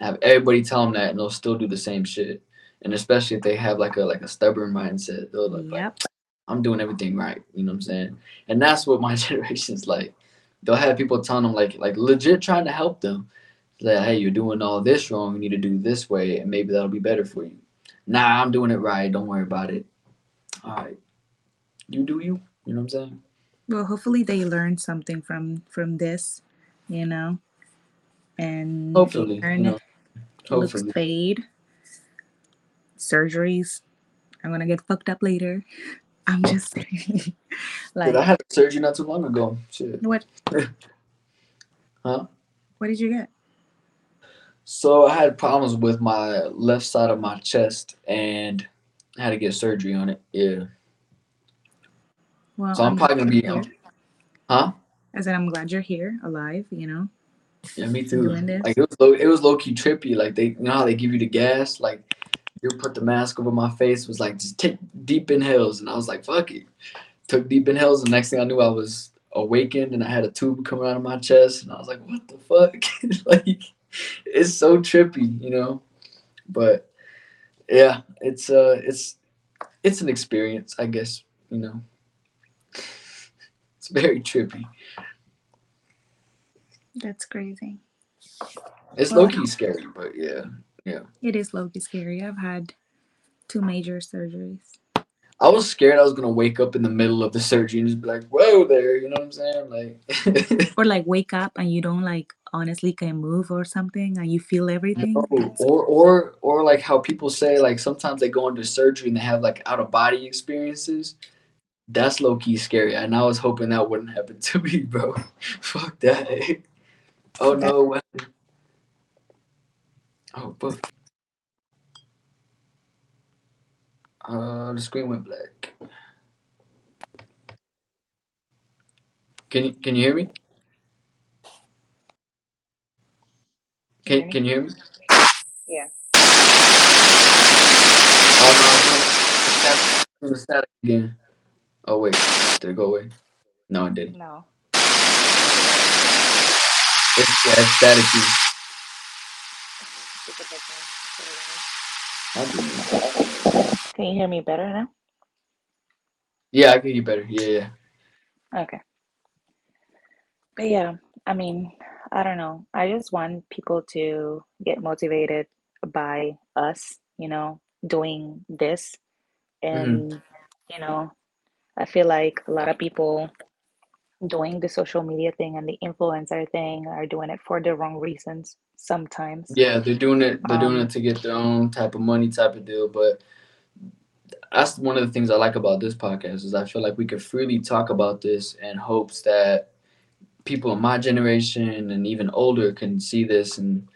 have 0.00 0.18
everybody 0.22 0.62
tell 0.62 0.84
them 0.84 0.94
that, 0.94 1.10
and 1.10 1.18
they'll 1.18 1.30
still 1.30 1.56
do 1.56 1.66
the 1.66 1.76
same 1.76 2.04
shit. 2.04 2.42
And 2.82 2.92
especially 2.94 3.36
if 3.36 3.42
they 3.42 3.56
have 3.56 3.78
like 3.78 3.96
a 3.96 4.04
like 4.04 4.22
a 4.22 4.28
stubborn 4.28 4.72
mindset, 4.72 5.30
they'll 5.30 5.48
like, 5.50 5.70
Yep. 5.70 5.98
"I'm 6.48 6.62
doing 6.62 6.80
everything 6.80 7.16
right." 7.16 7.42
You 7.54 7.62
know 7.64 7.72
what 7.72 7.76
I'm 7.76 7.82
saying? 7.82 8.18
And 8.48 8.60
that's 8.60 8.86
what 8.86 9.00
my 9.00 9.14
generation's 9.16 9.86
like. 9.86 10.14
They'll 10.62 10.76
have 10.76 10.96
people 10.96 11.20
telling 11.22 11.42
them 11.44 11.54
like 11.54 11.76
like 11.78 11.96
legit 11.96 12.40
trying 12.42 12.64
to 12.66 12.72
help 12.72 13.00
them. 13.00 13.28
Like, 13.80 14.04
hey, 14.04 14.16
you're 14.18 14.30
doing 14.30 14.62
all 14.62 14.80
this 14.80 15.10
wrong. 15.10 15.34
You 15.34 15.40
need 15.40 15.50
to 15.50 15.56
do 15.56 15.78
this 15.78 16.08
way, 16.08 16.38
and 16.38 16.50
maybe 16.50 16.72
that'll 16.72 16.88
be 16.88 17.00
better 17.00 17.24
for 17.24 17.44
you. 17.44 17.56
Nah, 18.06 18.40
I'm 18.42 18.50
doing 18.52 18.70
it 18.70 18.76
right. 18.76 19.10
Don't 19.10 19.26
worry 19.26 19.42
about 19.42 19.70
it 19.70 19.84
all 20.64 20.76
right, 20.76 20.98
you 21.88 22.04
do 22.04 22.20
you. 22.20 22.40
You 22.64 22.74
know 22.74 22.80
what 22.80 22.82
I'm 22.82 22.88
saying? 22.88 23.22
well 23.68 23.84
hopefully 23.84 24.22
they 24.24 24.44
learn 24.44 24.76
something 24.76 25.22
from 25.22 25.62
from 25.70 25.96
this 25.96 26.42
you 26.88 27.06
know 27.06 27.38
and 28.38 28.94
Hopefully, 28.94 29.40
learn 29.40 29.64
you 29.64 29.70
know, 29.70 29.78
looks 30.50 30.72
hopefully. 30.72 30.92
fade 30.92 31.44
surgeries 32.98 33.82
i'm 34.42 34.50
gonna 34.50 34.66
get 34.66 34.80
fucked 34.86 35.08
up 35.08 35.22
later 35.22 35.64
i'm 36.26 36.42
just 36.44 36.76
like 36.76 36.88
Dude, 38.06 38.16
I 38.16 38.22
had 38.22 38.40
surgery 38.50 38.80
not 38.80 38.94
too 38.94 39.04
long 39.04 39.24
ago. 39.24 39.58
Shit. 39.70 40.02
what 40.02 40.24
Huh? 42.04 42.26
what 42.78 42.86
did 42.88 42.98
you 42.98 43.10
get 43.10 43.28
So 44.64 45.06
I 45.06 45.14
had 45.14 45.36
problems 45.38 45.76
with 45.76 46.00
my 46.00 46.44
left 46.44 46.84
side 46.86 47.10
of 47.10 47.20
my 47.20 47.38
chest, 47.40 47.96
and 48.08 48.66
I 49.18 49.22
had 49.24 49.30
to 49.30 49.36
get 49.36 49.54
surgery 49.54 49.92
on 49.94 50.08
it. 50.08 50.20
Yeah. 50.32 50.64
well 52.56 52.74
So 52.74 52.84
I'm 52.84 52.96
probably 52.96 53.16
gonna 53.16 53.30
be. 53.30 53.42
here. 53.42 53.62
huh? 54.48 54.72
i 55.14 55.20
said 55.20 55.34
i'm 55.34 55.46
glad 55.48 55.70
you're 55.70 55.82
here 55.82 56.18
alive 56.24 56.64
you 56.70 56.86
know 56.86 57.06
Yeah, 57.76 57.86
me 57.86 58.02
too. 58.02 58.22
Like 58.64 58.76
it 58.78 58.80
was 58.88 58.96
low, 58.98 59.12
it 59.12 59.26
was 59.26 59.42
low 59.42 59.56
key 59.56 59.74
trippy. 59.74 60.16
Like 60.16 60.34
they, 60.34 60.46
you 60.46 60.56
know 60.58 60.72
how 60.72 60.84
they 60.84 60.94
give 60.96 61.12
you 61.12 61.18
the 61.18 61.26
gas. 61.26 61.78
Like 61.80 62.00
you 62.62 62.70
put 62.78 62.94
the 62.94 63.00
mask 63.00 63.40
over 63.40 63.50
my 63.50 63.70
face. 63.70 64.06
Was 64.06 64.20
like 64.20 64.38
just 64.38 64.58
take 64.58 64.78
deep 65.04 65.30
inhales, 65.30 65.80
and 65.80 65.90
I 65.90 65.94
was 65.94 66.08
like, 66.08 66.24
fuck 66.24 66.50
it. 66.52 66.66
Took 67.28 67.48
deep 67.48 67.68
inhales, 67.68 68.02
and 68.02 68.10
next 68.10 68.30
thing 68.30 68.40
I 68.40 68.44
knew, 68.44 68.60
I 68.60 68.68
was 68.68 69.10
awakened, 69.32 69.92
and 69.92 70.02
I 70.02 70.08
had 70.08 70.24
a 70.24 70.30
tube 70.30 70.64
coming 70.64 70.86
out 70.86 70.96
of 70.96 71.02
my 71.02 71.18
chest, 71.18 71.64
and 71.64 71.72
I 71.72 71.78
was 71.78 71.88
like, 71.88 72.00
what 72.06 72.26
the 72.28 72.38
fuck? 72.38 73.26
like 73.26 73.62
it's 74.24 74.54
so 74.54 74.78
trippy, 74.78 75.40
you 75.40 75.50
know. 75.50 75.82
But 76.48 76.88
yeah, 77.68 78.02
it's 78.20 78.48
uh, 78.48 78.80
it's 78.84 79.16
it's 79.82 80.00
an 80.00 80.08
experience, 80.08 80.76
I 80.78 80.86
guess. 80.86 81.24
You 81.50 81.58
know, 81.58 81.82
it's 82.74 83.88
very 83.90 84.20
trippy. 84.20 84.64
that's 86.96 87.24
crazy 87.26 87.78
It's 88.96 89.10
Well, 89.10 89.22
low 89.22 89.28
key 89.28 89.46
scary, 89.46 89.86
but 89.94 90.12
yeah. 90.14 90.44
It 91.22 91.36
is 91.36 91.54
low-key 91.54 91.80
scary 91.80 92.22
i've 92.22 92.38
had 92.38 92.74
two 93.48 93.60
major 93.60 93.98
surgeries 93.98 94.78
I 95.42 95.48
was 95.48 95.68
scared 95.68 95.98
I 95.98 96.04
was 96.04 96.12
gonna 96.12 96.30
wake 96.30 96.60
up 96.60 96.76
in 96.76 96.82
the 96.82 96.88
middle 96.88 97.24
of 97.24 97.32
the 97.32 97.40
surgery 97.40 97.80
and 97.80 97.88
just 97.88 98.00
be 98.00 98.06
like, 98.06 98.24
"Whoa, 98.28 98.64
there," 98.64 98.96
you 98.96 99.08
know 99.08 99.16
what 99.18 99.22
I'm 99.22 99.32
saying? 99.32 99.70
Like, 99.70 100.72
or 100.78 100.84
like 100.84 101.04
wake 101.04 101.32
up 101.32 101.58
and 101.58 101.68
you 101.68 101.80
don't 101.80 102.02
like 102.02 102.32
honestly 102.52 102.92
can 102.92 103.16
move 103.16 103.50
or 103.50 103.64
something 103.64 104.18
and 104.18 104.30
you 104.30 104.38
feel 104.38 104.70
everything. 104.70 105.14
no. 105.14 105.54
or 105.58 105.84
or 105.84 106.34
or 106.42 106.62
like 106.62 106.80
how 106.80 106.98
people 106.98 107.28
say 107.28 107.58
like 107.58 107.80
sometimes 107.80 108.20
they 108.20 108.28
go 108.28 108.46
into 108.46 108.62
surgery 108.62 109.08
and 109.08 109.16
they 109.16 109.20
have 109.20 109.40
like 109.40 109.62
out 109.66 109.80
of 109.80 109.90
body 109.90 110.24
experiences. 110.26 111.16
That's 111.88 112.20
low 112.20 112.36
key 112.36 112.56
scary, 112.56 112.94
and 112.94 113.14
I 113.14 113.22
was 113.22 113.38
hoping 113.38 113.70
that 113.70 113.90
wouldn't 113.90 114.14
happen 114.14 114.38
to 114.52 114.60
me, 114.60 114.82
bro. 114.82 115.16
Fuck 115.60 115.98
that. 116.00 116.58
oh 117.40 117.54
no. 117.54 117.82
what? 117.82 118.04
Oh, 120.34 120.56
fuck. 120.60 120.92
Uh, 124.26 124.72
the 124.74 124.80
screen 124.80 125.08
went 125.08 125.24
black. 125.24 125.74
Can 129.50 129.64
you 129.66 129.72
can 129.74 129.96
you 129.96 130.04
hear 130.04 130.14
me? 130.14 130.30
Can 134.06 134.16
you 134.16 134.22
Can 134.22 134.24
hear 134.24 134.26
me? 134.28 134.32
can 134.32 134.44
you 134.44 134.50
hear 134.52 134.62
me? 134.64 134.70
Yeah. 135.68 135.88
Oh 138.40 138.54
no, 138.60 138.82
no. 138.84 139.06
Static 140.34 140.68
again. 140.84 141.16
Oh 141.86 141.98
wait, 141.98 142.16
did 142.60 142.70
it 142.70 142.76
go 142.76 142.86
away? 142.86 143.10
No, 143.70 143.86
it 143.86 143.94
didn't. 143.94 144.18
No. 144.18 144.46
It's 147.16 147.46
yeah, 147.46 147.54
it's 147.58 147.70
staticky. 147.78 148.51
Speak 150.22 150.38
a 150.38 150.44
bit 150.50 150.62
more. 150.70 150.84
I'll 152.36 152.46
do 152.46 152.58
it. 152.60 153.94
Can 153.94 154.04
you 154.06 154.14
hear 154.14 154.28
me 154.28 154.40
better 154.40 154.68
now? 154.72 154.88
Yeah, 156.52 156.70
I 156.70 156.78
can 156.78 156.86
hear 156.86 156.96
you 156.96 157.02
better. 157.02 157.26
Yeah, 157.28 157.46
yeah. 157.46 157.68
Okay. 158.62 158.80
But 160.56 160.68
yeah, 160.68 160.92
I 161.26 161.34
mean, 161.34 161.72
I 162.12 162.22
don't 162.22 162.36
know. 162.36 162.66
I 162.72 162.88
just 162.90 163.12
want 163.12 163.48
people 163.50 163.82
to 163.92 164.44
get 164.64 164.80
motivated 164.80 165.46
by 165.86 166.38
us, 166.54 166.98
you 167.18 167.28
know, 167.28 167.60
doing 167.84 168.44
this. 168.48 168.94
Mm-hmm. 169.64 169.76
And, 169.76 170.22
you 170.70 170.78
know, 170.78 171.10
I 171.76 171.84
feel 171.86 172.06
like 172.06 172.42
a 172.46 172.52
lot 172.52 172.68
of 172.68 172.78
people 172.78 173.30
doing 174.26 174.60
the 174.60 174.68
social 174.68 175.02
media 175.02 175.32
thing 175.32 175.56
and 175.56 175.68
the 175.68 175.78
influencer 175.82 176.48
thing 176.50 176.86
are 176.86 177.06
doing 177.06 177.30
it 177.30 177.40
for 177.40 177.60
the 177.60 177.74
wrong 177.74 177.98
reasons 177.98 178.56
sometimes. 178.76 179.52
Yeah, 179.54 179.78
they're 179.78 179.94
doing 179.94 180.22
it. 180.22 180.40
They're 180.46 180.58
doing 180.58 180.76
Um, 180.76 180.82
it 180.82 180.90
to 180.90 181.00
get 181.00 181.22
their 181.22 181.34
own 181.34 181.70
type 181.70 181.94
of 181.94 182.00
money, 182.00 182.28
type 182.28 182.54
of 182.56 182.64
deal. 182.64 182.88
But 182.88 183.22
that's 184.52 184.78
one 184.78 184.96
of 184.96 185.06
the 185.06 185.12
things 185.12 185.30
I 185.30 185.36
like 185.36 185.56
about 185.56 185.80
this 185.80 185.94
podcast 185.94 186.44
is 186.44 186.54
I 186.54 186.64
feel 186.64 186.82
like 186.82 186.98
we 186.98 187.06
could 187.06 187.22
freely 187.22 187.58
talk 187.60 187.90
about 187.90 188.20
this 188.20 188.54
in 188.54 188.76
hopes 188.76 189.22
that 189.22 189.70
people 190.44 190.72
in 190.72 190.80
my 190.80 190.98
generation 190.98 191.90
and 191.90 192.06
even 192.06 192.30
older 192.30 192.72
can 192.72 192.98
see 193.00 193.24
this 193.24 193.58
and 193.58 193.88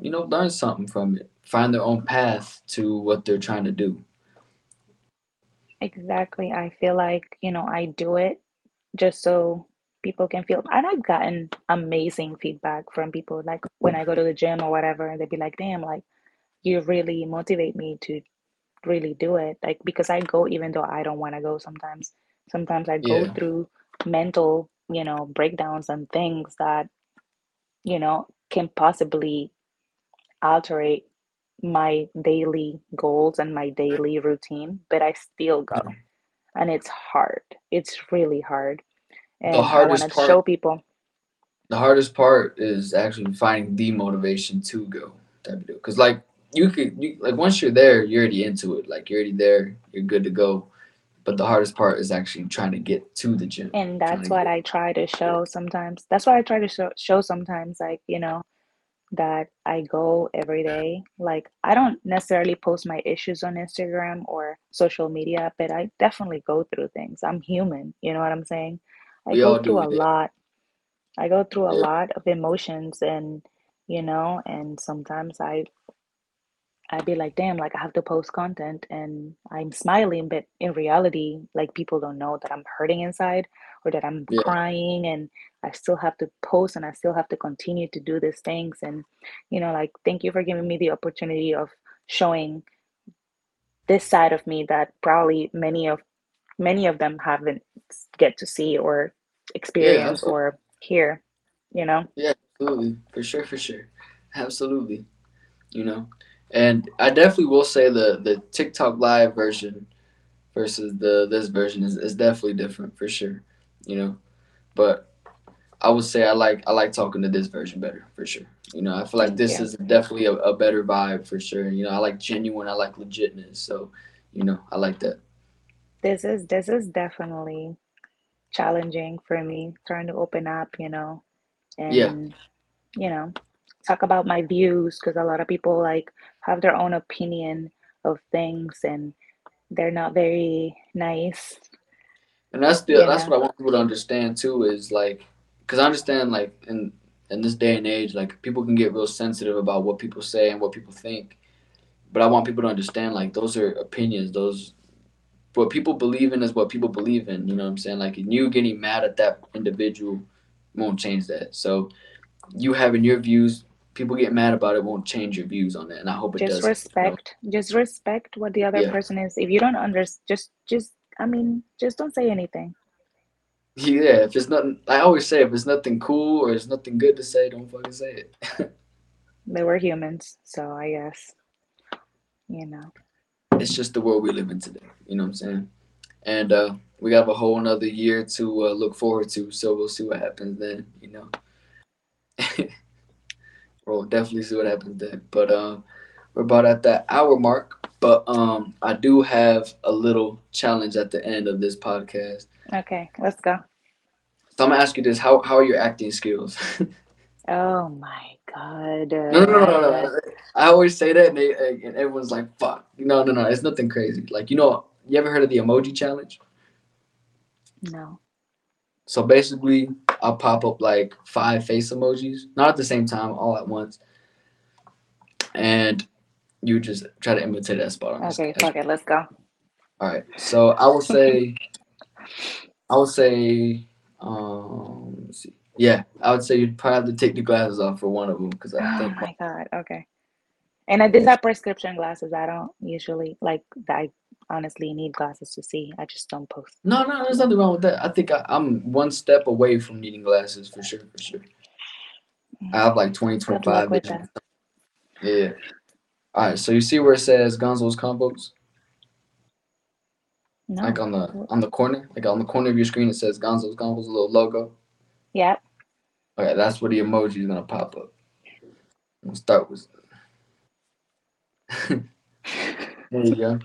you 0.00 0.10
know 0.10 0.22
learn 0.22 0.50
something 0.50 0.86
from 0.86 1.16
it, 1.16 1.30
find 1.42 1.72
their 1.72 1.82
own 1.82 2.02
path 2.02 2.62
to 2.68 2.98
what 2.98 3.24
they're 3.24 3.38
trying 3.38 3.64
to 3.64 3.72
do. 3.72 4.04
Exactly. 5.80 6.52
I 6.52 6.70
feel 6.80 6.96
like, 6.96 7.36
you 7.42 7.52
know, 7.52 7.66
I 7.66 7.86
do 7.86 8.16
it 8.16 8.40
just 8.96 9.22
so 9.22 9.66
people 10.02 10.28
can 10.28 10.44
feel, 10.44 10.64
and 10.72 10.86
I've 10.86 11.02
gotten 11.04 11.50
amazing 11.68 12.36
feedback 12.36 12.86
from 12.94 13.12
people. 13.12 13.42
Like 13.44 13.64
when 13.80 13.96
I 13.96 14.04
go 14.04 14.14
to 14.14 14.24
the 14.24 14.34
gym 14.34 14.62
or 14.62 14.70
whatever, 14.70 15.08
and 15.08 15.20
they'd 15.20 15.30
be 15.30 15.36
like, 15.38 15.56
damn, 15.58 15.82
like 15.82 16.04
you 16.62 16.80
really 16.82 17.24
motivate 17.26 17.76
me 17.76 17.98
to 18.02 18.20
really 18.86 19.14
do 19.14 19.36
it. 19.36 19.58
Like 19.64 19.78
because 19.84 20.10
I 20.10 20.20
go 20.20 20.48
even 20.48 20.72
though 20.72 20.84
I 20.84 21.02
don't 21.02 21.18
want 21.18 21.34
to 21.34 21.40
go 21.42 21.58
sometimes. 21.58 22.12
Sometimes 22.50 22.88
I 22.88 22.98
go 22.98 23.26
Yeah. 23.26 23.34
through 23.34 23.68
mental, 24.06 24.70
you 24.90 25.04
know, 25.04 25.26
breakdowns 25.26 25.88
and 25.90 26.08
things 26.10 26.54
that, 26.58 26.88
you 27.84 27.98
know, 27.98 28.28
can 28.50 28.70
possibly 28.76 29.52
alterate 30.42 31.04
my 31.62 32.06
daily 32.22 32.80
goals 32.96 33.38
and 33.38 33.54
my 33.54 33.70
daily 33.70 34.18
routine, 34.18 34.80
but 34.90 35.02
I 35.02 35.14
still 35.14 35.62
go. 35.62 35.82
And 36.54 36.70
it's 36.70 36.88
hard. 36.88 37.42
It's 37.70 38.12
really 38.12 38.40
hard. 38.40 38.82
And 39.40 39.54
The 39.54 39.58
I 39.58 39.62
hardest 39.68 40.04
to 40.08 40.14
part 40.14 40.26
show 40.26 40.42
people. 40.42 40.82
the 41.68 41.76
hardest 41.76 42.14
part 42.14 42.58
is 42.58 42.94
actually 42.94 43.32
finding 43.34 43.76
the 43.76 43.90
motivation 43.92 44.60
to 44.62 44.86
go 44.86 45.12
type 45.42 45.54
of 45.54 45.66
deal. 45.66 45.78
Cause 45.78 45.98
like 45.98 46.22
you 46.54 46.70
could 46.70 46.96
you 47.02 47.16
like 47.20 47.36
once 47.36 47.60
you're 47.60 47.70
there, 47.72 48.04
you're 48.04 48.22
already 48.22 48.44
into 48.44 48.78
it. 48.78 48.88
Like 48.88 49.10
you're 49.10 49.18
already 49.20 49.32
there, 49.36 49.76
you're 49.92 50.04
good 50.04 50.24
to 50.24 50.30
go. 50.30 50.68
But 51.24 51.36
the 51.36 51.46
hardest 51.46 51.74
part 51.74 51.98
is 51.98 52.12
actually 52.12 52.44
trying 52.46 52.70
to 52.72 52.78
get 52.78 53.14
to 53.16 53.34
the 53.34 53.46
gym. 53.46 53.70
And 53.74 54.00
that's 54.00 54.30
what 54.30 54.46
I 54.46 54.60
try 54.60 54.92
to 54.92 55.06
show 55.08 55.44
sometimes. 55.44 56.06
That's 56.08 56.24
what 56.24 56.36
I 56.36 56.42
try 56.42 56.60
to 56.60 56.68
show, 56.68 56.90
show 56.96 57.20
sometimes, 57.20 57.78
like, 57.80 58.00
you 58.06 58.20
know, 58.20 58.42
that 59.12 59.48
I 59.64 59.80
go 59.82 60.30
every 60.34 60.62
day. 60.62 61.02
Like, 61.18 61.48
I 61.64 61.74
don't 61.74 61.98
necessarily 62.04 62.54
post 62.54 62.86
my 62.86 63.02
issues 63.04 63.42
on 63.42 63.54
Instagram 63.54 64.22
or 64.28 64.58
social 64.70 65.08
media, 65.08 65.52
but 65.58 65.72
I 65.72 65.90
definitely 65.98 66.44
go 66.46 66.64
through 66.72 66.88
things. 66.94 67.20
I'm 67.24 67.40
human. 67.40 67.92
You 68.02 68.12
know 68.12 68.20
what 68.20 68.30
I'm 68.32 68.44
saying? 68.44 68.78
I 69.28 69.34
We 69.34 69.42
go 69.42 69.56
all 69.56 69.58
do, 69.58 69.76
through 69.76 69.82
a 69.82 69.90
lot. 69.90 70.30
I 71.18 71.28
go 71.28 71.44
through 71.44 71.70
a 71.70 71.74
Yeah. 71.74 71.80
lot 71.80 72.12
of 72.12 72.26
emotions 72.26 73.02
and, 73.02 73.42
you 73.88 74.02
know, 74.02 74.42
and 74.46 74.80
sometimes 74.80 75.40
I 75.40 75.64
I'd 76.90 77.04
be 77.04 77.16
like, 77.16 77.34
damn, 77.34 77.56
like 77.56 77.74
I 77.74 77.80
have 77.82 77.92
to 77.94 78.02
post 78.02 78.32
content 78.32 78.86
and 78.90 79.34
I'm 79.50 79.72
smiling, 79.72 80.28
but 80.28 80.44
in 80.60 80.72
reality, 80.72 81.40
like 81.54 81.74
people 81.74 81.98
don't 82.00 82.18
know 82.18 82.38
that 82.42 82.52
I'm 82.52 82.64
hurting 82.78 83.00
inside 83.00 83.48
or 83.84 83.90
that 83.90 84.04
I'm 84.04 84.26
Yeah. 84.30 84.42
crying 84.42 85.06
and 85.06 85.28
I 85.64 85.72
still 85.72 85.96
have 85.96 86.16
to 86.18 86.30
post 86.44 86.76
and 86.76 86.86
I 86.86 86.92
still 86.92 87.12
have 87.12 87.28
to 87.28 87.36
continue 87.36 87.88
to 87.92 88.00
do 88.00 88.20
these 88.20 88.40
things. 88.40 88.78
And, 88.82 89.04
you 89.50 89.58
know, 89.60 89.72
like, 89.72 89.90
thank 90.04 90.22
you 90.22 90.30
for 90.30 90.44
giving 90.44 90.66
me 90.68 90.78
the 90.78 90.92
opportunity 90.92 91.54
of 91.54 91.70
showing 92.06 92.62
this 93.88 94.04
side 94.04 94.32
of 94.32 94.46
me 94.46 94.66
that 94.68 94.92
probably 95.02 95.50
many 95.52 95.88
of 95.88 96.00
many 96.58 96.86
of 96.86 96.98
them 96.98 97.18
haven't 97.18 97.62
get 98.18 98.36
to 98.38 98.46
see 98.46 98.78
or 98.78 99.14
experience 99.54 100.22
absolutely. 100.22 100.32
or 100.32 100.58
hear, 100.80 101.22
you 101.72 101.84
know? 101.84 102.04
Yeah, 102.16 102.32
absolutely. 102.52 102.96
For 103.12 103.22
sure, 103.22 103.44
for 103.44 103.58
sure. 103.58 103.88
Absolutely. 104.34 105.04
You 105.70 105.84
know. 105.84 106.08
And 106.52 106.88
I 106.98 107.10
definitely 107.10 107.46
will 107.46 107.64
say 107.64 107.90
the 107.90 108.20
the 108.22 108.42
TikTok 108.52 108.98
live 108.98 109.34
version 109.34 109.86
versus 110.54 110.94
the 110.98 111.26
this 111.28 111.48
version 111.48 111.82
is, 111.82 111.96
is 111.96 112.14
definitely 112.14 112.54
different 112.54 112.96
for 112.96 113.08
sure. 113.08 113.42
You 113.86 113.96
know. 113.96 114.18
But 114.74 115.12
I 115.80 115.90
would 115.90 116.04
say 116.04 116.24
I 116.24 116.32
like 116.32 116.62
I 116.66 116.72
like 116.72 116.92
talking 116.92 117.22
to 117.22 117.28
this 117.28 117.48
version 117.48 117.80
better 117.80 118.06
for 118.14 118.24
sure. 118.26 118.46
You 118.72 118.82
know, 118.82 118.94
I 118.94 119.06
feel 119.06 119.18
like 119.18 119.36
this 119.36 119.58
you. 119.58 119.64
is 119.64 119.74
definitely 119.74 120.26
a, 120.26 120.32
a 120.32 120.56
better 120.56 120.84
vibe 120.84 121.26
for 121.26 121.38
sure. 121.38 121.70
You 121.70 121.84
know, 121.84 121.90
I 121.90 121.98
like 121.98 122.18
genuine, 122.18 122.68
I 122.68 122.72
like 122.72 122.96
legitness. 122.96 123.56
So, 123.56 123.90
you 124.32 124.44
know, 124.44 124.58
I 124.72 124.76
like 124.76 124.98
that. 125.00 125.20
This 126.06 126.22
is 126.24 126.46
this 126.46 126.68
is 126.68 126.86
definitely 126.86 127.74
challenging 128.52 129.18
for 129.26 129.42
me 129.42 129.74
trying 129.88 130.06
to 130.06 130.14
open 130.14 130.46
up, 130.46 130.68
you 130.78 130.88
know, 130.88 131.24
Yeah. 131.78 132.10
and 132.10 132.32
you 132.96 133.10
know, 133.10 133.32
talk 133.88 134.02
about 134.02 134.24
my 134.24 134.42
views 134.42 135.00
because 135.00 135.16
a 135.16 135.24
lot 135.24 135.40
of 135.40 135.48
people 135.48 135.76
like 135.82 136.12
have 136.42 136.60
their 136.60 136.76
own 136.76 136.92
opinion 136.92 137.72
of 138.04 138.20
things 138.30 138.78
and 138.84 139.14
they're 139.72 139.90
not 139.90 140.14
very 140.14 140.76
nice. 140.94 141.58
And 142.52 142.62
that's 142.62 142.82
the 142.82 142.94
that's 143.10 143.24
what 143.26 143.34
I 143.38 143.42
want 143.42 143.58
people 143.58 143.72
to 143.72 143.78
understand 143.78 144.36
too 144.36 144.62
is 144.62 144.92
like 144.92 145.26
because 145.62 145.80
I 145.80 145.86
understand 145.86 146.30
like 146.30 146.52
in 146.68 146.92
in 147.30 147.40
this 147.40 147.56
day 147.56 147.76
and 147.78 147.86
age 147.86 148.14
like 148.14 148.40
people 148.42 148.64
can 148.64 148.76
get 148.76 148.92
real 148.92 149.08
sensitive 149.08 149.56
about 149.56 149.82
what 149.82 149.98
people 149.98 150.22
say 150.22 150.50
and 150.50 150.60
what 150.60 150.70
people 150.70 150.92
think, 150.92 151.36
but 152.12 152.22
I 152.22 152.26
want 152.26 152.46
people 152.46 152.62
to 152.62 152.68
understand 152.68 153.12
like 153.12 153.34
those 153.34 153.56
are 153.56 153.72
opinions. 153.72 154.30
Those 154.30 154.75
what 155.56 155.70
people 155.70 155.94
believe 155.94 156.32
in 156.32 156.42
is 156.42 156.54
what 156.54 156.68
people 156.68 156.88
believe 156.88 157.28
in. 157.28 157.48
You 157.48 157.56
know 157.56 157.64
what 157.64 157.70
I'm 157.70 157.78
saying? 157.78 157.98
Like 157.98 158.16
you 158.16 158.50
getting 158.50 158.80
mad 158.80 159.04
at 159.04 159.16
that 159.16 159.40
individual 159.54 160.22
won't 160.74 160.98
change 160.98 161.26
that. 161.28 161.54
So 161.54 161.90
you 162.54 162.72
having 162.72 163.04
your 163.04 163.18
views, 163.18 163.64
people 163.94 164.16
get 164.16 164.32
mad 164.32 164.54
about 164.54 164.76
it 164.76 164.84
won't 164.84 165.06
change 165.06 165.36
your 165.38 165.46
views 165.46 165.74
on 165.74 165.88
that, 165.88 166.00
and 166.00 166.10
I 166.10 166.12
hope 166.12 166.36
it 166.36 166.40
Just 166.40 166.50
does. 166.50 166.58
You 166.58 166.62
know? 166.64 166.68
respect, 166.68 167.36
just 167.50 167.74
respect 167.74 168.36
what 168.36 168.52
the 168.52 168.64
other 168.64 168.82
Yeah. 168.82 168.90
person 168.90 169.18
is. 169.18 169.34
If 169.36 169.50
you 169.50 169.58
don't 169.60 169.76
understand, 169.76 170.22
just 170.28 170.52
just 170.68 170.92
I 171.18 171.26
mean, 171.26 171.62
just 171.80 171.96
don't 171.98 172.14
say 172.14 172.30
anything. 172.30 172.74
Yeah, 173.74 174.24
if 174.24 174.36
it's 174.36 174.48
nothing, 174.48 174.80
I 174.88 175.00
always 175.00 175.26
say 175.26 175.42
if 175.42 175.52
it's 175.52 175.66
nothing 175.66 176.00
cool 176.00 176.40
or 176.40 176.52
it's 176.52 176.66
nothing 176.66 176.96
good 176.98 177.16
to 177.16 177.22
say, 177.22 177.50
don't 177.50 177.70
fucking 177.70 177.92
say 177.92 178.24
it. 178.24 178.36
They 179.46 179.62
were 179.62 179.76
humans, 179.76 180.38
so 180.42 180.72
I 180.72 180.90
guess, 180.90 181.32
you 182.48 182.66
know. 182.66 182.90
It's 183.60 183.74
just 183.74 183.94
the 183.94 184.00
world 184.00 184.22
we 184.22 184.32
live 184.32 184.50
in 184.50 184.60
today. 184.60 184.80
You 185.06 185.16
know 185.16 185.24
what 185.24 185.28
I'm 185.28 185.34
saying? 185.34 185.70
And 186.22 186.52
uh, 186.52 186.74
we 186.98 187.10
got 187.10 187.28
a 187.28 187.34
whole 187.34 187.58
another 187.58 187.86
year 187.86 188.24
to 188.24 188.66
uh, 188.66 188.72
look 188.72 188.94
forward 188.94 189.28
to. 189.30 189.50
So 189.50 189.74
we'll 189.74 189.88
see 189.88 190.04
what 190.04 190.20
happens 190.20 190.58
then. 190.58 190.86
You 191.00 191.08
know, 191.10 191.30
we'll 193.86 194.04
definitely 194.04 194.42
see 194.42 194.56
what 194.56 194.66
happens 194.66 194.98
then. 195.00 195.22
But 195.30 195.50
uh, 195.50 195.78
we're 196.34 196.42
about 196.42 196.66
at 196.66 196.82
that 196.84 197.06
hour 197.08 197.38
mark. 197.38 197.88
But 198.00 198.24
um, 198.26 198.74
I 198.82 198.92
do 198.92 199.22
have 199.22 199.74
a 199.84 199.92
little 199.92 200.40
challenge 200.52 200.96
at 200.96 201.10
the 201.10 201.24
end 201.24 201.48
of 201.48 201.60
this 201.60 201.76
podcast. 201.76 202.46
Okay, 202.72 203.10
let's 203.18 203.40
go. 203.40 203.58
So 204.56 204.64
I'm 204.64 204.70
gonna 204.70 204.82
ask 204.82 204.96
you 204.96 205.02
this: 205.02 205.18
How 205.18 205.40
how 205.42 205.56
are 205.56 205.64
your 205.64 205.78
acting 205.78 206.10
skills? 206.10 206.58
Oh 207.48 207.88
my 207.88 208.36
god. 208.52 209.12
no, 209.12 209.30
no, 209.30 209.44
no, 209.44 209.66
no, 209.66 209.80
no. 209.80 210.20
I 210.54 210.66
always 210.66 210.96
say 210.96 211.12
that, 211.12 211.28
and, 211.28 211.36
they, 211.36 211.52
and 211.52 211.96
everyone's 211.96 212.30
like, 212.30 212.46
"Fuck." 212.58 212.86
No, 212.98 213.22
no, 213.22 213.32
no. 213.32 213.44
It's 213.44 213.62
nothing 213.62 213.88
crazy. 213.88 214.26
Like 214.30 214.50
you 214.50 214.56
know, 214.56 214.86
you 215.06 215.18
ever 215.18 215.30
heard 215.30 215.42
of 215.42 215.50
the 215.50 215.58
emoji 215.58 215.94
challenge? 215.94 216.40
No. 217.82 218.18
So 219.06 219.22
basically, 219.22 219.88
I'll 220.22 220.36
pop 220.36 220.64
up 220.64 220.80
like 220.80 221.14
five 221.24 221.64
face 221.64 221.92
emojis, 221.92 222.40
not 222.56 222.68
at 222.70 222.76
the 222.76 222.84
same 222.84 223.06
time, 223.06 223.32
all 223.32 223.56
at 223.56 223.68
once, 223.68 224.00
and 225.54 226.06
you 226.62 226.80
just 226.80 227.06
try 227.20 227.34
to 227.34 227.42
imitate 227.42 227.78
that 227.78 227.92
spot 227.92 228.14
on. 228.14 228.24
Okay, 228.24 228.52
sketch. 228.52 228.60
fuck 228.60 228.76
it, 228.76 228.86
let's 228.86 229.04
go. 229.04 229.24
All 230.00 230.08
right. 230.08 230.24
So 230.36 230.70
I 230.70 230.86
will 230.86 231.00
say, 231.00 231.54
I 232.90 232.96
will 232.96 233.06
say, 233.06 233.86
um, 234.20 235.16
let's 235.26 235.42
see. 235.42 235.54
Yeah, 235.78 236.02
I 236.22 236.32
would 236.32 236.42
say 236.42 236.56
you'd 236.56 236.78
probably 236.78 236.96
have 236.96 237.04
to 237.06 237.12
take 237.26 237.34
the 237.34 237.42
glasses 237.42 237.80
off 237.80 238.00
for 238.00 238.08
one 238.08 238.30
of 238.30 238.38
them 238.38 238.50
because 238.50 238.74
I 238.74 238.96
Oh 238.96 238.98
think 238.98 239.16
my 239.20 239.36
god. 239.38 239.68
Okay. 239.74 240.06
And 240.88 241.02
I 241.02 241.08
did 241.08 241.24
have 241.24 241.42
prescription 241.42 241.96
glasses. 241.96 242.32
I 242.32 242.46
don't 242.46 242.70
usually 242.80 243.36
like. 243.40 243.62
I 243.88 244.10
honestly 244.48 244.92
need 244.94 245.12
glasses 245.12 245.50
to 245.54 245.62
see. 245.62 245.92
I 245.98 246.06
just 246.06 246.30
don't 246.30 246.48
post. 246.48 246.78
no, 246.84 247.02
no, 247.02 247.24
there's 247.24 247.38
nothing 247.38 247.58
wrong 247.58 247.72
with 247.72 247.82
that. 247.82 248.04
I 248.04 248.08
think 248.10 248.30
I, 248.30 248.44
I'm 248.48 248.92
one 248.92 249.10
step 249.10 249.48
away 249.48 249.80
from 249.80 250.00
needing 250.00 250.22
glasses 250.22 250.68
for 250.68 250.82
sure, 250.82 251.00
for 251.00 251.20
sure. 251.22 251.40
Mm. 252.62 252.72
I 252.74 252.84
have 252.84 252.96
like 252.96 253.12
20, 253.12 253.38
25 253.38 253.90
vision. 253.90 254.28
Yeah. 255.22 255.50
All 256.34 256.50
right. 256.50 256.58
So 256.58 256.70
you 256.72 256.80
see 256.80 257.00
where 257.00 257.14
it 257.14 257.18
says 257.18 257.58
Gonzo's 257.58 257.96
Convos, 257.96 258.52
No. 260.68 260.82
like 260.84 261.00
on 261.00 261.10
the 261.10 261.46
on 261.50 261.60
the 261.60 261.68
corner, 261.70 262.08
like 262.14 262.26
on 262.26 262.38
the 262.38 262.44
corner 262.44 262.70
of 262.70 262.76
your 262.76 262.84
screen, 262.84 263.08
it 263.08 263.14
says 263.14 263.38
Gonzo's 263.40 263.74
Convos, 263.76 264.06
a 264.06 264.10
little 264.10 264.30
logo. 264.30 264.72
Yep. 265.34 265.62
Okay, 266.38 266.54
that's 266.56 266.82
where 266.82 266.90
the 266.90 267.00
emoji 267.00 267.38
is 267.38 267.46
gonna 267.46 267.62
pop 267.62 267.96
up. 267.96 268.12
We'll 269.22 269.36
start 269.36 269.70
with. 269.70 269.86
there 271.88 272.04
you 273.12 273.36
go. 273.36 273.58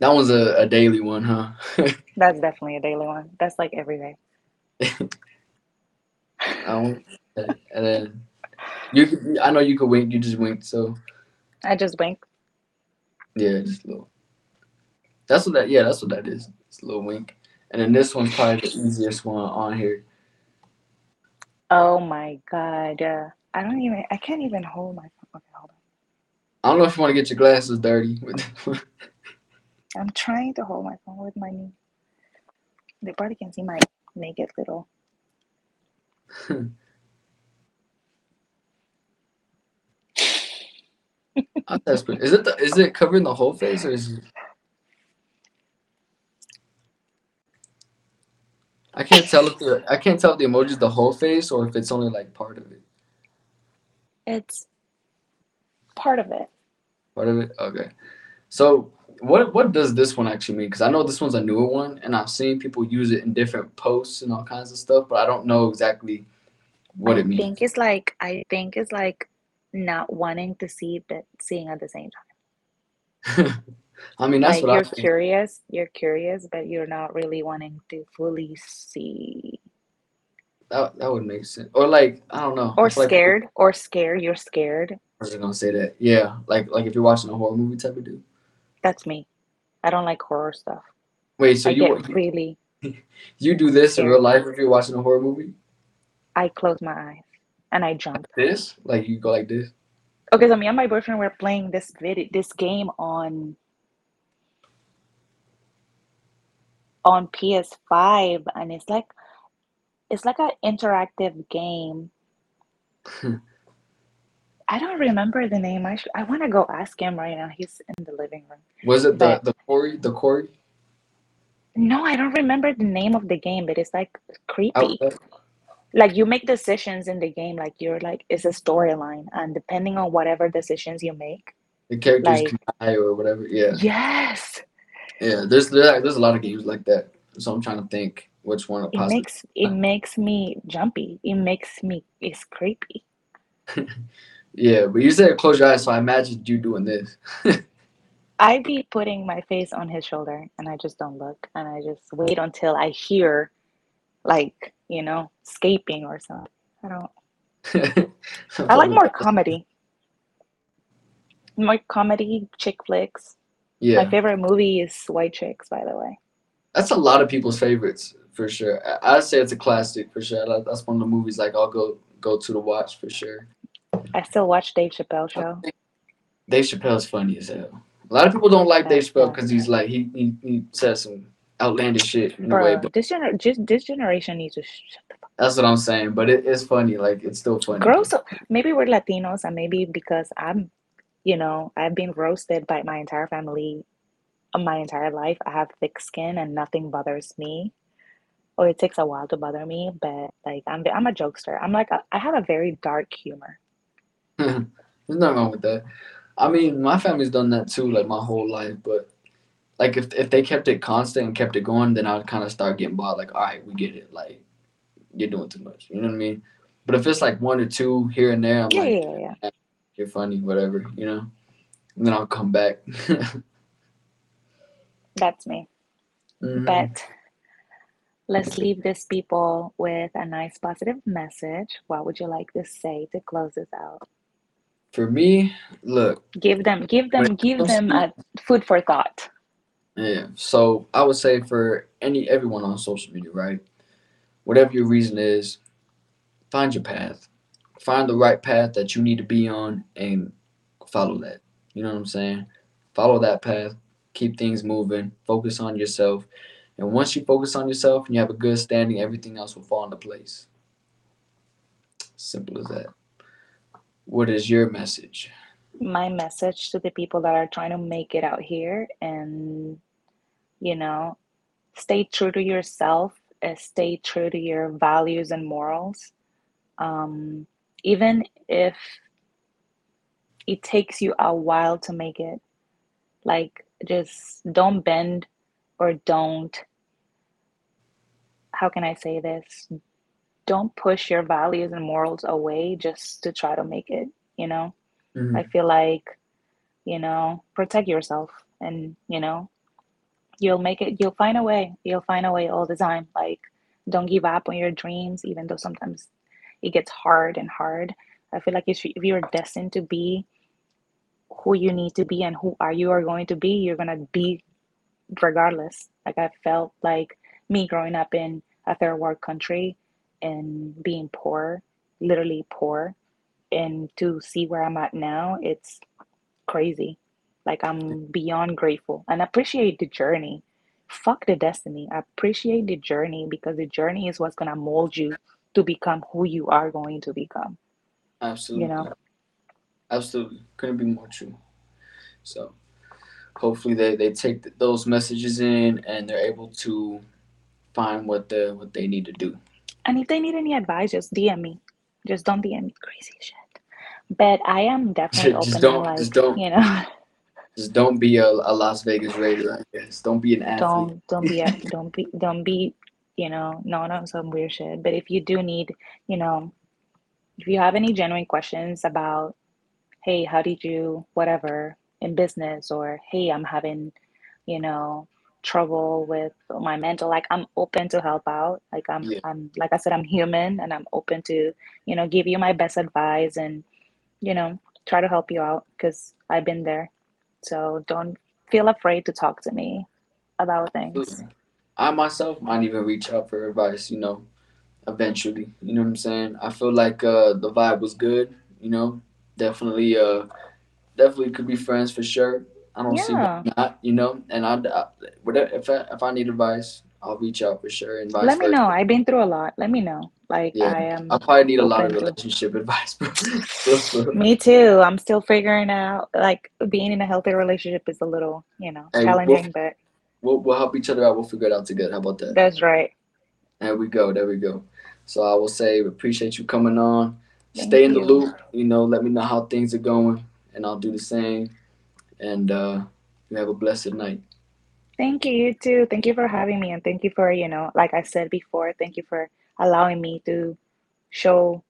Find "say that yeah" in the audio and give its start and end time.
85.54-86.38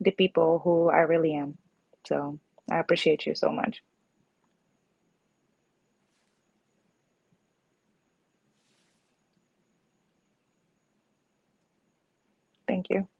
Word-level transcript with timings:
the 0.00 0.10
people 0.10 0.60
who 0.64 0.90
i 0.90 0.98
really 1.12 1.34
am 1.34 1.56
so 2.04 2.38
i 2.70 2.78
appreciate 2.78 3.26
you 3.26 3.34
so 3.34 3.50
much 3.50 3.82
thank 12.88 12.90
you 12.90 13.13